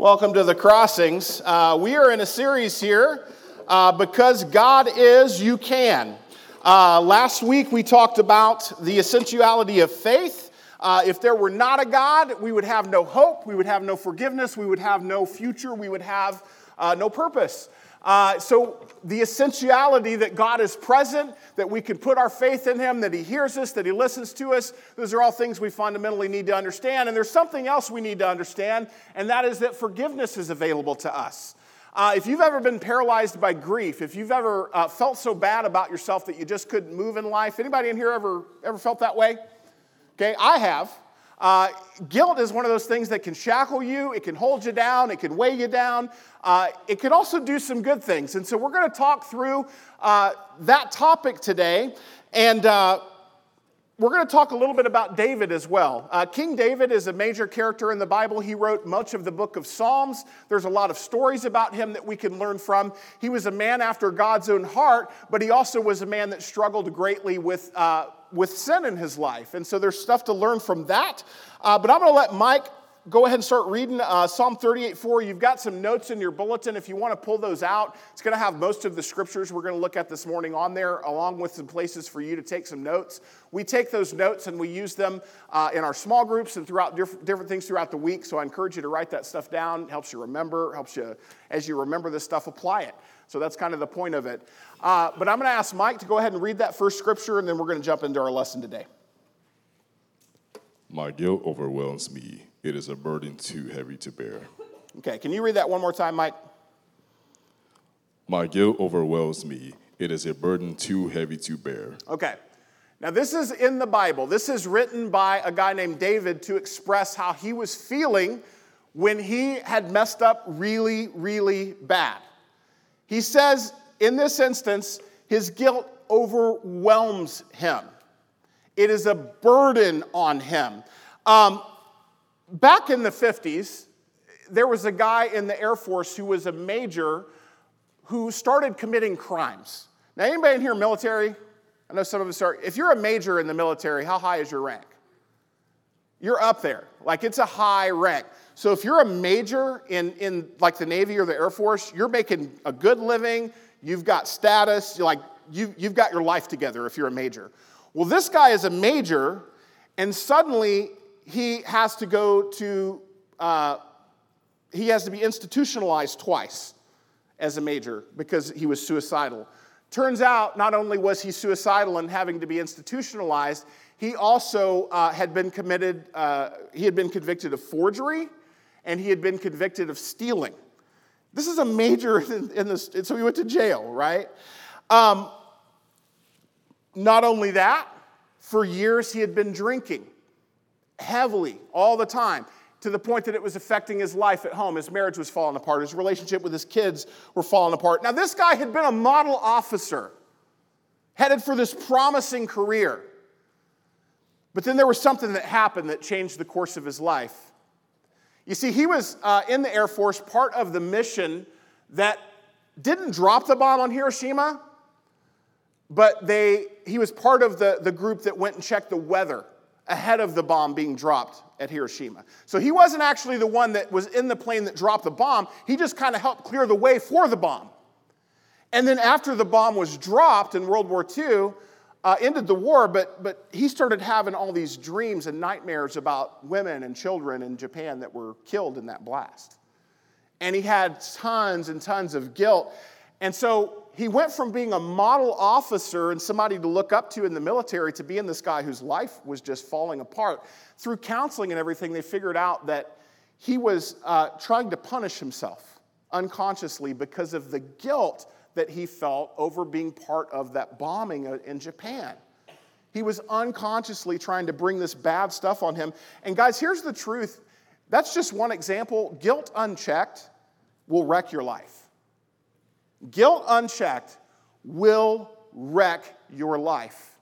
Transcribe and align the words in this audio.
Welcome 0.00 0.32
to 0.32 0.44
the 0.44 0.54
Crossings. 0.54 1.42
Uh, 1.44 1.76
we 1.78 1.94
are 1.94 2.10
in 2.10 2.22
a 2.22 2.26
series 2.26 2.80
here 2.80 3.26
uh, 3.68 3.92
because 3.92 4.44
God 4.44 4.88
is, 4.96 5.42
you 5.42 5.58
can. 5.58 6.16
Uh, 6.64 7.02
last 7.02 7.42
week 7.42 7.70
we 7.70 7.82
talked 7.82 8.18
about 8.18 8.82
the 8.82 8.98
essentiality 8.98 9.80
of 9.80 9.92
faith. 9.92 10.52
Uh, 10.80 11.02
if 11.04 11.20
there 11.20 11.34
were 11.34 11.50
not 11.50 11.82
a 11.82 11.84
God, 11.84 12.40
we 12.40 12.50
would 12.50 12.64
have 12.64 12.88
no 12.88 13.04
hope, 13.04 13.46
we 13.46 13.54
would 13.54 13.66
have 13.66 13.82
no 13.82 13.94
forgiveness, 13.94 14.56
we 14.56 14.64
would 14.64 14.78
have 14.78 15.04
no 15.04 15.26
future, 15.26 15.74
we 15.74 15.90
would 15.90 16.00
have 16.00 16.44
uh, 16.78 16.94
no 16.94 17.10
purpose. 17.10 17.68
Uh, 18.02 18.38
so, 18.38 18.86
the 19.04 19.20
essentiality 19.20 20.16
that 20.16 20.34
God 20.34 20.60
is 20.60 20.76
present, 20.76 21.34
that 21.56 21.68
we 21.68 21.80
can 21.80 21.98
put 21.98 22.16
our 22.16 22.30
faith 22.30 22.66
in 22.66 22.78
Him, 22.78 23.00
that 23.00 23.12
He 23.12 23.22
hears 23.22 23.58
us, 23.58 23.72
that 23.72 23.84
He 23.84 23.92
listens 23.92 24.32
to 24.34 24.54
us, 24.54 24.72
those 24.96 25.12
are 25.12 25.22
all 25.22 25.32
things 25.32 25.60
we 25.60 25.70
fundamentally 25.70 26.28
need 26.28 26.46
to 26.46 26.54
understand. 26.54 27.08
And 27.08 27.16
there's 27.16 27.30
something 27.30 27.66
else 27.66 27.90
we 27.90 28.00
need 28.00 28.18
to 28.20 28.28
understand, 28.28 28.88
and 29.14 29.28
that 29.28 29.44
is 29.44 29.58
that 29.58 29.74
forgiveness 29.76 30.38
is 30.38 30.50
available 30.50 30.94
to 30.96 31.14
us. 31.14 31.54
Uh, 31.92 32.14
if 32.16 32.26
you've 32.26 32.40
ever 32.40 32.60
been 32.60 32.78
paralyzed 32.78 33.40
by 33.40 33.52
grief, 33.52 34.00
if 34.00 34.14
you've 34.14 34.30
ever 34.30 34.70
uh, 34.74 34.86
felt 34.86 35.18
so 35.18 35.34
bad 35.34 35.64
about 35.64 35.90
yourself 35.90 36.24
that 36.26 36.38
you 36.38 36.44
just 36.44 36.68
couldn't 36.68 36.94
move 36.94 37.16
in 37.16 37.28
life, 37.28 37.58
anybody 37.58 37.88
in 37.88 37.96
here 37.96 38.12
ever, 38.12 38.44
ever 38.62 38.78
felt 38.78 39.00
that 39.00 39.16
way? 39.16 39.36
Okay, 40.14 40.34
I 40.38 40.58
have. 40.58 40.90
Uh, 41.40 41.68
guilt 42.08 42.38
is 42.38 42.52
one 42.52 42.64
of 42.66 42.70
those 42.70 42.84
things 42.84 43.08
that 43.08 43.22
can 43.22 43.32
shackle 43.32 43.82
you, 43.82 44.12
it 44.12 44.22
can 44.22 44.34
hold 44.34 44.64
you 44.64 44.72
down, 44.72 45.10
it 45.10 45.18
can 45.18 45.36
weigh 45.36 45.54
you 45.54 45.68
down. 45.68 46.10
Uh, 46.44 46.68
it 46.86 47.00
can 47.00 47.12
also 47.12 47.40
do 47.40 47.58
some 47.58 47.82
good 47.82 48.02
things. 48.02 48.34
And 48.34 48.46
so 48.46 48.56
we're 48.56 48.70
going 48.70 48.88
to 48.88 48.96
talk 48.96 49.30
through 49.30 49.66
uh, 50.00 50.32
that 50.60 50.90
topic 50.90 51.40
today. 51.40 51.94
And 52.32 52.64
uh, 52.64 53.00
we're 53.98 54.08
going 54.08 54.26
to 54.26 54.30
talk 54.32 54.52
a 54.52 54.56
little 54.56 54.74
bit 54.74 54.86
about 54.86 55.14
David 55.14 55.52
as 55.52 55.68
well. 55.68 56.08
Uh, 56.10 56.24
King 56.24 56.56
David 56.56 56.90
is 56.90 57.06
a 57.06 57.12
major 57.12 57.46
character 57.46 57.92
in 57.92 57.98
the 57.98 58.06
Bible. 58.06 58.40
He 58.40 58.54
wrote 58.54 58.86
much 58.86 59.12
of 59.12 59.24
the 59.24 59.32
book 59.32 59.56
of 59.56 59.66
Psalms. 59.66 60.24
There's 60.48 60.64
a 60.64 60.70
lot 60.70 60.90
of 60.90 60.96
stories 60.96 61.44
about 61.44 61.74
him 61.74 61.92
that 61.92 62.06
we 62.06 62.16
can 62.16 62.38
learn 62.38 62.56
from. 62.56 62.94
He 63.20 63.28
was 63.28 63.44
a 63.44 63.50
man 63.50 63.82
after 63.82 64.10
God's 64.10 64.48
own 64.48 64.64
heart, 64.64 65.12
but 65.28 65.42
he 65.42 65.50
also 65.50 65.82
was 65.82 66.00
a 66.00 66.06
man 66.06 66.30
that 66.30 66.42
struggled 66.42 66.90
greatly 66.94 67.36
with, 67.36 67.70
uh, 67.74 68.06
with 68.32 68.50
sin 68.50 68.84
in 68.84 68.96
his 68.96 69.18
life. 69.18 69.54
And 69.54 69.66
so 69.66 69.78
there's 69.78 69.98
stuff 69.98 70.24
to 70.24 70.32
learn 70.32 70.60
from 70.60 70.86
that. 70.86 71.22
Uh, 71.60 71.78
but 71.78 71.90
I'm 71.90 72.00
going 72.00 72.10
to 72.10 72.16
let 72.16 72.34
Mike 72.34 72.66
go 73.08 73.24
ahead 73.24 73.36
and 73.36 73.44
start 73.44 73.66
reading 73.66 74.00
uh, 74.00 74.26
Psalm 74.26 74.56
38 74.56 74.96
4. 74.96 75.22
You've 75.22 75.38
got 75.38 75.60
some 75.60 75.80
notes 75.80 76.10
in 76.10 76.20
your 76.20 76.30
bulletin 76.30 76.76
if 76.76 76.88
you 76.88 76.96
want 76.96 77.12
to 77.12 77.16
pull 77.16 77.38
those 77.38 77.62
out. 77.62 77.96
It's 78.12 78.20
going 78.20 78.32
to 78.32 78.38
have 78.38 78.58
most 78.58 78.84
of 78.84 78.94
the 78.94 79.02
scriptures 79.02 79.52
we're 79.52 79.62
going 79.62 79.74
to 79.74 79.80
look 79.80 79.96
at 79.96 80.08
this 80.08 80.26
morning 80.26 80.54
on 80.54 80.74
there, 80.74 80.98
along 80.98 81.38
with 81.38 81.52
some 81.52 81.66
places 81.66 82.06
for 82.06 82.20
you 82.20 82.36
to 82.36 82.42
take 82.42 82.66
some 82.66 82.82
notes. 82.82 83.20
We 83.52 83.64
take 83.64 83.90
those 83.90 84.12
notes 84.12 84.46
and 84.46 84.58
we 84.58 84.68
use 84.68 84.94
them 84.94 85.22
uh, 85.50 85.70
in 85.72 85.82
our 85.82 85.94
small 85.94 86.24
groups 86.24 86.56
and 86.56 86.66
throughout 86.66 86.94
different, 86.94 87.24
different 87.24 87.48
things 87.48 87.66
throughout 87.66 87.90
the 87.90 87.96
week. 87.96 88.24
So 88.24 88.38
I 88.38 88.42
encourage 88.42 88.76
you 88.76 88.82
to 88.82 88.88
write 88.88 89.10
that 89.10 89.24
stuff 89.24 89.50
down. 89.50 89.84
It 89.84 89.90
helps 89.90 90.12
you 90.12 90.20
remember, 90.20 90.74
helps 90.74 90.96
you, 90.96 91.16
as 91.50 91.66
you 91.66 91.78
remember 91.78 92.10
this 92.10 92.24
stuff, 92.24 92.46
apply 92.46 92.82
it. 92.82 92.94
So 93.30 93.38
that's 93.38 93.54
kind 93.54 93.74
of 93.74 93.78
the 93.78 93.86
point 93.86 94.16
of 94.16 94.26
it. 94.26 94.42
Uh, 94.80 95.12
but 95.16 95.28
I'm 95.28 95.38
going 95.38 95.46
to 95.46 95.54
ask 95.54 95.72
Mike 95.72 96.00
to 96.00 96.04
go 96.04 96.18
ahead 96.18 96.32
and 96.32 96.42
read 96.42 96.58
that 96.58 96.74
first 96.74 96.98
scripture, 96.98 97.38
and 97.38 97.46
then 97.46 97.58
we're 97.58 97.66
going 97.66 97.78
to 97.78 97.84
jump 97.84 98.02
into 98.02 98.18
our 98.18 98.28
lesson 98.28 98.60
today. 98.60 98.86
My 100.90 101.12
guilt 101.12 101.42
overwhelms 101.44 102.10
me 102.10 102.42
it 102.64 102.74
is 102.74 102.88
a 102.88 102.96
burden 102.96 103.36
too 103.36 103.68
heavy 103.68 103.96
to 103.98 104.10
bear. 104.10 104.40
Okay, 104.98 105.16
can 105.16 105.32
you 105.32 105.42
read 105.42 105.54
that 105.54 105.70
one 105.70 105.80
more 105.80 105.92
time, 105.92 106.16
Mike? 106.16 106.34
My 108.26 108.48
guilt 108.48 108.80
overwhelms 108.80 109.44
me. 109.44 109.74
It 110.00 110.10
is 110.10 110.26
a 110.26 110.34
burden 110.34 110.74
too 110.74 111.06
heavy 111.06 111.36
to 111.36 111.56
bear. 111.56 111.92
Okay. 112.08 112.34
Now, 112.98 113.12
this 113.12 113.32
is 113.32 113.52
in 113.52 113.78
the 113.78 113.86
Bible. 113.86 114.26
This 114.26 114.48
is 114.48 114.66
written 114.66 115.08
by 115.08 115.40
a 115.44 115.52
guy 115.52 115.72
named 115.72 116.00
David 116.00 116.42
to 116.42 116.56
express 116.56 117.14
how 117.14 117.32
he 117.32 117.52
was 117.52 117.76
feeling 117.76 118.42
when 118.92 119.20
he 119.20 119.54
had 119.60 119.92
messed 119.92 120.20
up 120.20 120.42
really, 120.48 121.06
really 121.14 121.74
bad. 121.82 122.18
He 123.10 123.20
says, 123.20 123.72
in 123.98 124.14
this 124.14 124.38
instance, 124.38 125.00
his 125.26 125.50
guilt 125.50 125.86
overwhelms 126.08 127.42
him, 127.52 127.84
it 128.76 128.88
is 128.88 129.06
a 129.06 129.14
burden 129.16 130.04
on 130.14 130.38
him. 130.38 130.84
Um, 131.26 131.60
back 132.52 132.88
in 132.88 133.02
the 133.02 133.10
50s, 133.10 133.86
there 134.48 134.68
was 134.68 134.84
a 134.84 134.92
guy 134.92 135.26
in 135.26 135.48
the 135.48 135.60
Air 135.60 135.74
Force 135.74 136.16
who 136.16 136.24
was 136.24 136.46
a 136.46 136.52
major 136.52 137.26
who 138.04 138.30
started 138.30 138.76
committing 138.78 139.16
crimes. 139.16 139.88
Now, 140.16 140.24
anybody 140.24 140.54
in 140.54 140.60
here 140.60 140.74
military? 140.74 141.34
I 141.90 141.92
know 141.92 142.04
some 142.04 142.20
of 142.20 142.28
us 142.28 142.40
are. 142.40 142.54
If 142.62 142.76
you're 142.76 142.92
a 142.92 142.96
major 142.96 143.40
in 143.40 143.48
the 143.48 143.54
military, 143.54 144.04
how 144.04 144.18
high 144.20 144.36
is 144.36 144.52
your 144.52 144.62
rank? 144.62 144.84
You're 146.20 146.40
up 146.40 146.62
there. 146.62 146.84
Like 147.04 147.24
it's 147.24 147.38
a 147.38 147.46
high 147.46 147.90
rank. 147.90 148.26
So 148.60 148.72
if 148.72 148.84
you're 148.84 149.00
a 149.00 149.06
major 149.06 149.84
in, 149.88 150.12
in 150.18 150.46
like 150.60 150.76
the 150.76 150.84
Navy 150.84 151.18
or 151.18 151.24
the 151.24 151.32
Air 151.32 151.48
Force, 151.48 151.94
you're 151.94 152.10
making 152.10 152.60
a 152.66 152.72
good 152.74 152.98
living, 152.98 153.50
you've 153.82 154.04
got 154.04 154.28
status, 154.28 154.98
you're 154.98 155.06
like 155.06 155.20
you, 155.50 155.74
you've 155.78 155.94
got 155.94 156.12
your 156.12 156.22
life 156.22 156.46
together 156.46 156.84
if 156.84 156.98
you're 156.98 157.06
a 157.06 157.10
major. 157.10 157.52
Well, 157.94 158.04
this 158.04 158.28
guy 158.28 158.50
is 158.50 158.64
a 158.64 158.68
major, 158.68 159.44
and 159.96 160.14
suddenly 160.14 160.90
he 161.24 161.62
has 161.62 161.96
to 161.96 162.06
go 162.06 162.50
to, 162.58 163.00
uh, 163.38 163.78
he 164.74 164.88
has 164.88 165.04
to 165.04 165.10
be 165.10 165.22
institutionalized 165.22 166.20
twice 166.20 166.74
as 167.38 167.56
a 167.56 167.62
major 167.62 168.04
because 168.18 168.50
he 168.50 168.66
was 168.66 168.86
suicidal. 168.86 169.48
Turns 169.90 170.20
out, 170.20 170.58
not 170.58 170.74
only 170.74 170.98
was 170.98 171.22
he 171.22 171.30
suicidal 171.30 171.96
and 171.96 172.10
having 172.10 172.38
to 172.40 172.46
be 172.46 172.58
institutionalized, 172.58 173.64
he 173.96 174.16
also 174.16 174.86
uh, 174.88 175.10
had 175.12 175.32
been 175.32 175.50
committed, 175.50 176.04
uh, 176.12 176.50
he 176.74 176.84
had 176.84 176.94
been 176.94 177.08
convicted 177.08 177.54
of 177.54 177.62
forgery 177.62 178.28
and 178.84 179.00
he 179.00 179.10
had 179.10 179.20
been 179.20 179.38
convicted 179.38 179.90
of 179.90 179.98
stealing. 179.98 180.54
This 181.32 181.46
is 181.46 181.58
a 181.58 181.64
major 181.64 182.20
in, 182.32 182.50
in 182.52 182.68
this, 182.68 182.90
so 183.02 183.16
he 183.16 183.22
went 183.22 183.36
to 183.36 183.44
jail, 183.44 183.84
right? 183.84 184.28
Um, 184.88 185.30
not 186.94 187.24
only 187.24 187.52
that, 187.52 187.88
for 188.40 188.64
years 188.64 189.12
he 189.12 189.20
had 189.20 189.34
been 189.34 189.52
drinking 189.52 190.06
heavily 190.98 191.58
all 191.72 191.96
the 191.96 192.06
time 192.06 192.46
to 192.80 192.90
the 192.90 192.98
point 192.98 193.24
that 193.26 193.34
it 193.34 193.42
was 193.42 193.56
affecting 193.56 193.98
his 193.98 194.14
life 194.14 194.44
at 194.44 194.52
home. 194.52 194.76
His 194.76 194.90
marriage 194.90 195.18
was 195.18 195.28
falling 195.30 195.56
apart, 195.56 195.82
his 195.82 195.94
relationship 195.94 196.42
with 196.42 196.52
his 196.52 196.64
kids 196.64 197.06
were 197.34 197.42
falling 197.42 197.74
apart. 197.74 198.02
Now, 198.02 198.12
this 198.12 198.34
guy 198.34 198.54
had 198.54 198.72
been 198.72 198.84
a 198.84 198.92
model 198.92 199.36
officer, 199.36 200.12
headed 201.14 201.42
for 201.42 201.54
this 201.54 201.74
promising 201.74 202.46
career. 202.46 203.04
But 204.54 204.64
then 204.64 204.76
there 204.76 204.86
was 204.86 205.00
something 205.00 205.34
that 205.34 205.44
happened 205.44 205.90
that 205.90 206.00
changed 206.00 206.38
the 206.38 206.44
course 206.44 206.76
of 206.76 206.84
his 206.84 207.00
life. 207.00 207.49
You 208.46 208.54
see, 208.54 208.72
he 208.72 208.86
was 208.86 209.16
uh, 209.22 209.42
in 209.48 209.62
the 209.62 209.72
Air 209.74 209.88
Force, 209.88 210.20
part 210.20 210.54
of 210.54 210.72
the 210.72 210.80
mission 210.80 211.46
that 211.90 212.18
didn't 212.80 213.12
drop 213.12 213.46
the 213.46 213.56
bomb 213.56 213.80
on 213.80 213.90
Hiroshima, 213.90 214.60
but 215.90 216.26
they, 216.26 216.66
he 216.86 216.98
was 216.98 217.10
part 217.10 217.42
of 217.42 217.58
the, 217.58 217.78
the 217.82 217.92
group 217.92 218.22
that 218.22 218.36
went 218.36 218.54
and 218.54 218.64
checked 218.64 218.90
the 218.90 218.96
weather 218.96 219.44
ahead 219.88 220.20
of 220.20 220.34
the 220.34 220.42
bomb 220.42 220.72
being 220.72 220.94
dropped 220.94 221.42
at 221.58 221.68
Hiroshima. 221.68 222.24
So 222.46 222.58
he 222.58 222.70
wasn't 222.70 223.02
actually 223.02 223.36
the 223.38 223.46
one 223.46 223.72
that 223.74 223.90
was 223.90 224.06
in 224.06 224.28
the 224.28 224.36
plane 224.36 224.64
that 224.64 224.76
dropped 224.76 225.04
the 225.04 225.10
bomb, 225.10 225.48
he 225.66 225.76
just 225.76 225.96
kind 225.96 226.14
of 226.14 226.20
helped 226.20 226.44
clear 226.44 226.66
the 226.66 226.74
way 226.74 226.98
for 226.98 227.28
the 227.28 227.36
bomb. 227.36 227.68
And 228.72 228.86
then 228.86 228.98
after 229.00 229.34
the 229.34 229.44
bomb 229.44 229.74
was 229.74 229.98
dropped 229.98 230.54
in 230.54 230.66
World 230.66 230.88
War 230.88 231.04
II, 231.04 231.52
uh, 232.02 232.16
ended 232.20 232.46
the 232.46 232.54
war, 232.54 232.88
but, 232.88 233.22
but 233.22 233.46
he 233.52 233.68
started 233.68 234.00
having 234.00 234.34
all 234.34 234.52
these 234.52 234.76
dreams 234.76 235.26
and 235.26 235.38
nightmares 235.38 235.96
about 235.96 236.44
women 236.46 236.82
and 236.82 236.96
children 236.96 237.42
in 237.42 237.56
Japan 237.56 238.00
that 238.00 238.14
were 238.14 238.34
killed 238.46 238.78
in 238.78 238.86
that 238.86 239.04
blast. 239.04 239.56
And 240.40 240.56
he 240.56 240.62
had 240.62 241.00
tons 241.00 241.68
and 241.68 241.82
tons 241.82 242.14
of 242.14 242.32
guilt. 242.32 242.72
And 243.20 243.34
so 243.34 243.84
he 243.94 244.08
went 244.08 244.32
from 244.32 244.50
being 244.50 244.72
a 244.72 244.80
model 244.80 245.34
officer 245.34 246.10
and 246.10 246.20
somebody 246.20 246.58
to 246.58 246.66
look 246.66 246.92
up 246.92 247.10
to 247.10 247.26
in 247.26 247.34
the 247.34 247.40
military 247.40 247.92
to 247.94 248.04
being 248.04 248.24
this 248.24 248.40
guy 248.40 248.62
whose 248.62 248.80
life 248.80 249.24
was 249.26 249.42
just 249.42 249.66
falling 249.66 250.00
apart. 250.00 250.44
Through 250.78 250.98
counseling 250.98 251.52
and 251.52 251.58
everything, 251.58 251.92
they 251.92 252.00
figured 252.00 252.36
out 252.36 252.66
that 252.66 252.96
he 253.36 253.58
was 253.58 253.96
uh, 254.04 254.30
trying 254.38 254.70
to 254.70 254.76
punish 254.78 255.18
himself 255.18 255.80
unconsciously 256.12 256.92
because 256.92 257.34
of 257.34 257.50
the 257.50 257.60
guilt 257.60 258.32
that 258.60 258.68
he 258.68 258.84
felt 258.84 259.32
over 259.38 259.64
being 259.64 259.90
part 259.90 260.28
of 260.30 260.52
that 260.52 260.78
bombing 260.78 261.26
uh, 261.26 261.38
in 261.46 261.58
Japan. 261.58 262.14
He 262.92 263.02
was 263.02 263.18
unconsciously 263.30 264.18
trying 264.18 264.46
to 264.48 264.52
bring 264.52 264.78
this 264.78 264.92
bad 264.92 265.32
stuff 265.32 265.62
on 265.62 265.74
him. 265.74 265.94
And 266.24 266.36
guys, 266.36 266.60
here's 266.60 266.82
the 266.82 266.92
truth 266.92 267.40
that's 267.88 268.12
just 268.12 268.34
one 268.34 268.52
example. 268.52 269.18
Guilt 269.18 269.50
unchecked 269.56 270.28
will 270.88 271.06
wreck 271.06 271.32
your 271.32 271.42
life. 271.42 271.88
Guilt 273.10 273.44
unchecked 273.48 274.18
will 274.62 275.30
wreck 275.54 276.18
your 276.28 276.58
life. 276.58 277.16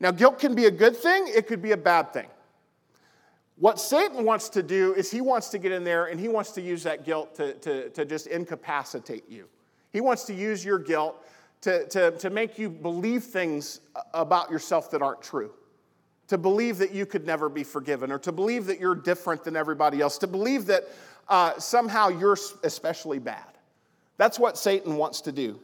Now, 0.00 0.10
guilt 0.10 0.38
can 0.38 0.54
be 0.54 0.66
a 0.66 0.70
good 0.70 0.94
thing, 0.94 1.28
it 1.34 1.46
could 1.46 1.62
be 1.62 1.72
a 1.72 1.78
bad 1.78 2.12
thing. 2.12 2.28
What 3.56 3.80
Satan 3.80 4.26
wants 4.26 4.50
to 4.50 4.62
do 4.62 4.92
is 4.92 5.10
he 5.10 5.22
wants 5.22 5.48
to 5.48 5.58
get 5.58 5.72
in 5.72 5.82
there 5.82 6.04
and 6.06 6.20
he 6.20 6.28
wants 6.28 6.50
to 6.52 6.60
use 6.60 6.82
that 6.82 7.06
guilt 7.06 7.34
to, 7.36 7.54
to, 7.54 7.88
to 7.88 8.04
just 8.04 8.26
incapacitate 8.26 9.30
you. 9.30 9.48
He 9.96 10.02
wants 10.02 10.24
to 10.24 10.34
use 10.34 10.62
your 10.62 10.78
guilt 10.78 11.24
to, 11.62 11.88
to, 11.88 12.10
to 12.10 12.28
make 12.28 12.58
you 12.58 12.68
believe 12.68 13.24
things 13.24 13.80
about 14.12 14.50
yourself 14.50 14.90
that 14.90 15.00
aren't 15.00 15.22
true. 15.22 15.52
To 16.28 16.36
believe 16.36 16.76
that 16.76 16.92
you 16.92 17.06
could 17.06 17.24
never 17.24 17.48
be 17.48 17.64
forgiven, 17.64 18.12
or 18.12 18.18
to 18.18 18.30
believe 18.30 18.66
that 18.66 18.78
you're 18.78 18.94
different 18.94 19.42
than 19.42 19.56
everybody 19.56 20.02
else, 20.02 20.18
to 20.18 20.26
believe 20.26 20.66
that 20.66 20.82
uh, 21.30 21.58
somehow 21.58 22.08
you're 22.08 22.36
especially 22.62 23.18
bad. 23.18 23.46
That's 24.18 24.38
what 24.38 24.58
Satan 24.58 24.96
wants 24.96 25.22
to 25.22 25.32
do. 25.32 25.58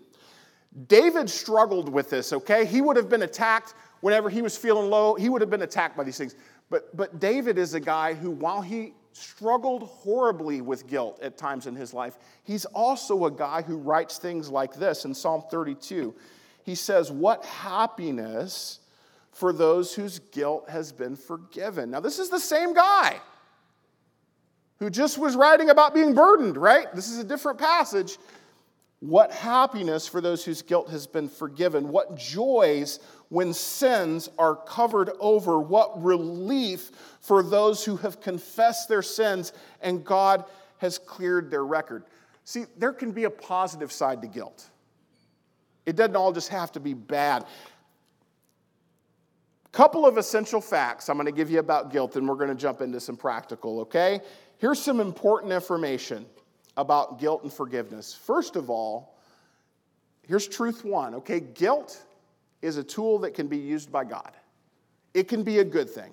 David 0.89 1.29
struggled 1.29 1.91
with 1.91 2.09
this, 2.09 2.33
okay? 2.33 2.65
He 2.65 2.81
would 2.81 2.97
have 2.97 3.11
been 3.11 3.25
attacked 3.25 3.75
whenever 4.01 4.31
he 4.31 4.41
was 4.41 4.57
feeling 4.57 4.89
low, 4.89 5.15
he 5.15 5.29
would 5.29 5.43
have 5.43 5.51
been 5.51 5.61
attacked 5.61 5.95
by 5.95 6.05
these 6.05 6.17
things. 6.17 6.37
But, 6.71 6.97
but 6.97 7.21
David 7.21 7.59
is 7.59 7.75
a 7.75 7.81
guy 7.81 8.15
who, 8.15 8.31
while 8.31 8.63
he 8.63 8.95
struggled 9.13 9.83
horribly 9.83 10.61
with 10.61 10.87
guilt 10.87 11.21
at 11.23 11.37
times 11.37 11.67
in 11.67 11.75
his 11.75 11.95
life, 11.95 12.19
he's 12.45 12.65
also 12.67 13.27
a 13.27 13.31
guy 13.31 13.63
who 13.63 13.77
writes 13.77 14.19
things 14.19 14.49
like 14.49 14.75
this 14.75 15.05
in 15.05 15.15
Psalm 15.15 15.45
32. 15.51 16.15
He 16.65 16.75
says, 16.75 17.11
What 17.11 17.45
happiness 17.45 18.81
for 19.33 19.53
those 19.53 19.95
whose 19.95 20.19
guilt 20.19 20.69
has 20.69 20.93
been 20.93 21.17
forgiven. 21.17 21.91
Now, 21.91 22.01
this 22.01 22.19
is 22.19 22.29
the 22.29 22.39
same 22.39 22.75
guy 22.75 23.21
who 24.79 24.91
just 24.91 25.17
was 25.17 25.37
writing 25.37 25.71
about 25.71 25.95
being 25.95 26.15
burdened, 26.15 26.57
right? 26.57 26.95
This 26.95 27.09
is 27.09 27.19
a 27.19 27.25
different 27.25 27.59
passage. 27.59 28.19
What 29.01 29.33
happiness 29.33 30.07
for 30.07 30.21
those 30.21 30.45
whose 30.45 30.63
guilt 30.63 30.91
has 30.91 31.07
been 31.07 31.29
forgiven. 31.29 31.89
What 31.89 32.17
joys 32.17 33.01
when 33.33 33.55
sins 33.55 34.29
are 34.39 34.55
covered 34.55 35.09
over. 35.19 35.59
What 35.59 36.03
relief 36.03 36.91
for 37.23 37.43
those 37.43 37.83
who 37.83 37.97
have 37.97 38.21
confessed 38.21 38.91
their 38.91 39.01
sins 39.01 39.55
and 39.81 40.05
God 40.05 40.45
has 40.77 40.99
cleared 40.99 41.51
their 41.51 41.65
record. 41.65 42.05
See, 42.45 42.67
there 42.77 42.93
can 42.93 43.11
be 43.11 43.25
a 43.25 43.31
positive 43.31 43.91
side 43.91 44.21
to 44.21 44.29
guilt. 44.29 44.69
It 45.87 45.97
doesn't 45.97 46.15
all 46.15 46.33
just 46.33 46.51
have 46.51 46.73
to 46.73 46.81
be 46.81 46.93
bad. 46.93 47.47
Couple 49.71 50.05
of 50.05 50.19
essential 50.19 50.61
facts 50.61 51.09
I'm 51.09 51.17
going 51.17 51.25
to 51.25 51.33
give 51.33 51.51
you 51.51 51.59
about 51.59 51.91
guilt, 51.91 52.17
and 52.17 52.29
we're 52.29 52.35
going 52.35 52.51
to 52.51 52.55
jump 52.55 52.83
into 52.83 53.01
some 53.01 53.17
practical, 53.17 53.81
okay? 53.81 54.21
Here's 54.59 54.79
some 54.79 55.01
important 55.01 55.53
information 55.55 56.27
about 56.77 57.19
guilt 57.19 57.45
and 57.45 57.53
forgiveness. 57.53 58.13
First 58.13 58.57
of 58.57 58.69
all, 58.69 59.17
here's 60.21 60.47
truth 60.47 60.85
one, 60.85 61.15
okay? 61.15 61.41
Guilt 61.41 62.05
is 62.63 62.77
a 62.77 62.85
tool 62.85 63.19
that 63.21 63.35
can 63.35 63.49
be 63.49 63.59
used 63.59 63.93
by 63.93 64.05
God, 64.05 64.33
it 65.13 65.29
can 65.29 65.43
be 65.43 65.59
a 65.59 65.65
good 65.65 65.91
thing. 65.91 66.13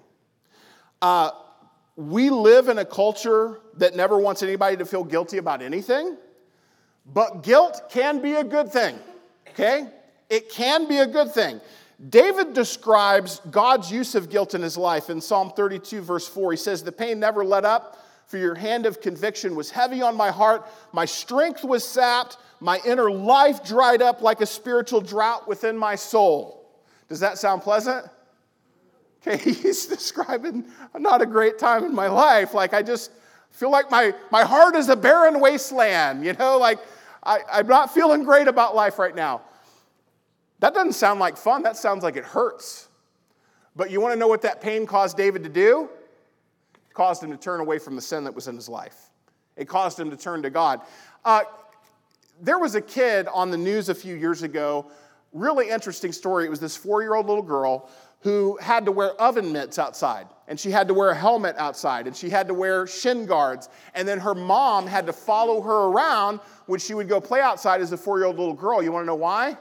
Uh, 1.01 1.31
we 1.95 2.29
live 2.29 2.69
in 2.69 2.77
a 2.77 2.85
culture 2.85 3.59
that 3.75 3.95
never 3.95 4.17
wants 4.17 4.43
anybody 4.43 4.77
to 4.77 4.85
feel 4.85 5.03
guilty 5.03 5.37
about 5.37 5.61
anything, 5.61 6.17
but 7.05 7.43
guilt 7.43 7.83
can 7.89 8.21
be 8.21 8.33
a 8.33 8.43
good 8.43 8.71
thing, 8.71 8.97
okay? 9.49 9.87
It 10.29 10.49
can 10.49 10.87
be 10.87 10.97
a 10.99 11.07
good 11.07 11.31
thing. 11.31 11.59
David 12.09 12.53
describes 12.53 13.41
God's 13.51 13.91
use 13.91 14.15
of 14.15 14.29
guilt 14.29 14.53
in 14.53 14.61
his 14.61 14.77
life 14.77 15.09
in 15.09 15.19
Psalm 15.19 15.51
32, 15.53 16.01
verse 16.01 16.27
4. 16.27 16.51
He 16.51 16.57
says, 16.57 16.81
The 16.81 16.91
pain 16.91 17.19
never 17.19 17.43
let 17.43 17.65
up, 17.65 17.97
for 18.29 18.37
your 18.37 18.53
hand 18.53 18.85
of 18.85 19.01
conviction 19.01 19.55
was 19.55 19.71
heavy 19.71 20.03
on 20.03 20.15
my 20.15 20.29
heart. 20.29 20.69
My 20.93 21.05
strength 21.05 21.63
was 21.63 21.83
sapped. 21.83 22.37
My 22.59 22.79
inner 22.85 23.09
life 23.09 23.65
dried 23.65 24.03
up 24.03 24.21
like 24.21 24.39
a 24.39 24.45
spiritual 24.45 25.01
drought 25.01 25.47
within 25.47 25.75
my 25.75 25.95
soul. 25.95 26.69
Does 27.07 27.19
that 27.19 27.37
sound 27.37 27.63
pleasant? 27.63 28.05
Okay, 29.27 29.51
he's 29.51 29.85
describing 29.85 30.63
not 30.97 31.21
a 31.21 31.25
great 31.25 31.59
time 31.59 31.83
in 31.83 31.93
my 31.93 32.07
life. 32.07 32.53
Like, 32.53 32.73
I 32.73 32.81
just 32.81 33.11
feel 33.51 33.69
like 33.69 33.91
my, 33.91 34.13
my 34.31 34.45
heart 34.45 34.77
is 34.77 34.87
a 34.87 34.95
barren 34.95 35.41
wasteland, 35.41 36.23
you 36.23 36.31
know? 36.31 36.57
Like, 36.57 36.79
I, 37.21 37.39
I'm 37.51 37.67
not 37.67 37.93
feeling 37.93 38.23
great 38.23 38.47
about 38.47 38.75
life 38.75 38.97
right 38.97 39.13
now. 39.13 39.41
That 40.59 40.73
doesn't 40.73 40.93
sound 40.93 41.19
like 41.19 41.35
fun. 41.35 41.63
That 41.63 41.75
sounds 41.75 42.01
like 42.01 42.15
it 42.15 42.23
hurts. 42.23 42.87
But 43.75 43.91
you 43.91 43.99
want 43.99 44.13
to 44.13 44.19
know 44.19 44.29
what 44.29 44.43
that 44.43 44.61
pain 44.61 44.85
caused 44.85 45.17
David 45.17 45.43
to 45.43 45.49
do? 45.49 45.89
Caused 46.99 47.23
him 47.23 47.31
to 47.31 47.37
turn 47.37 47.61
away 47.61 47.79
from 47.79 47.95
the 47.95 48.01
sin 48.01 48.25
that 48.25 48.35
was 48.35 48.49
in 48.49 48.57
his 48.57 48.67
life. 48.67 49.09
It 49.55 49.69
caused 49.69 49.97
him 49.97 50.09
to 50.09 50.17
turn 50.17 50.41
to 50.41 50.49
God. 50.49 50.81
Uh, 51.23 51.43
there 52.41 52.59
was 52.59 52.75
a 52.75 52.81
kid 52.81 53.25
on 53.33 53.51
the 53.51 53.57
news 53.57 53.87
a 53.87 53.95
few 53.95 54.15
years 54.15 54.43
ago, 54.43 54.91
really 55.31 55.69
interesting 55.69 56.11
story. 56.11 56.45
It 56.45 56.49
was 56.49 56.59
this 56.59 56.75
four 56.75 57.01
year 57.01 57.15
old 57.15 57.27
little 57.27 57.41
girl 57.41 57.89
who 58.19 58.57
had 58.57 58.83
to 58.83 58.91
wear 58.91 59.11
oven 59.11 59.53
mitts 59.53 59.79
outside, 59.79 60.27
and 60.49 60.59
she 60.59 60.71
had 60.71 60.89
to 60.89 60.93
wear 60.93 61.11
a 61.11 61.15
helmet 61.15 61.55
outside, 61.57 62.05
and 62.05 62.13
she 62.13 62.29
had 62.29 62.49
to 62.49 62.53
wear 62.53 62.85
shin 62.85 63.25
guards. 63.25 63.69
And 63.95 64.05
then 64.05 64.19
her 64.19 64.35
mom 64.35 64.85
had 64.85 65.05
to 65.05 65.13
follow 65.13 65.61
her 65.61 65.85
around 65.85 66.41
when 66.65 66.81
she 66.81 66.93
would 66.93 67.07
go 67.07 67.21
play 67.21 67.39
outside 67.39 67.79
as 67.79 67.93
a 67.93 67.97
four 67.97 68.17
year 68.17 68.25
old 68.25 68.37
little 68.37 68.53
girl. 68.53 68.83
You 68.83 68.91
wanna 68.91 69.05
know 69.05 69.15
why? 69.15 69.57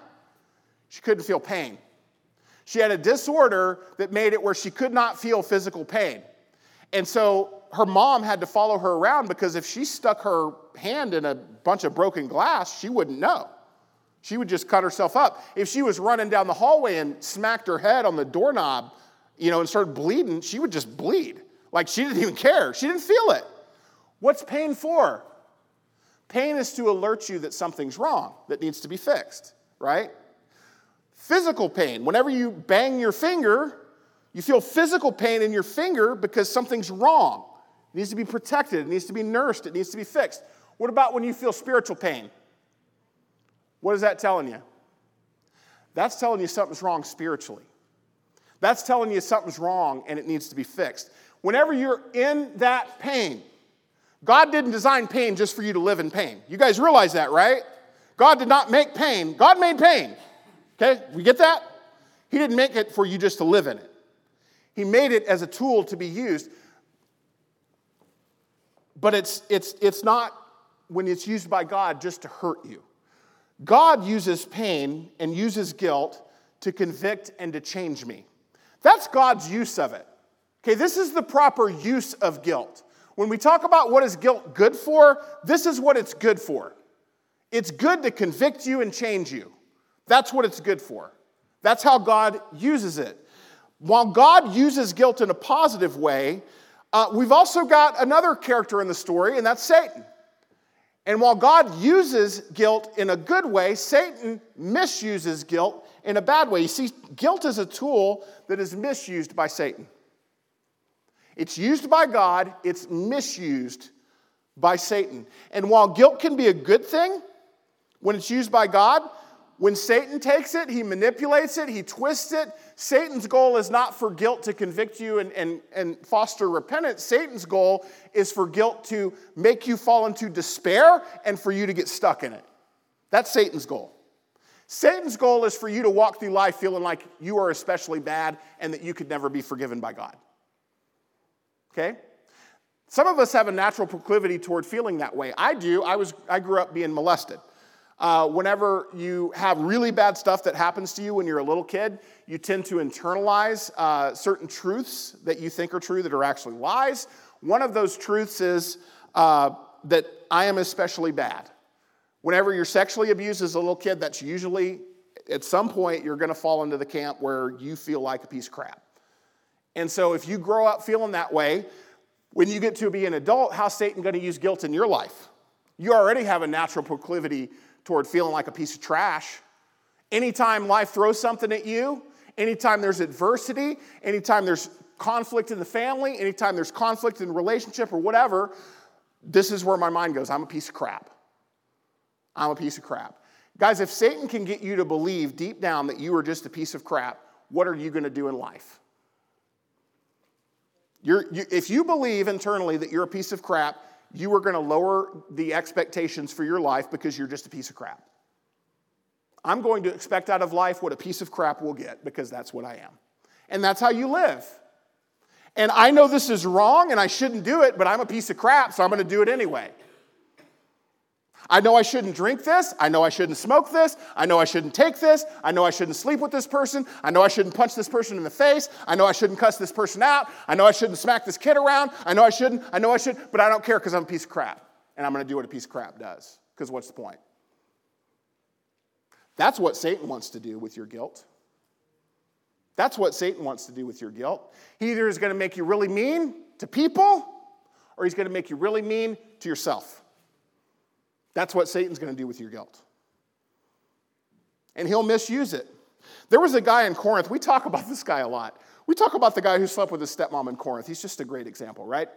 She 0.88 1.00
couldn't 1.02 1.22
feel 1.22 1.38
pain. 1.38 1.78
She 2.64 2.80
had 2.80 2.90
a 2.90 2.98
disorder 2.98 3.78
that 3.96 4.10
made 4.10 4.32
it 4.32 4.42
where 4.42 4.54
she 4.54 4.72
could 4.72 4.92
not 4.92 5.20
feel 5.20 5.40
physical 5.44 5.84
pain. 5.84 6.22
And 6.92 7.06
so 7.06 7.62
her 7.72 7.86
mom 7.86 8.22
had 8.22 8.40
to 8.40 8.46
follow 8.46 8.78
her 8.78 8.92
around 8.92 9.28
because 9.28 9.54
if 9.54 9.66
she 9.66 9.84
stuck 9.84 10.22
her 10.22 10.52
hand 10.76 11.14
in 11.14 11.24
a 11.24 11.34
bunch 11.34 11.84
of 11.84 11.94
broken 11.94 12.26
glass, 12.28 12.78
she 12.78 12.88
wouldn't 12.88 13.18
know. 13.18 13.48
She 14.22 14.36
would 14.36 14.48
just 14.48 14.68
cut 14.68 14.82
herself 14.82 15.16
up. 15.16 15.44
If 15.54 15.68
she 15.68 15.82
was 15.82 15.98
running 15.98 16.28
down 16.28 16.46
the 16.46 16.54
hallway 16.54 16.96
and 16.96 17.22
smacked 17.22 17.66
her 17.66 17.78
head 17.78 18.04
on 18.04 18.16
the 18.16 18.24
doorknob, 18.24 18.92
you 19.36 19.50
know, 19.50 19.60
and 19.60 19.68
started 19.68 19.94
bleeding, 19.94 20.40
she 20.40 20.58
would 20.58 20.72
just 20.72 20.96
bleed. 20.96 21.42
Like 21.72 21.88
she 21.88 22.04
didn't 22.04 22.22
even 22.22 22.34
care. 22.34 22.74
She 22.74 22.86
didn't 22.86 23.02
feel 23.02 23.30
it. 23.30 23.44
What's 24.20 24.42
pain 24.42 24.74
for? 24.74 25.24
Pain 26.28 26.56
is 26.56 26.72
to 26.74 26.90
alert 26.90 27.28
you 27.28 27.38
that 27.40 27.54
something's 27.54 27.98
wrong, 27.98 28.34
that 28.48 28.60
needs 28.60 28.80
to 28.80 28.88
be 28.88 28.96
fixed, 28.96 29.54
right? 29.78 30.10
Physical 31.14 31.70
pain, 31.70 32.04
whenever 32.04 32.28
you 32.28 32.50
bang 32.50 32.98
your 32.98 33.12
finger, 33.12 33.87
you 34.32 34.42
feel 34.42 34.60
physical 34.60 35.10
pain 35.10 35.42
in 35.42 35.52
your 35.52 35.62
finger 35.62 36.14
because 36.14 36.50
something's 36.50 36.90
wrong. 36.90 37.44
It 37.92 37.98
needs 37.98 38.10
to 38.10 38.16
be 38.16 38.24
protected, 38.24 38.80
it 38.80 38.88
needs 38.88 39.06
to 39.06 39.12
be 39.12 39.22
nursed, 39.22 39.66
it 39.66 39.74
needs 39.74 39.90
to 39.90 39.96
be 39.96 40.04
fixed. 40.04 40.42
What 40.76 40.90
about 40.90 41.14
when 41.14 41.24
you 41.24 41.32
feel 41.32 41.52
spiritual 41.52 41.96
pain? 41.96 42.30
What 43.80 43.94
is 43.94 44.00
that 44.02 44.18
telling 44.18 44.48
you? 44.48 44.62
That's 45.94 46.20
telling 46.20 46.40
you 46.40 46.46
something's 46.46 46.82
wrong 46.82 47.02
spiritually. 47.02 47.64
That's 48.60 48.82
telling 48.82 49.10
you 49.10 49.20
something's 49.20 49.58
wrong 49.58 50.04
and 50.06 50.18
it 50.18 50.26
needs 50.26 50.48
to 50.48 50.54
be 50.54 50.64
fixed. 50.64 51.10
Whenever 51.40 51.72
you're 51.72 52.02
in 52.12 52.50
that 52.56 52.98
pain, 52.98 53.42
God 54.24 54.50
didn't 54.50 54.72
design 54.72 55.06
pain 55.06 55.36
just 55.36 55.54
for 55.54 55.62
you 55.62 55.72
to 55.72 55.78
live 55.78 56.00
in 56.00 56.10
pain. 56.10 56.42
You 56.48 56.56
guys 56.56 56.80
realize 56.80 57.12
that, 57.12 57.30
right? 57.30 57.62
God 58.16 58.38
did 58.38 58.48
not 58.48 58.70
make 58.70 58.94
pain. 58.94 59.36
God 59.36 59.60
made 59.60 59.78
pain. 59.78 60.16
Okay, 60.80 61.02
we 61.12 61.22
get 61.22 61.38
that? 61.38 61.62
He 62.30 62.38
didn't 62.38 62.56
make 62.56 62.76
it 62.76 62.92
for 62.92 63.06
you 63.06 63.16
just 63.16 63.38
to 63.38 63.44
live 63.44 63.66
in 63.66 63.78
it. 63.78 63.87
He 64.78 64.84
made 64.84 65.10
it 65.10 65.24
as 65.24 65.42
a 65.42 65.46
tool 65.48 65.82
to 65.82 65.96
be 65.96 66.06
used. 66.06 66.52
But 68.94 69.12
it's, 69.12 69.42
it's, 69.48 69.74
it's 69.82 70.04
not 70.04 70.32
when 70.86 71.08
it's 71.08 71.26
used 71.26 71.50
by 71.50 71.64
God 71.64 72.00
just 72.00 72.22
to 72.22 72.28
hurt 72.28 72.64
you. 72.64 72.84
God 73.64 74.04
uses 74.04 74.46
pain 74.46 75.10
and 75.18 75.34
uses 75.34 75.72
guilt 75.72 76.24
to 76.60 76.70
convict 76.70 77.32
and 77.40 77.52
to 77.54 77.60
change 77.60 78.06
me. 78.06 78.24
That's 78.82 79.08
God's 79.08 79.50
use 79.50 79.80
of 79.80 79.94
it. 79.94 80.06
Okay, 80.62 80.76
this 80.76 80.96
is 80.96 81.12
the 81.12 81.24
proper 81.24 81.68
use 81.68 82.14
of 82.14 82.44
guilt. 82.44 82.84
When 83.16 83.28
we 83.28 83.36
talk 83.36 83.64
about 83.64 83.90
what 83.90 84.04
is 84.04 84.14
guilt 84.14 84.54
good 84.54 84.76
for, 84.76 85.24
this 85.42 85.66
is 85.66 85.80
what 85.80 85.96
it's 85.96 86.14
good 86.14 86.38
for. 86.38 86.76
It's 87.50 87.72
good 87.72 88.04
to 88.04 88.12
convict 88.12 88.64
you 88.64 88.80
and 88.80 88.94
change 88.94 89.32
you. 89.32 89.52
That's 90.06 90.32
what 90.32 90.44
it's 90.44 90.60
good 90.60 90.80
for. 90.80 91.14
That's 91.62 91.82
how 91.82 91.98
God 91.98 92.40
uses 92.54 92.98
it. 92.98 93.24
While 93.78 94.06
God 94.06 94.54
uses 94.54 94.92
guilt 94.92 95.20
in 95.20 95.30
a 95.30 95.34
positive 95.34 95.96
way, 95.96 96.42
uh, 96.92 97.10
we've 97.12 97.32
also 97.32 97.64
got 97.64 98.00
another 98.00 98.34
character 98.34 98.80
in 98.80 98.88
the 98.88 98.94
story, 98.94 99.38
and 99.38 99.46
that's 99.46 99.62
Satan. 99.62 100.04
And 101.06 101.20
while 101.20 101.34
God 101.34 101.74
uses 101.78 102.40
guilt 102.52 102.92
in 102.98 103.10
a 103.10 103.16
good 103.16 103.46
way, 103.46 103.74
Satan 103.74 104.40
misuses 104.56 105.44
guilt 105.44 105.86
in 106.04 106.16
a 106.16 106.22
bad 106.22 106.50
way. 106.50 106.60
You 106.60 106.68
see, 106.68 106.90
guilt 107.16 107.44
is 107.44 107.58
a 107.58 107.66
tool 107.66 108.26
that 108.48 108.60
is 108.60 108.74
misused 108.74 109.34
by 109.34 109.46
Satan. 109.46 109.86
It's 111.36 111.56
used 111.56 111.88
by 111.88 112.06
God, 112.06 112.52
it's 112.64 112.90
misused 112.90 113.90
by 114.56 114.76
Satan. 114.76 115.26
And 115.52 115.70
while 115.70 115.88
guilt 115.88 116.18
can 116.18 116.36
be 116.36 116.48
a 116.48 116.52
good 116.52 116.84
thing 116.84 117.22
when 118.00 118.16
it's 118.16 118.30
used 118.30 118.50
by 118.50 118.66
God, 118.66 119.02
when 119.58 119.74
Satan 119.74 120.20
takes 120.20 120.54
it, 120.54 120.70
he 120.70 120.84
manipulates 120.84 121.58
it, 121.58 121.68
he 121.68 121.82
twists 121.82 122.32
it. 122.32 122.52
Satan's 122.76 123.26
goal 123.26 123.56
is 123.56 123.70
not 123.70 123.92
for 123.98 124.12
guilt 124.12 124.44
to 124.44 124.52
convict 124.52 125.00
you 125.00 125.18
and, 125.18 125.32
and, 125.32 125.60
and 125.74 125.98
foster 126.06 126.48
repentance. 126.48 127.02
Satan's 127.02 127.44
goal 127.44 127.84
is 128.14 128.30
for 128.30 128.46
guilt 128.46 128.84
to 128.84 129.12
make 129.34 129.66
you 129.66 129.76
fall 129.76 130.06
into 130.06 130.28
despair 130.28 131.02
and 131.24 131.38
for 131.38 131.50
you 131.50 131.66
to 131.66 131.72
get 131.72 131.88
stuck 131.88 132.22
in 132.22 132.32
it. 132.32 132.44
That's 133.10 133.32
Satan's 133.32 133.66
goal. 133.66 133.92
Satan's 134.68 135.16
goal 135.16 135.44
is 135.44 135.56
for 135.56 135.68
you 135.68 135.82
to 135.82 135.90
walk 135.90 136.20
through 136.20 136.30
life 136.30 136.56
feeling 136.56 136.84
like 136.84 137.04
you 137.18 137.36
are 137.38 137.50
especially 137.50 137.98
bad 137.98 138.38
and 138.60 138.72
that 138.72 138.82
you 138.82 138.94
could 138.94 139.08
never 139.08 139.28
be 139.28 139.42
forgiven 139.42 139.80
by 139.80 139.92
God. 139.92 140.14
Okay? 141.72 141.98
Some 142.86 143.08
of 143.08 143.18
us 143.18 143.32
have 143.32 143.48
a 143.48 143.52
natural 143.52 143.88
proclivity 143.88 144.38
toward 144.38 144.64
feeling 144.64 144.98
that 144.98 145.16
way. 145.16 145.32
I 145.36 145.54
do. 145.54 145.82
I, 145.82 145.96
was, 145.96 146.14
I 146.28 146.38
grew 146.38 146.60
up 146.60 146.72
being 146.72 146.94
molested. 146.94 147.40
Uh, 148.00 148.28
whenever 148.28 148.86
you 148.94 149.32
have 149.34 149.58
really 149.58 149.90
bad 149.90 150.16
stuff 150.16 150.44
that 150.44 150.54
happens 150.54 150.92
to 150.92 151.02
you 151.02 151.14
when 151.14 151.26
you're 151.26 151.38
a 151.38 151.44
little 151.44 151.64
kid, 151.64 151.98
you 152.26 152.38
tend 152.38 152.64
to 152.64 152.76
internalize 152.76 153.70
uh, 153.76 154.14
certain 154.14 154.46
truths 154.46 155.16
that 155.24 155.40
you 155.40 155.50
think 155.50 155.74
are 155.74 155.80
true 155.80 156.02
that 156.02 156.12
are 156.12 156.22
actually 156.22 156.54
lies. 156.54 157.08
One 157.40 157.60
of 157.60 157.74
those 157.74 157.96
truths 157.96 158.40
is 158.40 158.78
uh, 159.16 159.50
that 159.84 160.06
I 160.30 160.44
am 160.44 160.58
especially 160.58 161.10
bad. 161.10 161.50
Whenever 162.22 162.54
you're 162.54 162.64
sexually 162.64 163.10
abused 163.10 163.42
as 163.42 163.54
a 163.56 163.58
little 163.58 163.76
kid, 163.76 164.00
that's 164.00 164.22
usually 164.22 164.80
at 165.28 165.42
some 165.42 165.68
point 165.68 166.04
you're 166.04 166.16
going 166.16 166.28
to 166.28 166.34
fall 166.34 166.62
into 166.62 166.76
the 166.76 166.86
camp 166.86 167.18
where 167.20 167.50
you 167.58 167.74
feel 167.74 168.00
like 168.00 168.22
a 168.22 168.28
piece 168.28 168.46
of 168.46 168.52
crap. 168.52 168.80
And 169.74 169.90
so 169.90 170.12
if 170.12 170.28
you 170.28 170.38
grow 170.38 170.66
up 170.66 170.82
feeling 170.82 171.12
that 171.12 171.32
way, 171.32 171.66
when 172.32 172.48
you 172.48 172.60
get 172.60 172.76
to 172.76 172.90
be 172.90 173.06
an 173.06 173.14
adult, 173.14 173.52
how's 173.52 173.76
Satan 173.76 174.02
going 174.02 174.14
to 174.14 174.20
use 174.20 174.38
guilt 174.38 174.62
in 174.62 174.72
your 174.72 174.86
life? 174.86 175.28
You 175.78 175.94
already 175.94 176.24
have 176.24 176.42
a 176.42 176.46
natural 176.46 176.84
proclivity 176.84 177.50
toward 177.88 178.06
feeling 178.06 178.32
like 178.32 178.48
a 178.48 178.52
piece 178.52 178.74
of 178.74 178.82
trash. 178.82 179.38
Anytime 180.12 180.68
life 180.68 180.90
throws 180.90 181.18
something 181.18 181.50
at 181.50 181.64
you, 181.64 182.02
anytime 182.36 182.82
there's 182.82 183.00
adversity, 183.00 183.78
anytime 184.02 184.44
there's 184.44 184.68
conflict 184.98 185.52
in 185.52 185.58
the 185.58 185.64
family, 185.64 186.18
anytime 186.20 186.54
there's 186.54 186.70
conflict 186.70 187.22
in 187.22 187.32
relationship 187.32 187.90
or 187.90 187.98
whatever, 187.98 188.54
this 189.22 189.50
is 189.50 189.64
where 189.64 189.78
my 189.78 189.88
mind 189.88 190.14
goes. 190.14 190.28
I'm 190.28 190.42
a 190.42 190.46
piece 190.46 190.68
of 190.68 190.74
crap. 190.74 191.08
I'm 192.36 192.50
a 192.50 192.54
piece 192.54 192.76
of 192.76 192.84
crap. 192.84 193.14
Guys, 193.56 193.80
if 193.80 193.90
Satan 193.90 194.28
can 194.28 194.44
get 194.44 194.60
you 194.60 194.76
to 194.76 194.84
believe 194.84 195.34
deep 195.34 195.58
down 195.58 195.86
that 195.86 195.98
you 195.98 196.14
are 196.14 196.22
just 196.22 196.44
a 196.44 196.50
piece 196.50 196.74
of 196.74 196.84
crap, 196.84 197.18
what 197.48 197.66
are 197.66 197.74
you 197.74 197.90
going 197.90 198.04
to 198.04 198.10
do 198.10 198.28
in 198.28 198.36
life? 198.36 198.80
You, 201.00 201.22
if 201.32 201.70
you 201.70 201.84
believe 201.84 202.28
internally 202.28 202.76
that 202.76 202.92
you're 202.92 203.04
a 203.04 203.08
piece 203.08 203.32
of 203.32 203.40
crap, 203.40 203.78
you 204.12 204.32
are 204.34 204.40
going 204.40 204.54
to 204.54 204.60
lower 204.60 205.22
the 205.30 205.54
expectations 205.54 206.32
for 206.32 206.44
your 206.44 206.60
life 206.60 206.90
because 206.90 207.18
you're 207.18 207.28
just 207.28 207.46
a 207.46 207.50
piece 207.50 207.70
of 207.70 207.76
crap. 207.76 208.02
I'm 209.44 209.62
going 209.62 209.82
to 209.84 209.94
expect 209.94 210.30
out 210.30 210.42
of 210.42 210.52
life 210.52 210.82
what 210.82 210.92
a 210.92 210.96
piece 210.96 211.20
of 211.20 211.30
crap 211.30 211.62
will 211.62 211.74
get 211.74 212.04
because 212.04 212.30
that's 212.30 212.52
what 212.52 212.64
I 212.64 212.76
am. 212.76 212.90
And 213.48 213.62
that's 213.62 213.80
how 213.80 213.90
you 213.90 214.08
live. 214.08 214.44
And 215.56 215.70
I 215.72 215.90
know 215.90 216.06
this 216.06 216.30
is 216.30 216.46
wrong 216.46 216.90
and 216.92 217.00
I 217.00 217.06
shouldn't 217.06 217.44
do 217.44 217.62
it, 217.62 217.76
but 217.78 217.86
I'm 217.86 218.00
a 218.00 218.06
piece 218.06 218.30
of 218.30 218.36
crap, 218.36 218.72
so 218.72 218.82
I'm 218.82 218.90
going 218.90 219.02
to 219.02 219.08
do 219.08 219.22
it 219.22 219.28
anyway. 219.28 219.70
I 221.50 221.60
know 221.60 221.76
I 221.76 221.82
shouldn't 221.82 222.14
drink 222.14 222.44
this. 222.44 222.74
I 222.78 222.88
know 222.90 223.02
I 223.02 223.08
shouldn't 223.08 223.38
smoke 223.38 223.72
this. 223.72 223.96
I 224.14 224.26
know 224.26 224.38
I 224.38 224.44
shouldn't 224.44 224.74
take 224.74 225.00
this. 225.00 225.24
I 225.42 225.50
know 225.50 225.64
I 225.64 225.70
shouldn't 225.70 225.96
sleep 225.96 226.20
with 226.20 226.30
this 226.30 226.46
person. 226.46 226.86
I 227.02 227.10
know 227.10 227.22
I 227.22 227.28
shouldn't 227.28 227.54
punch 227.54 227.74
this 227.74 227.88
person 227.88 228.18
in 228.18 228.22
the 228.22 228.30
face. 228.30 228.68
I 228.86 228.94
know 228.94 229.06
I 229.06 229.12
shouldn't 229.12 229.38
cuss 229.38 229.56
this 229.56 229.72
person 229.72 230.02
out. 230.02 230.28
I 230.46 230.54
know 230.54 230.66
I 230.66 230.72
shouldn't 230.72 230.98
smack 230.98 231.24
this 231.24 231.38
kid 231.38 231.56
around. 231.56 231.90
I 232.04 232.12
know 232.12 232.22
I 232.22 232.30
shouldn't. 232.30 232.62
I 232.70 232.78
know 232.78 232.92
I 232.92 232.98
should, 232.98 233.16
but 233.32 233.40
I 233.40 233.48
don't 233.48 233.64
care 233.64 233.78
because 233.78 233.94
I'm 233.94 234.02
a 234.02 234.06
piece 234.06 234.24
of 234.24 234.30
crap. 234.30 234.62
And 234.96 235.06
I'm 235.06 235.12
going 235.12 235.24
to 235.24 235.28
do 235.28 235.36
what 235.36 235.44
a 235.44 235.48
piece 235.48 235.64
of 235.64 235.70
crap 235.70 235.98
does. 235.98 236.38
Because 236.54 236.70
what's 236.70 236.88
the 236.88 236.92
point? 236.92 237.18
That's 239.36 239.58
what 239.58 239.76
Satan 239.76 240.06
wants 240.08 240.30
to 240.30 240.40
do 240.40 240.58
with 240.58 240.76
your 240.76 240.86
guilt. 240.86 241.24
That's 242.76 242.98
what 242.98 243.14
Satan 243.14 243.42
wants 243.42 243.66
to 243.66 243.72
do 243.72 243.86
with 243.86 244.00
your 244.00 244.10
guilt. 244.10 244.54
He 244.78 244.90
either 244.90 245.08
is 245.08 245.16
going 245.16 245.32
to 245.32 245.38
make 245.38 245.56
you 245.56 245.64
really 245.64 245.88
mean 245.88 246.34
to 246.58 246.66
people 246.66 247.26
or 247.96 248.04
he's 248.04 248.14
going 248.14 248.26
to 248.26 248.32
make 248.32 248.50
you 248.50 248.56
really 248.56 248.82
mean 248.82 249.16
to 249.40 249.48
yourself. 249.48 250.02
That's 251.38 251.54
what 251.54 251.68
Satan's 251.68 252.00
going 252.00 252.12
to 252.12 252.20
do 252.20 252.26
with 252.26 252.40
your 252.40 252.50
guilt. 252.50 252.80
And 254.74 254.88
he'll 254.88 255.04
misuse 255.04 255.54
it. 255.54 255.68
There 256.30 256.40
was 256.40 256.54
a 256.54 256.60
guy 256.60 256.88
in 256.88 256.96
Corinth, 256.96 257.30
we 257.30 257.38
talk 257.38 257.64
about 257.64 257.88
this 257.88 258.02
guy 258.02 258.18
a 258.18 258.28
lot. 258.28 258.60
We 258.88 258.96
talk 258.96 259.14
about 259.14 259.36
the 259.36 259.40
guy 259.40 259.56
who 259.56 259.68
slept 259.68 259.92
with 259.92 260.00
his 260.00 260.14
stepmom 260.16 260.48
in 260.48 260.56
Corinth. 260.56 260.88
He's 260.88 261.00
just 261.00 261.20
a 261.20 261.24
great 261.24 261.46
example, 261.46 261.86
right? 261.86 262.08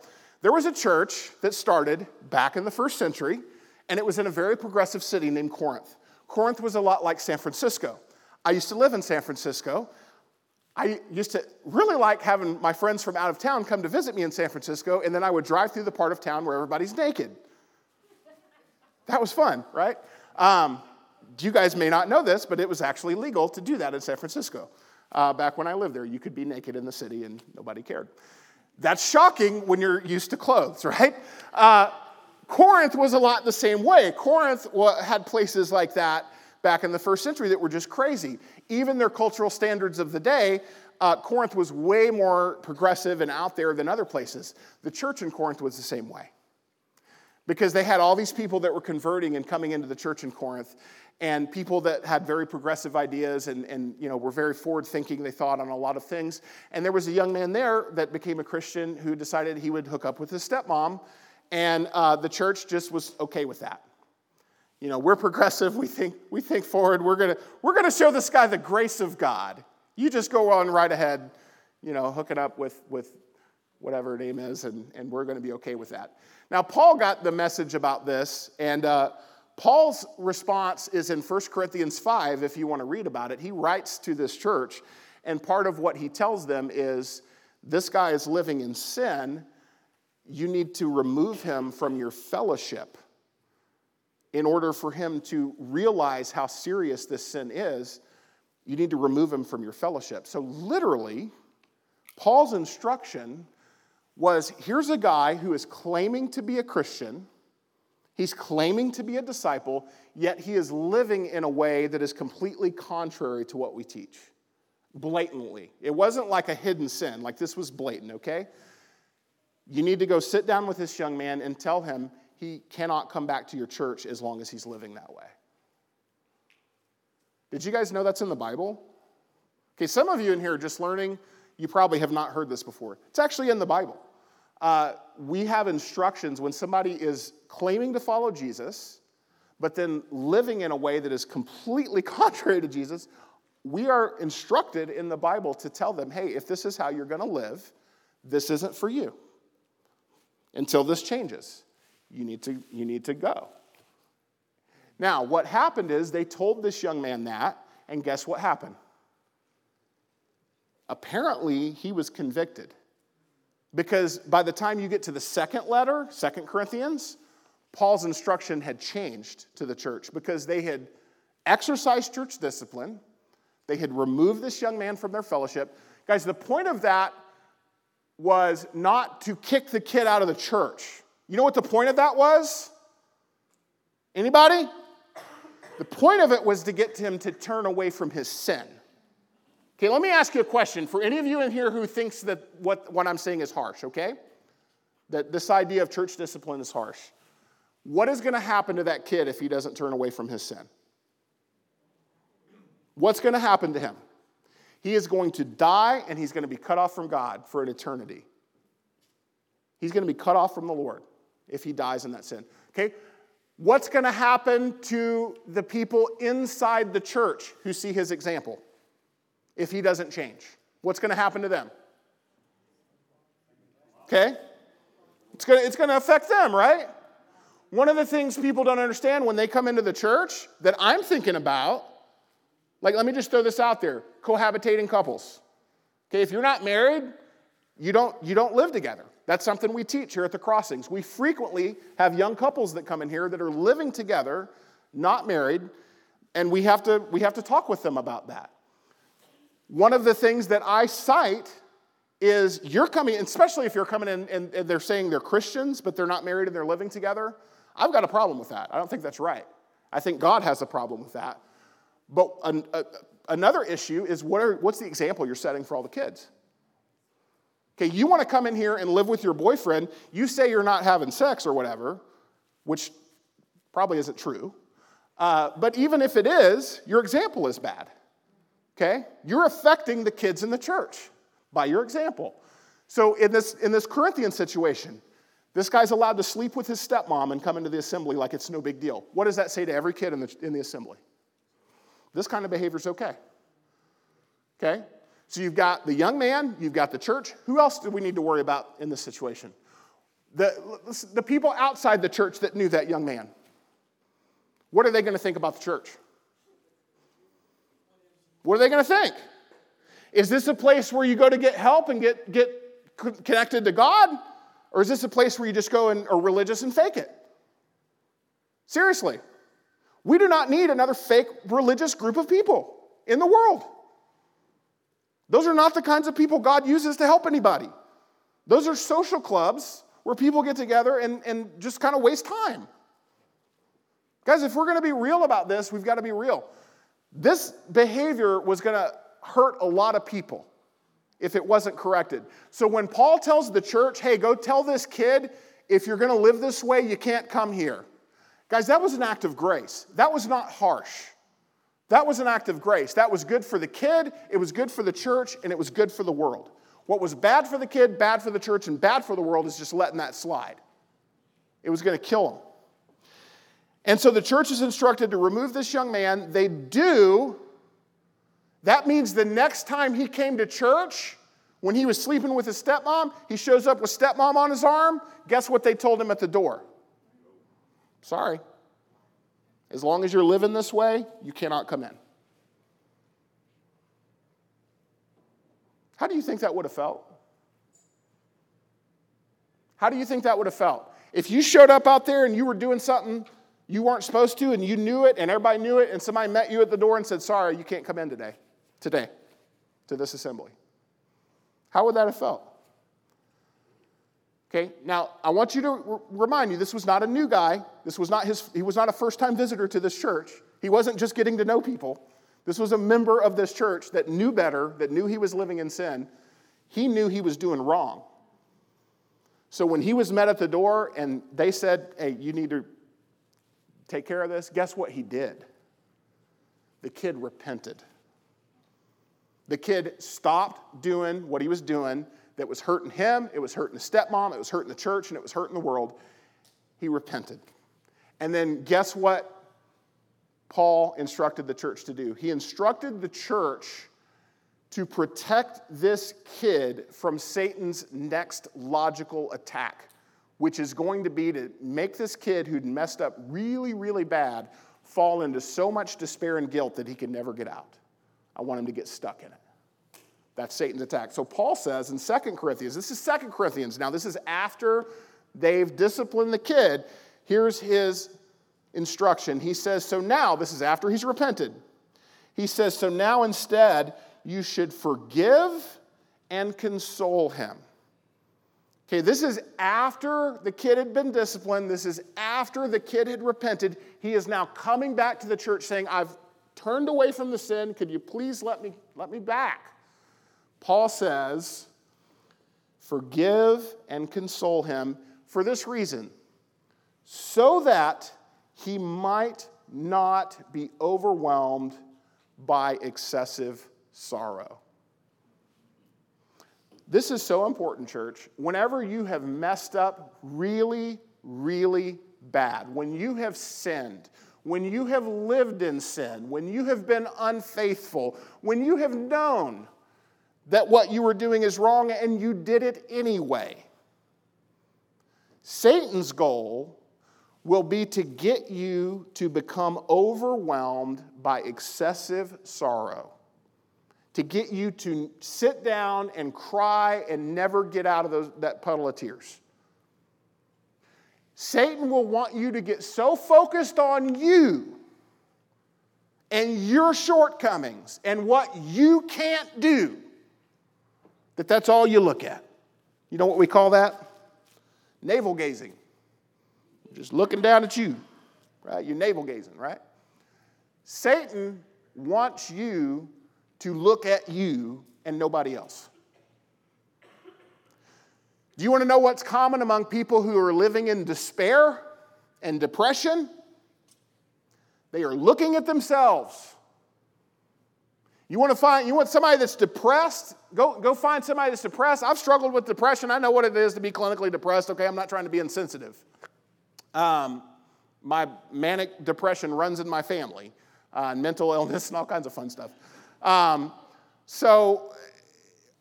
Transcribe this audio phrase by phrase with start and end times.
[0.42, 3.42] There was a church that started back in the first century,
[3.90, 5.98] and it was in a very progressive city named Corinth.
[6.28, 8.00] Corinth was a lot like San Francisco.
[8.44, 9.88] I used to live in San Francisco.
[10.76, 14.16] I used to really like having my friends from out of town come to visit
[14.16, 16.56] me in San Francisco, and then I would drive through the part of town where
[16.56, 17.36] everybody's naked.
[19.12, 19.98] That was fun, right?
[20.38, 20.82] Um,
[21.38, 24.00] you guys may not know this, but it was actually legal to do that in
[24.00, 24.70] San Francisco.
[25.12, 27.82] Uh, back when I lived there, you could be naked in the city and nobody
[27.82, 28.08] cared.
[28.80, 31.14] That's shocking when you're used to clothes, right?
[31.54, 31.92] Uh,
[32.48, 34.14] Corinth was a lot the same way.
[34.14, 34.66] Corinth
[35.04, 36.28] had places like that
[36.62, 38.40] back in the first century that were just crazy.
[38.70, 40.62] Even their cultural standards of the day,
[41.02, 44.56] uh, Corinth was way more progressive and out there than other places.
[44.84, 46.30] The church in Corinth was the same way
[47.48, 50.32] because they had all these people that were converting and coming into the church in
[50.32, 50.76] Corinth
[51.22, 55.22] and people that had very progressive ideas and, and you know, were very forward thinking,
[55.22, 56.42] they thought on a lot of things.
[56.72, 59.86] And there was a young man there that became a Christian who decided he would
[59.86, 61.00] hook up with his stepmom,
[61.52, 63.84] and uh, the church just was okay with that.
[64.80, 68.32] You know, we're progressive, we think, we think forward, we're gonna, we're gonna show this
[68.32, 69.64] guy the grace of God.
[69.96, 71.30] You just go on right ahead,
[71.84, 73.14] you know, hook it up with, with
[73.82, 76.14] whatever her name is, and, and we're gonna be okay with that.
[76.50, 79.12] Now, Paul got the message about this, and uh,
[79.58, 83.40] Paul's response is in 1 Corinthians 5, if you want to read about it.
[83.40, 84.82] He writes to this church,
[85.24, 87.22] and part of what he tells them is
[87.64, 89.46] this guy is living in sin.
[90.26, 92.98] You need to remove him from your fellowship
[94.34, 98.00] in order for him to realize how serious this sin is.
[98.66, 100.26] You need to remove him from your fellowship.
[100.26, 101.32] So, literally,
[102.16, 103.46] Paul's instruction
[104.16, 107.28] was here's a guy who is claiming to be a Christian,
[108.16, 112.14] he's claiming to be a disciple, yet he is living in a way that is
[112.14, 114.18] completely contrary to what we teach.
[114.94, 115.72] Blatantly.
[115.82, 118.48] It wasn't like a hidden sin, like this was blatant, okay?
[119.70, 123.10] You need to go sit down with this young man and tell him he cannot
[123.10, 125.24] come back to your church as long as he's living that way.
[127.52, 128.82] Did you guys know that's in the Bible?
[129.78, 131.18] Okay, some of you in here are just learning
[131.62, 132.98] you probably have not heard this before.
[133.10, 134.02] It's actually in the Bible.
[134.62, 139.02] Uh, we have instructions when somebody is claiming to follow Jesus,
[139.60, 143.08] but then living in a way that is completely contrary to Jesus.
[143.64, 147.06] We are instructed in the Bible to tell them, hey, if this is how you're
[147.06, 147.72] going to live,
[148.24, 149.14] this isn't for you.
[150.56, 151.64] Until this changes,
[152.10, 153.50] you need to, you need to go.
[154.98, 158.76] Now, what happened is they told this young man that, and guess what happened?
[160.92, 162.76] Apparently he was convicted.
[163.74, 167.18] Because by the time you get to the second letter, Second Corinthians,
[167.72, 170.90] Paul's instruction had changed to the church because they had
[171.46, 173.00] exercised church discipline,
[173.68, 175.78] they had removed this young man from their fellowship.
[176.06, 177.14] Guys, the point of that
[178.18, 181.02] was not to kick the kid out of the church.
[181.30, 182.70] You know what the point of that was?
[184.14, 184.68] Anybody?
[185.78, 188.68] The point of it was to get him to turn away from his sin.
[189.82, 192.22] Okay, let me ask you a question for any of you in here who thinks
[192.22, 194.14] that what, what I'm saying is harsh, okay?
[195.10, 197.00] That this idea of church discipline is harsh.
[197.82, 200.44] What is going to happen to that kid if he doesn't turn away from his
[200.44, 200.70] sin?
[202.94, 203.96] What's going to happen to him?
[204.82, 207.64] He is going to die and he's going to be cut off from God for
[207.64, 208.24] an eternity.
[209.80, 211.02] He's going to be cut off from the Lord
[211.48, 212.46] if he dies in that sin.
[212.70, 212.94] Okay?
[213.58, 218.62] What's going to happen to the people inside the church who see his example
[219.56, 220.46] if he doesn't change?
[220.82, 221.70] What's going to happen to them?
[224.04, 224.36] Okay?
[225.34, 226.88] It's going to, it's to affect them, right?
[227.70, 231.04] One of the things people don't understand when they come into the church that I'm
[231.04, 231.86] thinking about,
[232.82, 235.40] like, let me just throw this out there cohabitating couples.
[236.10, 237.04] Okay, if you're not married,
[237.78, 239.06] you don't, you don't live together.
[239.26, 240.92] That's something we teach here at the crossings.
[240.92, 244.50] We frequently have young couples that come in here that are living together,
[244.94, 245.62] not married,
[246.36, 248.52] and we have to, we have to talk with them about that.
[249.72, 251.50] One of the things that I cite
[252.20, 255.96] is you're coming, especially if you're coming in and, and they're saying they're Christians, but
[255.96, 257.36] they're not married and they're living together.
[257.74, 258.68] I've got a problem with that.
[258.70, 259.46] I don't think that's right.
[259.94, 261.40] I think God has a problem with that.
[262.10, 262.84] But an, a,
[263.30, 266.28] another issue is what are, what's the example you're setting for all the kids?
[267.78, 269.88] Okay, you want to come in here and live with your boyfriend.
[270.12, 272.02] You say you're not having sex or whatever,
[272.66, 272.92] which
[273.72, 274.54] probably isn't true.
[275.18, 277.88] Uh, but even if it is, your example is bad.
[278.82, 279.06] Okay?
[279.24, 281.12] You're affecting the kids in the church
[281.54, 282.36] by your example.
[282.88, 285.02] So in this, in this Corinthian situation,
[285.54, 288.50] this guy's allowed to sleep with his stepmom and come into the assembly like it's
[288.50, 289.06] no big deal.
[289.14, 290.98] What does that say to every kid in the, in the assembly?
[292.14, 293.14] This kind of behavior is okay.
[294.62, 294.84] Okay?
[295.28, 297.34] So you've got the young man, you've got the church.
[297.46, 299.54] Who else do we need to worry about in this situation?
[300.34, 300.80] The,
[301.14, 303.30] the people outside the church that knew that young man.
[304.72, 305.92] What are they going to think about the church?
[308.44, 309.16] What are they going to think?
[310.12, 312.50] Is this a place where you go to get help and get, get
[313.24, 314.10] connected to God?
[314.72, 317.10] Or is this a place where you just go and are religious and fake it?
[318.68, 319.20] Seriously.
[320.04, 323.64] We do not need another fake religious group of people in the world.
[325.30, 327.70] Those are not the kinds of people God uses to help anybody.
[328.48, 332.68] Those are social clubs where people get together and, and just kind of waste time.
[334.26, 336.46] Guys, if we're going to be real about this, we've got to be real.
[337.12, 340.46] This behavior was going to hurt a lot of people
[341.20, 342.24] if it wasn't corrected.
[342.50, 345.32] So when Paul tells the church, hey, go tell this kid,
[345.70, 347.86] if you're going to live this way, you can't come here.
[348.50, 349.88] Guys, that was an act of grace.
[349.96, 351.06] That was not harsh.
[351.90, 352.94] That was an act of grace.
[352.94, 355.70] That was good for the kid, it was good for the church, and it was
[355.70, 356.52] good for the world.
[356.86, 359.46] What was bad for the kid, bad for the church, and bad for the world
[359.46, 360.56] is just letting that slide.
[361.64, 362.40] It was going to kill him.
[363.86, 366.32] And so the church is instructed to remove this young man.
[366.32, 367.40] They do,
[368.64, 371.18] that means the next time he came to church,
[371.62, 375.02] when he was sleeping with his stepmom, he shows up with stepmom on his arm.
[375.28, 376.64] Guess what they told him at the door?
[378.02, 378.40] Sorry.
[379.70, 381.96] As long as you're living this way, you cannot come in.
[385.96, 387.04] How do you think that would have felt?
[389.78, 390.92] How do you think that would have felt?
[391.14, 393.26] If you showed up out there and you were doing something
[393.72, 396.52] you weren't supposed to and you knew it and everybody knew it and somebody met
[396.52, 398.36] you at the door and said, Sorry, you can't come in today
[398.82, 399.08] today
[399.88, 400.52] to this assembly?
[401.70, 402.46] How would that have felt?
[404.50, 407.64] Okay, now I want you to r- remind you this was not a new guy.
[407.86, 410.32] This was not his, he was not a first time visitor to this church.
[410.62, 412.04] He wasn't just getting to know people.
[412.44, 415.60] This was a member of this church that knew better, that knew he was living
[415.60, 416.10] in sin.
[416.68, 418.04] He knew he was doing wrong.
[419.50, 422.66] So when he was met at the door and they said, Hey, you need to
[423.92, 425.46] take care of this, guess what he did?
[426.82, 427.84] The kid repented.
[429.48, 432.06] The kid stopped doing what he was doing
[432.38, 435.18] that was hurting him, it was hurting the stepmom, it was hurting the church, and
[435.18, 436.00] it was hurting the world.
[436.80, 437.40] He repented.
[438.22, 439.44] And then guess what
[440.48, 442.14] Paul instructed the church to do?
[442.14, 443.90] He instructed the church
[444.72, 449.90] to protect this kid from Satan's next logical attack,
[450.42, 454.50] which is going to be to make this kid who'd messed up really, really bad
[454.84, 457.78] fall into so much despair and guilt that he can never get out.
[458.36, 460.02] I want him to get stuck in it.
[460.36, 461.12] That's Satan's attack.
[461.12, 463.78] So Paul says in Second Corinthians, this is Second Corinthians.
[463.78, 464.88] Now, this is after
[465.36, 466.86] they've disciplined the kid.
[467.26, 468.10] Here's his
[468.74, 469.40] instruction.
[469.40, 471.54] He says, So now, this is after he's repented.
[472.36, 473.94] He says, So now instead,
[474.26, 475.64] you should forgive
[476.32, 477.58] and console him.
[478.92, 481.70] Okay, this is after the kid had been disciplined.
[481.70, 483.78] This is after the kid had repented.
[484.02, 486.18] He is now coming back to the church saying, I've
[486.56, 487.74] turned away from the sin.
[487.74, 489.72] Could you please let me, let me back?
[490.60, 491.68] Paul says,
[492.82, 496.10] Forgive and console him for this reason
[497.06, 498.12] so that
[498.54, 501.78] he might not be overwhelmed
[502.46, 504.60] by excessive sorrow.
[506.92, 508.28] This is so important, church.
[508.36, 511.98] Whenever you have messed up really, really
[512.34, 514.10] bad, when you have sinned,
[514.44, 519.70] when you have lived in sin, when you have been unfaithful, when you have known
[520.48, 523.64] that what you were doing is wrong and you did it anyway,
[525.44, 526.78] Satan's goal
[527.46, 533.14] will be to get you to become overwhelmed by excessive sorrow
[534.14, 538.62] to get you to sit down and cry and never get out of those, that
[538.62, 539.40] puddle of tears.
[541.36, 544.78] Satan will want you to get so focused on you
[546.30, 549.98] and your shortcomings and what you can't do
[551.36, 552.44] that that's all you look at.
[553.10, 554.10] You know what we call that?
[555.02, 555.74] Navel gazing.
[556.94, 557.96] Just looking down at you,
[558.64, 558.84] right?
[558.84, 559.80] You're navel gazing, right?
[560.84, 561.64] Satan
[561.96, 563.08] wants you
[563.62, 565.90] to look at you and nobody else.
[568.58, 571.82] Do you want to know what's common among people who are living in despair
[572.42, 573.30] and depression?
[574.92, 576.56] They are looking at themselves.
[578.28, 580.36] You want to find you want somebody that's depressed?
[580.54, 582.04] Go, go find somebody that's depressed.
[582.04, 583.12] I've struggled with depression.
[583.12, 584.70] I know what it is to be clinically depressed.
[584.70, 585.98] Okay, I'm not trying to be insensitive.
[586.94, 587.44] Um,
[588.04, 590.52] my manic depression runs in my family,
[590.94, 592.72] uh, and mental illness and all kinds of fun stuff.
[593.22, 593.72] Um,
[594.26, 594.94] so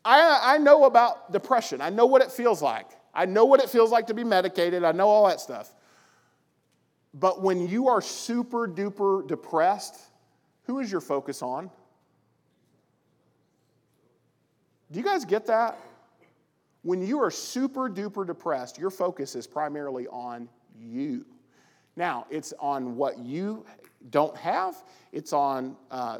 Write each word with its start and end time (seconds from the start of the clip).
I, 0.03 0.55
I 0.55 0.57
know 0.57 0.85
about 0.85 1.31
depression. 1.31 1.81
I 1.81 1.89
know 1.89 2.05
what 2.05 2.21
it 2.21 2.31
feels 2.31 2.61
like. 2.61 2.87
I 3.13 3.25
know 3.25 3.45
what 3.45 3.61
it 3.61 3.69
feels 3.69 3.91
like 3.91 4.07
to 4.07 4.13
be 4.13 4.23
medicated. 4.23 4.83
I 4.83 4.91
know 4.91 5.07
all 5.07 5.27
that 5.27 5.39
stuff. 5.39 5.73
But 7.13 7.41
when 7.41 7.67
you 7.67 7.87
are 7.89 8.01
super 8.01 8.67
duper 8.67 9.27
depressed, 9.27 9.99
who 10.63 10.79
is 10.79 10.91
your 10.91 11.01
focus 11.01 11.41
on? 11.41 11.69
Do 14.91 14.99
you 14.99 15.05
guys 15.05 15.25
get 15.25 15.45
that? 15.47 15.77
When 16.83 17.05
you 17.05 17.19
are 17.21 17.31
super 17.31 17.89
duper 17.89 18.25
depressed, 18.25 18.77
your 18.77 18.89
focus 18.89 19.35
is 19.35 19.45
primarily 19.45 20.07
on 20.07 20.49
you. 20.79 21.25
Now, 21.95 22.25
it's 22.29 22.53
on 22.59 22.95
what 22.95 23.19
you 23.19 23.65
don't 24.09 24.35
have, 24.37 24.75
it's 25.11 25.31
on 25.33 25.75
uh, 25.91 26.19